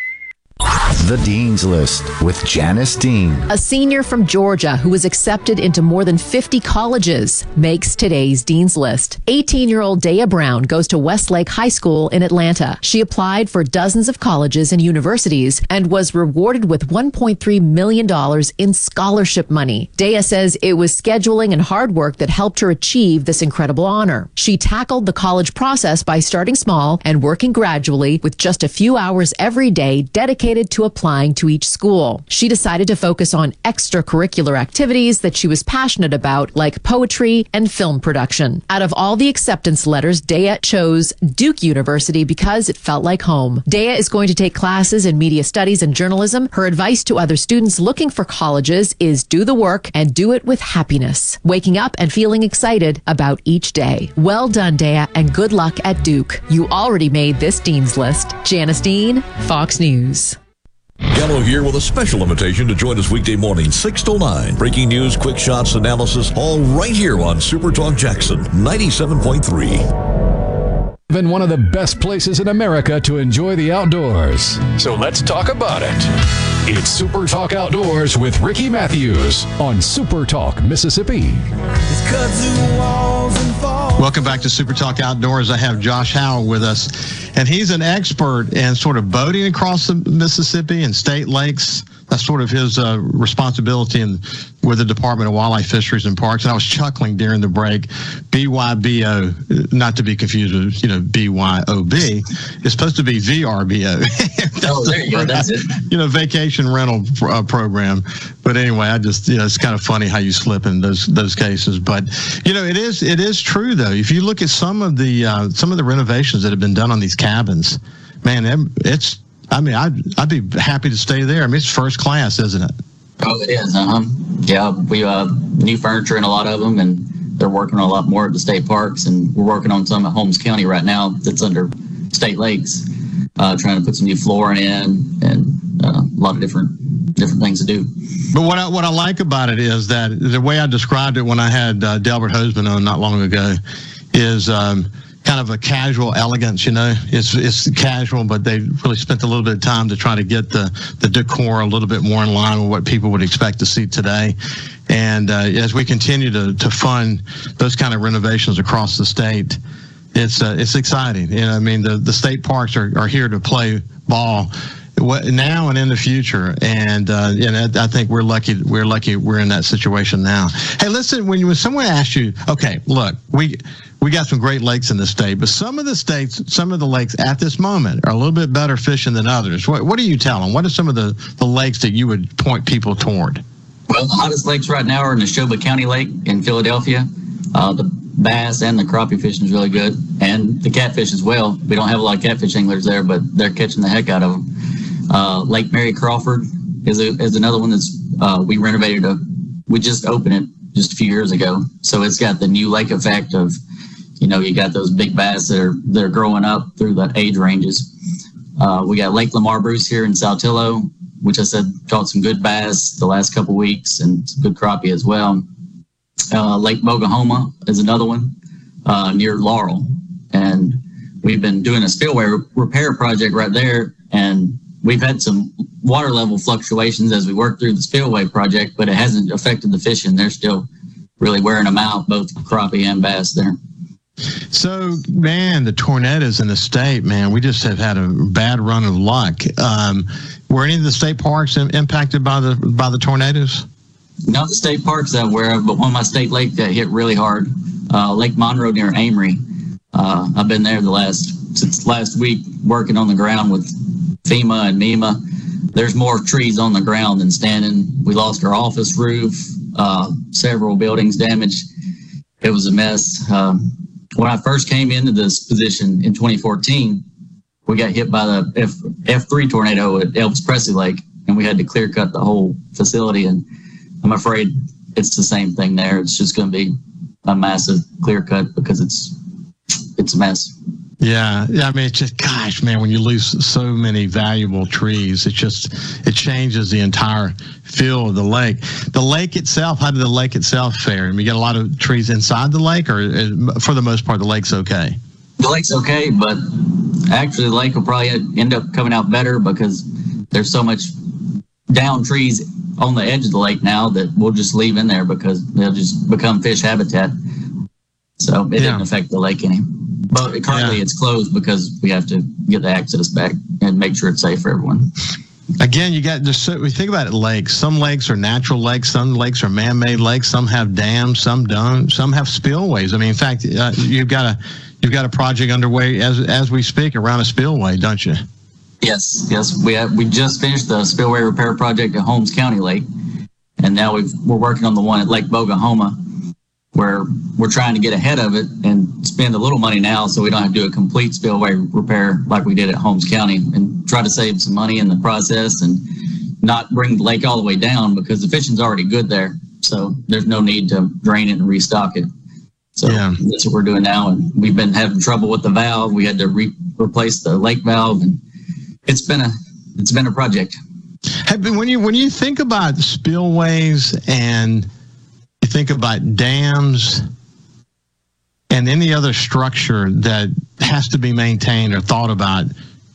The 0.61 1.19
Dean's 1.25 1.65
List 1.65 2.03
with 2.21 2.45
Janice 2.45 2.95
Dean. 2.95 3.31
A 3.49 3.57
senior 3.57 4.03
from 4.03 4.27
Georgia 4.27 4.77
who 4.77 4.89
was 4.89 5.03
accepted 5.03 5.59
into 5.59 5.81
more 5.81 6.05
than 6.05 6.17
50 6.17 6.59
colleges 6.59 7.45
makes 7.55 7.95
today's 7.95 8.43
Dean's 8.43 8.77
List. 8.77 9.19
18 9.27 9.67
year 9.67 9.81
old 9.81 10.01
Daya 10.01 10.29
Brown 10.29 10.61
goes 10.63 10.87
to 10.89 10.99
Westlake 10.99 11.49
High 11.49 11.69
School 11.69 12.09
in 12.09 12.21
Atlanta. 12.21 12.77
She 12.81 13.01
applied 13.01 13.49
for 13.49 13.63
dozens 13.63 14.07
of 14.07 14.19
colleges 14.19 14.71
and 14.71 14.81
universities 14.81 15.61
and 15.69 15.87
was 15.87 16.13
rewarded 16.13 16.69
with 16.69 16.89
$1.3 16.89 17.61
million 17.61 18.43
in 18.59 18.73
scholarship 18.73 19.49
money. 19.49 19.89
Daya 19.97 20.23
says 20.23 20.55
it 20.57 20.73
was 20.73 20.95
scheduling 20.95 21.51
and 21.53 21.63
hard 21.63 21.95
work 21.95 22.17
that 22.17 22.29
helped 22.29 22.59
her 22.59 22.69
achieve 22.69 23.25
this 23.25 23.41
incredible 23.41 23.85
honor. 23.85 24.29
She 24.35 24.55
tackled 24.57 25.07
the 25.07 25.13
college 25.13 25.55
process 25.55 26.03
by 26.03 26.19
starting 26.19 26.55
small 26.55 27.01
and 27.03 27.23
working 27.23 27.51
gradually 27.51 28.19
with 28.21 28.37
just 28.37 28.63
a 28.63 28.69
few 28.69 28.95
hours 28.95 29.33
every 29.39 29.71
day 29.71 30.03
dedicated 30.03 30.50
to 30.51 30.83
applying 30.83 31.33
to 31.35 31.49
each 31.49 31.67
school. 31.67 32.23
She 32.27 32.47
decided 32.47 32.87
to 32.87 32.95
focus 32.95 33.33
on 33.33 33.53
extracurricular 33.63 34.59
activities 34.59 35.21
that 35.21 35.35
she 35.35 35.47
was 35.47 35.63
passionate 35.63 36.13
about, 36.13 36.55
like 36.55 36.83
poetry 36.83 37.47
and 37.53 37.71
film 37.71 37.99
production. 37.99 38.61
Out 38.69 38.81
of 38.81 38.93
all 38.95 39.15
the 39.15 39.29
acceptance 39.29 39.87
letters, 39.87 40.21
Daya 40.21 40.59
chose 40.61 41.13
Duke 41.23 41.63
University 41.63 42.23
because 42.23 42.69
it 42.69 42.77
felt 42.77 43.03
like 43.03 43.21
home. 43.21 43.63
Daya 43.69 43.97
is 43.97 44.09
going 44.09 44.27
to 44.27 44.35
take 44.35 44.53
classes 44.53 45.05
in 45.05 45.17
media 45.17 45.43
studies 45.43 45.81
and 45.81 45.95
journalism. 45.95 46.49
Her 46.51 46.65
advice 46.65 47.03
to 47.05 47.17
other 47.17 47.37
students 47.37 47.79
looking 47.79 48.09
for 48.09 48.25
colleges 48.25 48.95
is 48.99 49.23
do 49.23 49.45
the 49.45 49.53
work 49.53 49.89
and 49.93 50.13
do 50.13 50.33
it 50.33 50.43
with 50.43 50.59
happiness, 50.59 51.39
waking 51.43 51.77
up 51.77 51.95
and 51.97 52.11
feeling 52.11 52.43
excited 52.43 53.01
about 53.07 53.41
each 53.45 53.73
day. 53.73 54.11
Well 54.17 54.47
done, 54.47 54.77
Daya, 54.77 55.07
and 55.15 55.33
good 55.33 55.53
luck 55.53 55.79
at 55.85 56.03
Duke. 56.03 56.41
You 56.49 56.67
already 56.67 57.09
made 57.09 57.37
this 57.37 57.59
Dean's 57.59 57.97
List. 57.97 58.35
Janice 58.43 58.81
Dean, 58.81 59.21
Fox 59.47 59.79
News. 59.79 60.35
Gallo 61.01 61.41
here 61.41 61.63
with 61.63 61.75
a 61.75 61.81
special 61.81 62.21
invitation 62.21 62.67
to 62.67 62.75
join 62.75 62.99
us 62.99 63.09
weekday 63.09 63.35
morning, 63.35 63.71
6 63.71 64.03
till 64.03 64.19
9. 64.19 64.55
Breaking 64.55 64.87
news, 64.87 65.17
quick 65.17 65.37
shots, 65.37 65.73
analysis, 65.73 66.31
all 66.35 66.59
right 66.59 66.95
here 66.95 67.19
on 67.19 67.41
Super 67.41 67.71
Talk 67.71 67.95
Jackson 67.95 68.43
97.3. 68.43 70.91
Been 71.07 71.29
one 71.29 71.41
of 71.41 71.49
the 71.49 71.57
best 71.57 71.99
places 71.99 72.39
in 72.39 72.49
America 72.49 73.01
to 73.01 73.17
enjoy 73.17 73.55
the 73.55 73.71
outdoors. 73.71 74.59
So 74.81 74.95
let's 74.95 75.21
talk 75.21 75.49
about 75.49 75.81
it. 75.83 75.89
It's 76.69 76.89
Super 76.89 77.25
Talk 77.25 77.53
Outdoors 77.53 78.17
with 78.17 78.39
Ricky 78.39 78.69
Mathews 78.69 79.45
on 79.59 79.81
Super 79.81 80.25
Talk, 80.25 80.63
Mississippi. 80.63 81.31
Welcome 84.01 84.23
back 84.23 84.41
to 84.41 84.49
Super 84.49 84.73
Talk 84.73 84.99
Outdoors. 84.99 85.51
I 85.51 85.57
have 85.57 85.79
Josh 85.79 86.13
Howell 86.13 86.47
with 86.47 86.63
us, 86.63 86.89
and 87.37 87.47
he's 87.47 87.69
an 87.69 87.83
expert 87.83 88.51
in 88.51 88.73
sort 88.73 88.97
of 88.97 89.11
boating 89.11 89.45
across 89.45 89.85
the 89.85 89.93
Mississippi 89.93 90.81
and 90.81 90.95
state 90.95 91.27
lakes. 91.27 91.83
That's 92.11 92.25
sort 92.25 92.41
of 92.41 92.49
his 92.49 92.77
uh, 92.77 92.99
responsibility 92.99 94.01
in, 94.01 94.19
with 94.63 94.79
the 94.79 94.85
Department 94.85 95.29
of 95.29 95.33
Wildlife, 95.33 95.67
Fisheries, 95.67 96.05
and 96.05 96.17
Parks. 96.17 96.43
And 96.43 96.51
I 96.51 96.53
was 96.53 96.65
chuckling 96.65 97.15
during 97.15 97.39
the 97.39 97.47
break. 97.47 97.83
BYBO, 98.31 99.71
not 99.71 99.95
to 99.95 100.03
be 100.03 100.17
confused 100.17 100.53
with, 100.53 100.83
you 100.83 100.89
know, 100.89 100.99
BYOB. 100.99 101.93
is 102.65 102.71
supposed 102.73 102.97
to 102.97 103.03
be 103.03 103.19
VRBO. 103.19 104.03
oh, 104.65 104.83
there 104.83 104.99
you 104.99 105.11
go. 105.11 105.23
That's 105.23 105.49
it. 105.51 105.61
You 105.89 105.99
know, 105.99 106.07
vacation 106.07 106.69
rental 106.69 107.05
uh, 107.29 107.43
program. 107.43 108.03
But 108.43 108.57
anyway, 108.57 108.87
I 108.87 108.97
just, 108.97 109.29
you 109.29 109.37
know, 109.37 109.45
it's 109.45 109.57
kind 109.57 109.73
of 109.73 109.79
funny 109.79 110.09
how 110.09 110.17
you 110.17 110.33
slip 110.33 110.65
in 110.65 110.81
those 110.81 111.05
those 111.05 111.33
cases. 111.33 111.79
But 111.79 112.03
you 112.45 112.53
know, 112.53 112.65
it 112.65 112.75
is 112.75 113.03
it 113.03 113.21
is 113.21 113.41
true 113.41 113.73
though. 113.73 113.91
If 113.91 114.11
you 114.11 114.19
look 114.19 114.41
at 114.41 114.49
some 114.49 114.81
of 114.81 114.97
the 114.97 115.25
uh, 115.25 115.49
some 115.51 115.71
of 115.71 115.77
the 115.77 115.83
renovations 115.85 116.43
that 116.43 116.49
have 116.49 116.59
been 116.59 116.73
done 116.73 116.91
on 116.91 116.99
these 116.99 117.15
cabins, 117.15 117.79
man, 118.25 118.69
it's 118.83 119.19
I 119.51 119.61
mean, 119.61 119.75
I'd, 119.75 120.19
I'd 120.19 120.29
be 120.29 120.41
happy 120.59 120.89
to 120.89 120.97
stay 120.97 121.23
there. 121.23 121.43
I 121.43 121.47
mean, 121.47 121.57
it's 121.57 121.67
first 121.71 121.97
class, 121.97 122.39
isn't 122.39 122.63
it? 122.63 122.71
Oh, 123.23 123.39
it 123.41 123.49
is. 123.49 123.75
Uh 123.75 123.85
huh. 123.85 124.03
Yeah, 124.41 124.71
we 124.71 125.03
uh 125.03 125.27
new 125.57 125.77
furniture 125.77 126.17
in 126.17 126.23
a 126.23 126.27
lot 126.27 126.47
of 126.47 126.59
them, 126.59 126.79
and 126.79 127.05
they're 127.37 127.49
working 127.49 127.77
on 127.77 127.87
a 127.89 127.91
lot 127.91 128.07
more 128.07 128.25
at 128.25 128.33
the 128.33 128.39
state 128.39 128.65
parks, 128.65 129.05
and 129.05 129.33
we're 129.35 129.43
working 129.43 129.71
on 129.71 129.85
some 129.85 130.05
at 130.05 130.11
Holmes 130.11 130.37
County 130.37 130.65
right 130.65 130.83
now 130.83 131.09
that's 131.09 131.41
under 131.41 131.69
state 132.11 132.37
lakes, 132.37 132.89
uh, 133.39 133.55
trying 133.57 133.79
to 133.79 133.85
put 133.85 133.95
some 133.95 134.07
new 134.07 134.15
flooring 134.15 134.57
in 134.57 135.03
and 135.21 135.83
uh, 135.83 136.01
a 136.01 136.19
lot 136.19 136.35
of 136.35 136.41
different 136.41 137.13
different 137.15 137.41
things 137.41 137.59
to 137.59 137.65
do. 137.65 137.85
But 138.33 138.41
what 138.41 138.57
I, 138.57 138.67
what 138.67 138.85
I 138.85 138.89
like 138.89 139.19
about 139.19 139.49
it 139.49 139.59
is 139.59 139.87
that 139.89 140.17
the 140.19 140.41
way 140.41 140.59
I 140.59 140.65
described 140.65 141.17
it 141.17 141.23
when 141.23 141.39
I 141.39 141.49
had 141.49 141.83
uh, 141.83 141.99
Delbert 141.99 142.31
Hosemann 142.31 142.67
on 142.67 142.83
not 142.83 142.99
long 142.99 143.21
ago 143.21 143.55
is. 144.13 144.49
Um, 144.49 144.91
kind 145.23 145.39
of 145.39 145.49
a 145.49 145.57
casual 145.57 146.15
elegance. 146.15 146.65
You 146.65 146.71
know, 146.71 146.93
it's 147.07 147.33
it's 147.35 147.69
casual, 147.71 148.23
but 148.23 148.43
they 148.43 148.59
really 148.59 148.95
spent 148.95 149.23
a 149.23 149.27
little 149.27 149.43
bit 149.43 149.53
of 149.53 149.61
time 149.61 149.89
to 149.89 149.95
try 149.95 150.15
to 150.15 150.23
get 150.23 150.49
the 150.49 150.71
the 150.99 151.07
decor 151.07 151.61
a 151.61 151.65
little 151.65 151.87
bit 151.87 152.01
more 152.01 152.23
in 152.23 152.33
line 152.33 152.61
with 152.61 152.69
what 152.69 152.85
people 152.85 153.11
would 153.11 153.21
expect 153.21 153.59
to 153.59 153.65
see 153.65 153.87
today. 153.87 154.35
And 154.89 155.29
uh, 155.29 155.43
as 155.55 155.73
we 155.73 155.85
continue 155.85 156.31
to 156.31 156.53
to 156.53 156.69
fund 156.69 157.21
those 157.57 157.75
kind 157.75 157.93
of 157.93 158.01
renovations 158.01 158.59
across 158.59 158.97
the 158.97 159.05
state, 159.05 159.57
it's 160.15 160.41
uh, 160.41 160.55
it's 160.57 160.75
exciting. 160.75 161.31
You 161.31 161.41
know, 161.41 161.51
I 161.51 161.59
mean, 161.59 161.81
the 161.81 161.97
the 161.97 162.13
state 162.13 162.43
parks 162.43 162.75
are 162.75 162.91
are 162.97 163.07
here 163.07 163.29
to 163.29 163.39
play 163.39 163.81
ball 164.07 164.51
now 164.97 165.69
and 165.69 165.77
in 165.77 165.89
the 165.89 165.95
future. 165.95 166.55
And 166.61 167.09
uh, 167.09 167.33
and 167.35 167.77
I 167.77 167.87
think 167.87 168.09
we're 168.09 168.23
lucky. 168.23 168.61
We're 168.63 168.85
lucky. 168.85 169.15
We're 169.15 169.39
in 169.39 169.49
that 169.49 169.65
situation 169.65 170.23
now. 170.23 170.47
Hey, 170.79 170.89
listen. 170.89 171.27
When 171.27 171.45
when 171.45 171.55
someone 171.55 171.85
asks 171.85 172.15
you, 172.15 172.33
okay, 172.49 172.81
look, 172.85 173.15
we 173.31 173.55
we 174.01 174.09
got 174.09 174.25
some 174.25 174.39
great 174.39 174.61
lakes 174.61 174.89
in 174.89 174.97
the 174.97 175.05
state, 175.05 175.35
but 175.35 175.47
some 175.47 175.77
of 175.77 175.85
the 175.85 175.95
states, 175.95 176.41
some 176.51 176.71
of 176.71 176.79
the 176.79 176.87
lakes 176.87 177.15
at 177.19 177.39
this 177.39 177.59
moment 177.59 178.05
are 178.05 178.11
a 178.11 178.15
little 178.15 178.31
bit 178.31 178.51
better 178.51 178.75
fishing 178.75 179.13
than 179.13 179.27
others. 179.27 179.67
What, 179.67 179.83
what 179.83 179.99
do 179.99 180.09
you 180.09 180.17
tell 180.17 180.41
them? 180.41 180.53
What 180.53 180.65
are 180.65 180.69
some 180.69 180.89
of 180.89 180.95
the, 180.95 181.13
the 181.37 181.45
lakes 181.45 181.79
that 181.83 181.91
you 181.91 182.07
would 182.07 182.35
point 182.37 182.65
people 182.65 182.95
toward? 182.95 183.43
Well, 183.89 184.07
the 184.07 184.13
hottest 184.13 184.47
lakes 184.47 184.69
right 184.69 184.85
now 184.85 185.01
are 185.01 185.15
Neshoba 185.15 185.61
County 185.61 185.85
Lake 185.85 186.09
in 186.25 186.41
Philadelphia. 186.41 187.05
Uh, 187.53 187.73
the 187.73 187.83
bass 187.83 188.63
and 188.63 188.79
the 188.79 188.83
crappie 188.83 189.21
fishing 189.21 189.45
is 189.45 189.51
really 189.51 189.69
good, 189.69 189.93
and 190.19 190.61
the 190.63 190.71
catfish 190.71 191.13
as 191.13 191.21
well. 191.21 191.59
We 191.67 191.75
don't 191.75 191.89
have 191.89 191.99
a 191.99 192.03
lot 192.03 192.15
of 192.15 192.23
catfish 192.23 192.55
anglers 192.55 192.85
there, 192.85 193.03
but 193.03 193.21
they're 193.37 193.53
catching 193.53 193.81
the 193.81 193.89
heck 193.89 194.09
out 194.09 194.23
of 194.23 194.31
them. 194.31 194.45
Uh, 195.13 195.43
Lake 195.43 195.71
Mary 195.71 195.93
Crawford 195.93 196.43
is 196.85 196.99
a, 196.99 197.09
is 197.21 197.35
another 197.35 197.59
one 197.59 197.69
that's 197.69 197.97
uh, 198.21 198.43
we 198.45 198.57
renovated 198.57 199.03
a 199.03 199.17
we 199.67 199.79
just 199.79 200.05
opened 200.05 200.33
it 200.33 200.43
just 200.73 200.93
a 200.93 200.95
few 200.95 201.11
years 201.11 201.31
ago, 201.31 201.63
so 201.81 202.03
it's 202.03 202.19
got 202.19 202.39
the 202.39 202.47
new 202.47 202.69
lake 202.69 202.91
effect 202.91 203.33
of, 203.33 203.53
you 204.15 204.27
know, 204.27 204.39
you 204.39 204.55
got 204.55 204.73
those 204.73 204.89
big 204.91 205.15
bass 205.15 205.47
that 205.49 205.59
are 205.59 205.73
that 205.87 206.03
are 206.03 206.09
growing 206.09 206.45
up 206.45 206.67
through 206.77 206.93
the 206.93 207.11
age 207.15 207.37
ranges. 207.37 207.87
Uh, 208.59 208.83
we 208.87 208.95
got 208.95 209.13
Lake 209.13 209.33
Lamar 209.33 209.59
Bruce 209.61 209.87
here 209.87 210.05
in 210.05 210.11
Saltillo, 210.11 210.89
which 211.21 211.39
I 211.39 211.43
said 211.43 211.65
caught 211.89 212.09
some 212.09 212.21
good 212.21 212.41
bass 212.41 212.91
the 212.91 213.05
last 213.05 213.33
couple 213.33 213.55
weeks 213.55 213.99
and 213.99 214.27
good 214.41 214.55
crappie 214.55 214.93
as 214.93 215.03
well. 215.03 215.43
Uh, 216.33 216.57
Lake 216.57 216.81
Bogue 216.81 217.03
Homa 217.03 217.51
is 217.67 217.79
another 217.79 218.05
one 218.05 218.35
uh, 218.85 219.11
near 219.11 219.35
Laurel, 219.35 219.85
and 220.31 220.75
we've 221.23 221.41
been 221.41 221.61
doing 221.61 221.83
a 221.83 221.89
spillway 221.89 222.25
re- 222.25 222.45
repair 222.55 222.95
project 222.95 223.33
right 223.33 223.51
there, 223.51 223.95
and 224.11 224.57
we've 224.83 225.01
had 225.01 225.21
some 225.21 225.53
water 225.81 226.09
level 226.09 226.37
fluctuations 226.37 227.11
as 227.11 227.27
we 227.27 227.33
work 227.33 227.59
through 227.59 227.73
the 227.73 227.81
spillway 227.81 228.27
project, 228.27 228.73
but 228.77 228.89
it 228.89 228.95
hasn't 228.95 229.31
affected 229.31 229.71
the 229.71 229.79
fishing. 229.79 230.15
They're 230.15 230.29
still 230.29 230.67
really 231.19 231.41
wearing 231.41 231.65
them 231.65 231.77
out, 231.77 232.07
both 232.07 232.33
crappie 232.43 232.83
and 232.83 233.01
bass 233.01 233.33
there. 233.33 233.53
So, 234.17 234.97
man, 235.09 235.63
the 235.63 235.71
tornadoes 235.71 236.39
in 236.41 236.47
the 236.47 236.55
state, 236.55 237.03
man, 237.03 237.31
we 237.31 237.41
just 237.41 237.63
have 237.63 237.77
had 237.77 237.97
a 237.97 238.07
bad 238.07 238.59
run 238.59 238.83
of 238.83 238.95
luck. 238.95 239.41
Um, 239.57 240.05
were 240.49 240.65
any 240.65 240.75
of 240.75 240.83
the 240.83 240.91
state 240.91 241.17
parks 241.17 241.57
im- 241.57 241.69
impacted 241.69 242.23
by 242.23 242.39
the 242.39 242.55
by 242.55 242.89
the 242.89 242.97
tornadoes? 242.97 243.65
Not 244.27 244.49
the 244.49 244.55
state 244.55 244.83
parks 244.83 245.13
that 245.13 245.23
I'm 245.23 245.29
aware 245.29 245.55
of, 245.55 245.65
but 245.65 245.77
one 245.77 245.87
of 245.87 245.93
my 245.93 246.03
state 246.03 246.29
lakes 246.29 246.55
that 246.57 246.71
hit 246.71 246.87
really 246.89 247.15
hard, 247.15 247.47
uh, 247.93 248.13
Lake 248.13 248.37
Monroe 248.37 248.71
near 248.71 248.93
Amory. 248.93 249.37
Uh, 249.93 250.29
I've 250.35 250.47
been 250.47 250.63
there 250.63 250.81
the 250.81 250.91
last 250.91 251.57
since 251.57 251.87
last 251.87 252.19
week 252.19 252.45
working 252.65 252.97
on 252.97 253.07
the 253.07 253.15
ground 253.15 253.51
with 253.51 253.65
FEMA 254.23 254.69
and 254.69 254.79
MEMA. 254.79 255.19
There's 255.73 255.95
more 255.95 256.19
trees 256.19 256.59
on 256.59 256.73
the 256.73 256.81
ground 256.81 257.21
than 257.21 257.31
standing. 257.31 257.87
We 258.03 258.13
lost 258.13 258.43
our 258.43 258.53
office 258.53 258.97
roof, 258.97 259.33
uh, 259.77 260.11
several 260.31 260.75
buildings 260.75 261.15
damaged. 261.15 261.65
It 262.41 262.51
was 262.51 262.67
a 262.67 262.71
mess. 262.71 263.29
Um, 263.31 263.71
when 264.15 264.29
I 264.29 264.37
first 264.37 264.69
came 264.69 264.91
into 264.91 265.11
this 265.11 265.45
position 265.45 266.03
in 266.03 266.13
2014, 266.13 267.03
we 267.67 267.77
got 267.77 267.91
hit 267.91 268.11
by 268.11 268.25
the 268.25 268.51
F, 268.55 268.71
F3 269.03 269.49
tornado 269.49 269.97
at 269.99 270.07
Elvis 270.09 270.45
Presley 270.45 270.73
Lake, 270.73 270.99
and 271.27 271.37
we 271.37 271.45
had 271.45 271.57
to 271.57 271.63
clear 271.63 271.87
cut 271.87 272.11
the 272.11 272.19
whole 272.19 272.55
facility. 272.73 273.25
And 273.25 273.45
I'm 274.03 274.11
afraid 274.11 274.49
it's 274.97 275.15
the 275.15 275.23
same 275.23 275.53
thing 275.53 275.75
there. 275.75 275.99
It's 275.99 276.17
just 276.17 276.35
going 276.35 276.51
to 276.51 276.57
be 276.57 276.75
a 277.25 277.35
massive 277.35 277.79
clear 278.01 278.21
cut 278.21 278.53
because 278.55 278.81
it's 278.81 279.15
it's 279.97 280.15
a 280.15 280.17
mess. 280.17 280.59
Yeah, 281.01 281.47
yeah. 281.49 281.67
I 281.67 281.71
mean, 281.71 281.87
it's 281.87 281.97
just 281.97 282.15
gosh, 282.15 282.61
man. 282.61 282.79
When 282.79 282.91
you 282.91 282.99
lose 282.99 283.43
so 283.43 283.63
many 283.63 284.05
valuable 284.05 284.67
trees, 284.67 285.25
it 285.25 285.33
just 285.33 285.73
it 286.07 286.13
changes 286.13 286.69
the 286.69 286.79
entire 286.79 287.29
feel 287.63 288.09
of 288.09 288.15
the 288.15 288.23
lake. 288.23 288.57
The 288.91 289.01
lake 289.01 289.35
itself. 289.35 289.79
How 289.79 289.89
did 289.89 289.99
the 289.99 290.07
lake 290.07 290.35
itself 290.35 290.75
fare? 290.75 291.07
And 291.07 291.17
we 291.17 291.23
get 291.23 291.35
a 291.35 291.39
lot 291.39 291.55
of 291.55 291.79
trees 291.79 292.11
inside 292.11 292.51
the 292.51 292.59
lake, 292.59 292.87
or 292.87 292.99
uh, 292.99 293.59
for 293.59 293.73
the 293.73 293.81
most 293.81 294.05
part, 294.05 294.19
the 294.19 294.27
lake's 294.27 294.53
okay. 294.53 294.91
The 295.39 295.49
lake's 295.49 295.71
okay, 295.73 296.11
but 296.11 296.37
actually, 297.11 297.49
the 297.49 297.55
lake 297.55 297.73
will 297.73 297.81
probably 297.81 298.09
end 298.39 298.53
up 298.53 298.71
coming 298.71 298.93
out 298.93 299.09
better 299.09 299.39
because 299.39 299.83
there's 300.29 300.51
so 300.51 300.61
much 300.61 300.83
down 301.71 302.03
trees 302.03 302.47
on 302.77 302.93
the 302.93 303.03
edge 303.03 303.25
of 303.25 303.31
the 303.31 303.39
lake 303.39 303.63
now 303.63 303.89
that 303.89 304.13
we'll 304.15 304.31
just 304.31 304.53
leave 304.53 304.77
in 304.77 304.85
there 304.85 305.05
because 305.05 305.43
they'll 305.53 305.71
just 305.71 306.11
become 306.11 306.43
fish 306.43 306.61
habitat. 306.61 307.09
So 308.19 308.45
it 308.45 308.59
didn't 308.59 308.81
affect 308.81 309.09
the 309.09 309.17
lake 309.17 309.43
any. 309.43 309.61
But 310.09 310.43
currently, 310.43 310.81
it's 310.81 310.97
closed 310.97 311.33
because 311.33 311.77
we 311.81 311.89
have 311.91 312.07
to 312.07 312.21
get 312.49 312.61
the 312.63 312.69
access 312.69 313.07
back 313.09 313.33
and 313.61 313.77
make 313.77 313.95
sure 313.95 314.09
it's 314.09 314.21
safe 314.21 314.41
for 314.41 314.51
everyone. 314.51 314.91
Again, 315.59 315.93
you 315.93 316.01
got 316.01 316.21
just 316.21 316.43
so 316.43 316.59
we 316.59 316.69
think 316.69 316.89
about 316.89 317.07
it. 317.07 317.13
Lakes. 317.13 317.55
Some 317.55 317.79
lakes 317.79 318.09
are 318.09 318.15
natural 318.15 318.59
lakes. 318.59 318.89
Some 318.89 319.13
lakes 319.13 319.43
are 319.43 319.49
man-made 319.49 319.99
lakes. 319.99 320.27
Some 320.27 320.47
have 320.47 320.75
dams. 320.75 321.19
Some 321.19 321.45
don't. 321.45 321.91
Some 321.91 322.13
have 322.13 322.27
spillways. 322.27 322.93
I 322.93 322.97
mean, 322.97 323.09
in 323.09 323.15
fact, 323.15 323.45
uh, 323.45 323.71
you've 323.75 324.07
got 324.07 324.25
a 324.25 324.39
you've 324.81 324.93
got 324.93 325.05
a 325.05 325.09
project 325.09 325.51
underway 325.51 326.01
as 326.01 326.19
as 326.27 326.49
we 326.49 326.63
speak 326.63 326.95
around 326.95 327.19
a 327.19 327.25
spillway, 327.25 327.77
don't 327.77 328.03
you? 328.05 328.15
Yes, 328.81 329.27
yes, 329.29 329.63
we 329.63 329.75
have, 329.75 329.93
we 329.93 330.05
just 330.05 330.41
finished 330.41 330.67
the 330.67 330.83
spillway 330.83 331.21
repair 331.21 331.55
project 331.55 331.95
at 331.95 332.01
Holmes 332.01 332.33
County 332.33 332.59
Lake, 332.59 332.83
and 333.61 333.75
now 333.75 333.93
we've, 333.93 334.11
we're 334.25 334.37
working 334.37 334.65
on 334.65 334.73
the 334.73 334.81
one 334.81 334.99
at 334.99 335.07
Lake 335.07 335.27
Bogue 335.27 335.51
Homa, 335.51 335.95
where 336.73 337.03
we're 337.37 337.51
trying 337.51 337.73
to 337.73 337.81
get 337.81 337.93
ahead 337.93 338.19
of 338.19 338.33
it 338.35 338.45
and 338.63 339.05
spend 339.05 339.35
a 339.35 339.37
little 339.37 339.57
money 339.57 339.79
now, 339.79 340.07
so 340.07 340.21
we 340.21 340.29
don't 340.29 340.41
have 340.41 340.53
to 340.53 340.59
do 340.61 340.67
a 340.67 340.71
complete 340.71 341.13
spillway 341.13 341.53
repair 341.53 342.21
like 342.27 342.45
we 342.45 342.55
did 342.55 342.69
at 342.69 342.75
Holmes 342.75 343.05
County, 343.09 343.37
and 343.37 343.87
try 343.87 344.01
to 344.01 344.09
save 344.09 344.41
some 344.41 344.53
money 344.53 344.79
in 344.79 344.87
the 344.87 344.97
process 344.97 345.61
and 345.61 345.79
not 346.41 346.69
bring 346.71 346.97
the 346.97 347.03
lake 347.03 347.25
all 347.25 347.37
the 347.37 347.43
way 347.43 347.55
down 347.55 347.93
because 347.93 348.21
the 348.21 348.27
fishing's 348.27 348.61
already 348.61 348.85
good 348.85 349.09
there, 349.09 349.33
so 349.59 349.95
there's 350.07 350.25
no 350.25 350.39
need 350.39 350.69
to 350.69 350.89
drain 351.01 351.29
it 351.29 351.33
and 351.33 351.47
restock 351.47 351.97
it. 351.97 352.05
So 352.71 352.89
yeah. 352.89 353.13
that's 353.19 353.45
what 353.45 353.53
we're 353.53 353.63
doing 353.63 353.83
now, 353.83 354.09
and 354.09 354.31
we've 354.35 354.55
been 354.55 354.73
having 354.73 355.01
trouble 355.01 355.29
with 355.29 355.43
the 355.43 355.49
valve. 355.49 355.91
We 355.91 356.05
had 356.05 356.17
to 356.19 356.29
re- 356.29 356.53
replace 356.79 357.21
the 357.21 357.37
lake 357.37 357.59
valve, 357.63 358.01
and 358.01 358.19
it's 358.87 359.01
been 359.01 359.21
a 359.21 359.29
it's 359.77 359.91
been 359.91 360.07
a 360.07 360.11
project. 360.11 360.55
Hey, 361.27 361.35
but 361.37 361.51
when 361.51 361.67
you 361.67 361.81
when 361.81 361.95
you 361.95 362.09
think 362.09 362.39
about 362.39 362.77
spillways 362.77 363.99
and 364.07 364.67
think 365.51 365.69
about 365.69 366.15
dams 366.15 367.01
and 368.49 368.67
any 368.69 368.93
other 368.93 369.13
structure 369.13 369.89
that 369.89 370.29
has 370.59 370.87
to 370.89 370.97
be 370.97 371.13
maintained 371.13 371.73
or 371.73 371.81
thought 371.81 372.09
about 372.09 372.45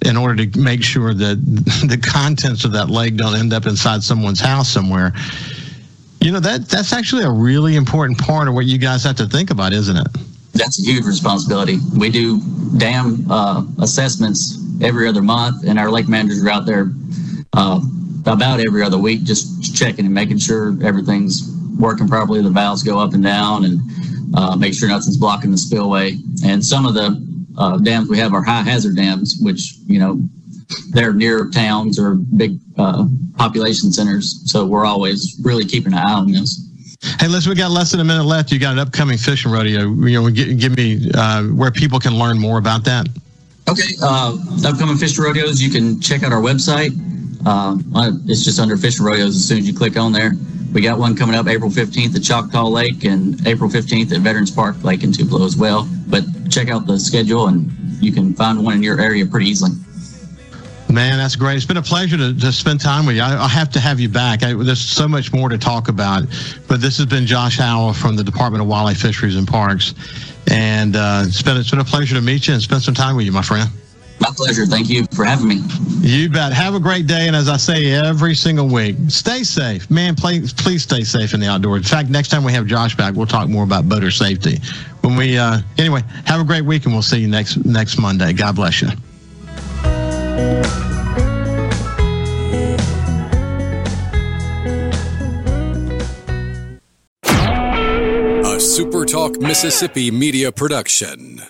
in 0.05 0.17
order 0.17 0.47
to 0.47 0.59
make 0.59 0.83
sure 0.83 1.15
that 1.15 1.37
the 1.89 1.99
contents 1.99 2.65
of 2.65 2.73
that 2.73 2.89
lake 2.89 3.17
don't 3.17 3.35
end 3.35 3.53
up 3.53 3.67
inside 3.67 4.03
someone's 4.03 4.41
house 4.41 4.69
somewhere. 4.69 5.13
You 6.21 6.33
know 6.33 6.41
that 6.41 6.69
that's 6.69 6.93
actually 6.93 7.25
a 7.25 7.31
really 7.31 7.77
important 7.77 8.19
part 8.19 8.49
of 8.49 8.55
what 8.55 8.67
you 8.67 8.79
guys 8.79 9.05
have 9.05 9.17
to 9.17 9.27
think 9.27 9.51
about, 9.51 9.73
isn't 9.73 9.97
it? 9.97 10.09
That's 10.55 10.81
a 10.81 10.83
huge 10.83 11.05
responsibility. 11.05 11.79
We 11.97 12.11
do 12.11 12.41
dam 12.79 13.27
uh, 13.31 13.65
assessments 13.81 14.59
every 14.83 15.09
other 15.09 15.23
month, 15.23 15.65
and 15.67 15.79
our 15.79 15.91
lake 15.91 16.09
managers 16.09 16.43
are 16.45 16.51
out 16.51 16.67
there 16.67 16.91
uh, 17.53 17.81
about 18.25 18.61
every 18.61 18.83
other 18.83 18.99
week, 18.99 19.23
just 19.25 19.75
checking 19.75 20.05
and 20.05 20.15
making 20.15 20.39
sure 20.39 20.77
everything's 20.83 21.56
working 21.79 22.09
properly. 22.09 22.43
The 22.43 22.51
valves 22.51 22.83
go 22.83 22.99
up 22.99 23.15
and 23.15 23.23
down, 23.23 23.65
and 23.65 23.81
uh, 24.35 24.57
make 24.57 24.75
sure 24.75 24.89
nothing's 24.89 25.17
blocking 25.17 25.51
the 25.51 25.59
spillway. 25.59 26.17
And 26.45 26.65
some 26.65 26.87
of 26.87 26.95
the 26.95 27.25
uh, 27.59 27.79
dams 27.79 28.09
we 28.09 28.19
have 28.19 28.33
are 28.35 28.43
high 28.43 28.63
hazard 28.63 28.97
dams, 28.97 29.39
which 29.41 29.75
you 29.87 29.99
know 29.99 30.21
they're 30.91 31.13
near 31.13 31.49
towns 31.51 31.99
or 31.99 32.15
big 32.15 32.59
uh, 32.77 33.07
population 33.37 33.93
centers. 33.93 34.43
So 34.51 34.67
we're 34.67 34.85
always 34.85 35.39
really 35.43 35.65
keeping 35.65 35.93
an 35.93 35.99
eye 35.99 36.13
on 36.13 36.33
this. 36.33 36.63
Hey, 37.21 37.29
listen, 37.29 37.51
we 37.51 37.57
got 37.57 37.71
less 37.71 37.93
than 37.93 38.01
a 38.01 38.05
minute 38.05 38.25
left. 38.25 38.51
You 38.51 38.59
got 38.59 38.73
an 38.73 38.79
upcoming 38.79 39.19
fishing 39.19 39.53
rodeo. 39.53 39.93
You 39.93 40.23
know, 40.23 40.31
give, 40.31 40.59
give 40.59 40.77
me 40.77 41.11
uh, 41.15 41.45
where 41.45 41.71
people 41.71 42.01
can 42.01 42.19
learn 42.19 42.39
more 42.39 42.59
about 42.59 42.85
that. 42.85 43.07
Okay, 43.69 43.95
uh, 44.03 44.37
upcoming 44.65 44.97
fish 44.97 45.19
rodeos, 45.19 45.61
you 45.61 45.71
can 45.71 46.01
check 46.01 46.23
out 46.23 46.33
our 46.33 46.41
website. 46.41 46.91
Uh, 47.45 47.77
it's 48.27 48.45
just 48.45 48.59
under 48.59 48.77
fish 48.77 48.99
rodeos 48.99 49.37
as 49.37 49.47
soon 49.47 49.59
as 49.59 49.67
you 49.67 49.75
click 49.75 49.97
on 49.97 50.13
there. 50.13 50.33
We 50.77 50.83
got 50.83 50.99
one 50.99 51.17
coming 51.17 51.35
up 51.35 51.47
April 51.47 51.71
15th 51.71 52.17
at 52.17 52.23
Choctaw 52.23 52.69
Lake 52.69 53.03
and 53.05 53.47
April 53.47 53.71
15th 53.71 54.13
at 54.13 54.21
Veterans 54.21 54.51
Park 54.51 54.85
Lake 54.85 55.05
in 55.05 55.11
Tupelo 55.11 55.47
as 55.47 55.57
well. 55.57 55.89
But 56.07 56.25
check 56.51 56.69
out 56.69 56.87
the 56.87 56.99
schedule 56.99 57.47
and 57.47 57.73
you 57.99 58.13
can 58.13 58.35
find 58.35 58.63
one 58.63 58.75
in 58.75 58.83
your 58.83 59.01
area 59.01 59.25
pretty 59.25 59.47
easily. 59.47 59.71
Man, 60.93 61.17
that's 61.17 61.35
great. 61.35 61.57
It's 61.57 61.65
been 61.65 61.79
a 61.79 61.83
pleasure 61.83 62.19
to, 62.19 62.39
to 62.39 62.53
spend 62.53 62.83
time 62.83 63.07
with 63.07 63.17
you. 63.17 63.23
I, 63.23 63.45
I 63.45 63.49
have 63.49 63.71
to 63.71 63.81
have 63.81 63.99
you 63.99 64.11
back. 64.11 64.43
I, 64.43 64.53
there's 64.53 64.79
so 64.79 65.09
much 65.09 65.33
more 65.33 65.49
to 65.49 65.57
talk 65.57 65.89
about. 65.89 66.25
But 66.69 66.83
this 66.83 66.99
has 66.99 67.07
been 67.07 67.25
Josh 67.25 67.57
Howell 67.57 67.95
from 67.95 68.15
the 68.15 68.23
Department 68.23 68.61
of 68.61 68.69
Wildlife, 68.69 68.99
Fisheries, 68.99 69.37
and 69.37 69.49
Parks. 69.49 69.95
And 70.51 70.95
uh, 70.95 71.25
it's, 71.25 71.41
been, 71.41 71.57
it's 71.57 71.71
been 71.71 71.81
a 71.81 71.85
pleasure 71.85 72.17
to 72.17 72.21
meet 72.21 72.49
you 72.49 72.53
and 72.53 72.63
spend 72.63 72.83
some 72.83 72.93
time 72.93 73.17
with 73.17 73.25
you, 73.25 73.33
my 73.33 73.41
friend. 73.41 73.71
My 74.21 74.31
pleasure. 74.35 74.67
Thank 74.67 74.89
you 74.89 75.07
for 75.15 75.25
having 75.25 75.49
me. 75.49 75.61
You 76.01 76.31
bet. 76.31 76.53
Have 76.53 76.75
a 76.75 76.81
great 76.81 77.07
day. 77.07 77.27
And 77.27 77.37
as 77.37 77.49
I 77.49 77.57
say 77.57 77.93
every 77.93 78.35
single 78.35 78.69
week, 78.69 78.97
stay 79.09 79.43
safe. 79.43 79.91
Man, 79.91 80.15
please, 80.15 80.53
please 80.53 80.83
stay 80.83 81.03
safe 81.05 81.35
in 81.35 81.41
the 81.41 81.49
outdoors. 81.49 81.79
In 81.79 81.85
fact, 81.85 82.09
next 82.09 82.29
time 82.29 82.45
we 82.45 82.53
have 82.53 82.67
Josh 82.67 82.97
back, 82.97 83.15
we'll 83.15 83.27
talk 83.27 83.49
more 83.49 83.65
about 83.65 83.89
boater 83.89 84.11
safety. 84.11 84.59
When 85.03 85.17
we, 85.17 85.37
uh, 85.37 85.61
anyway, 85.79 86.03
have 86.25 86.41
a 86.41 86.45
great 86.45 86.63
week 86.63 86.85
and 86.85 86.93
we'll 86.93 87.03
see 87.03 87.19
you 87.19 87.29
next, 87.29 87.65
next 87.65 87.99
Monday. 87.99 88.33
God 88.33 88.57
bless 88.57 88.83
you. 88.83 88.89
A 98.57 98.59
SuperTalk 98.59 99.41
Mississippi 99.41 100.11
media 100.11 100.51
production. 100.51 101.43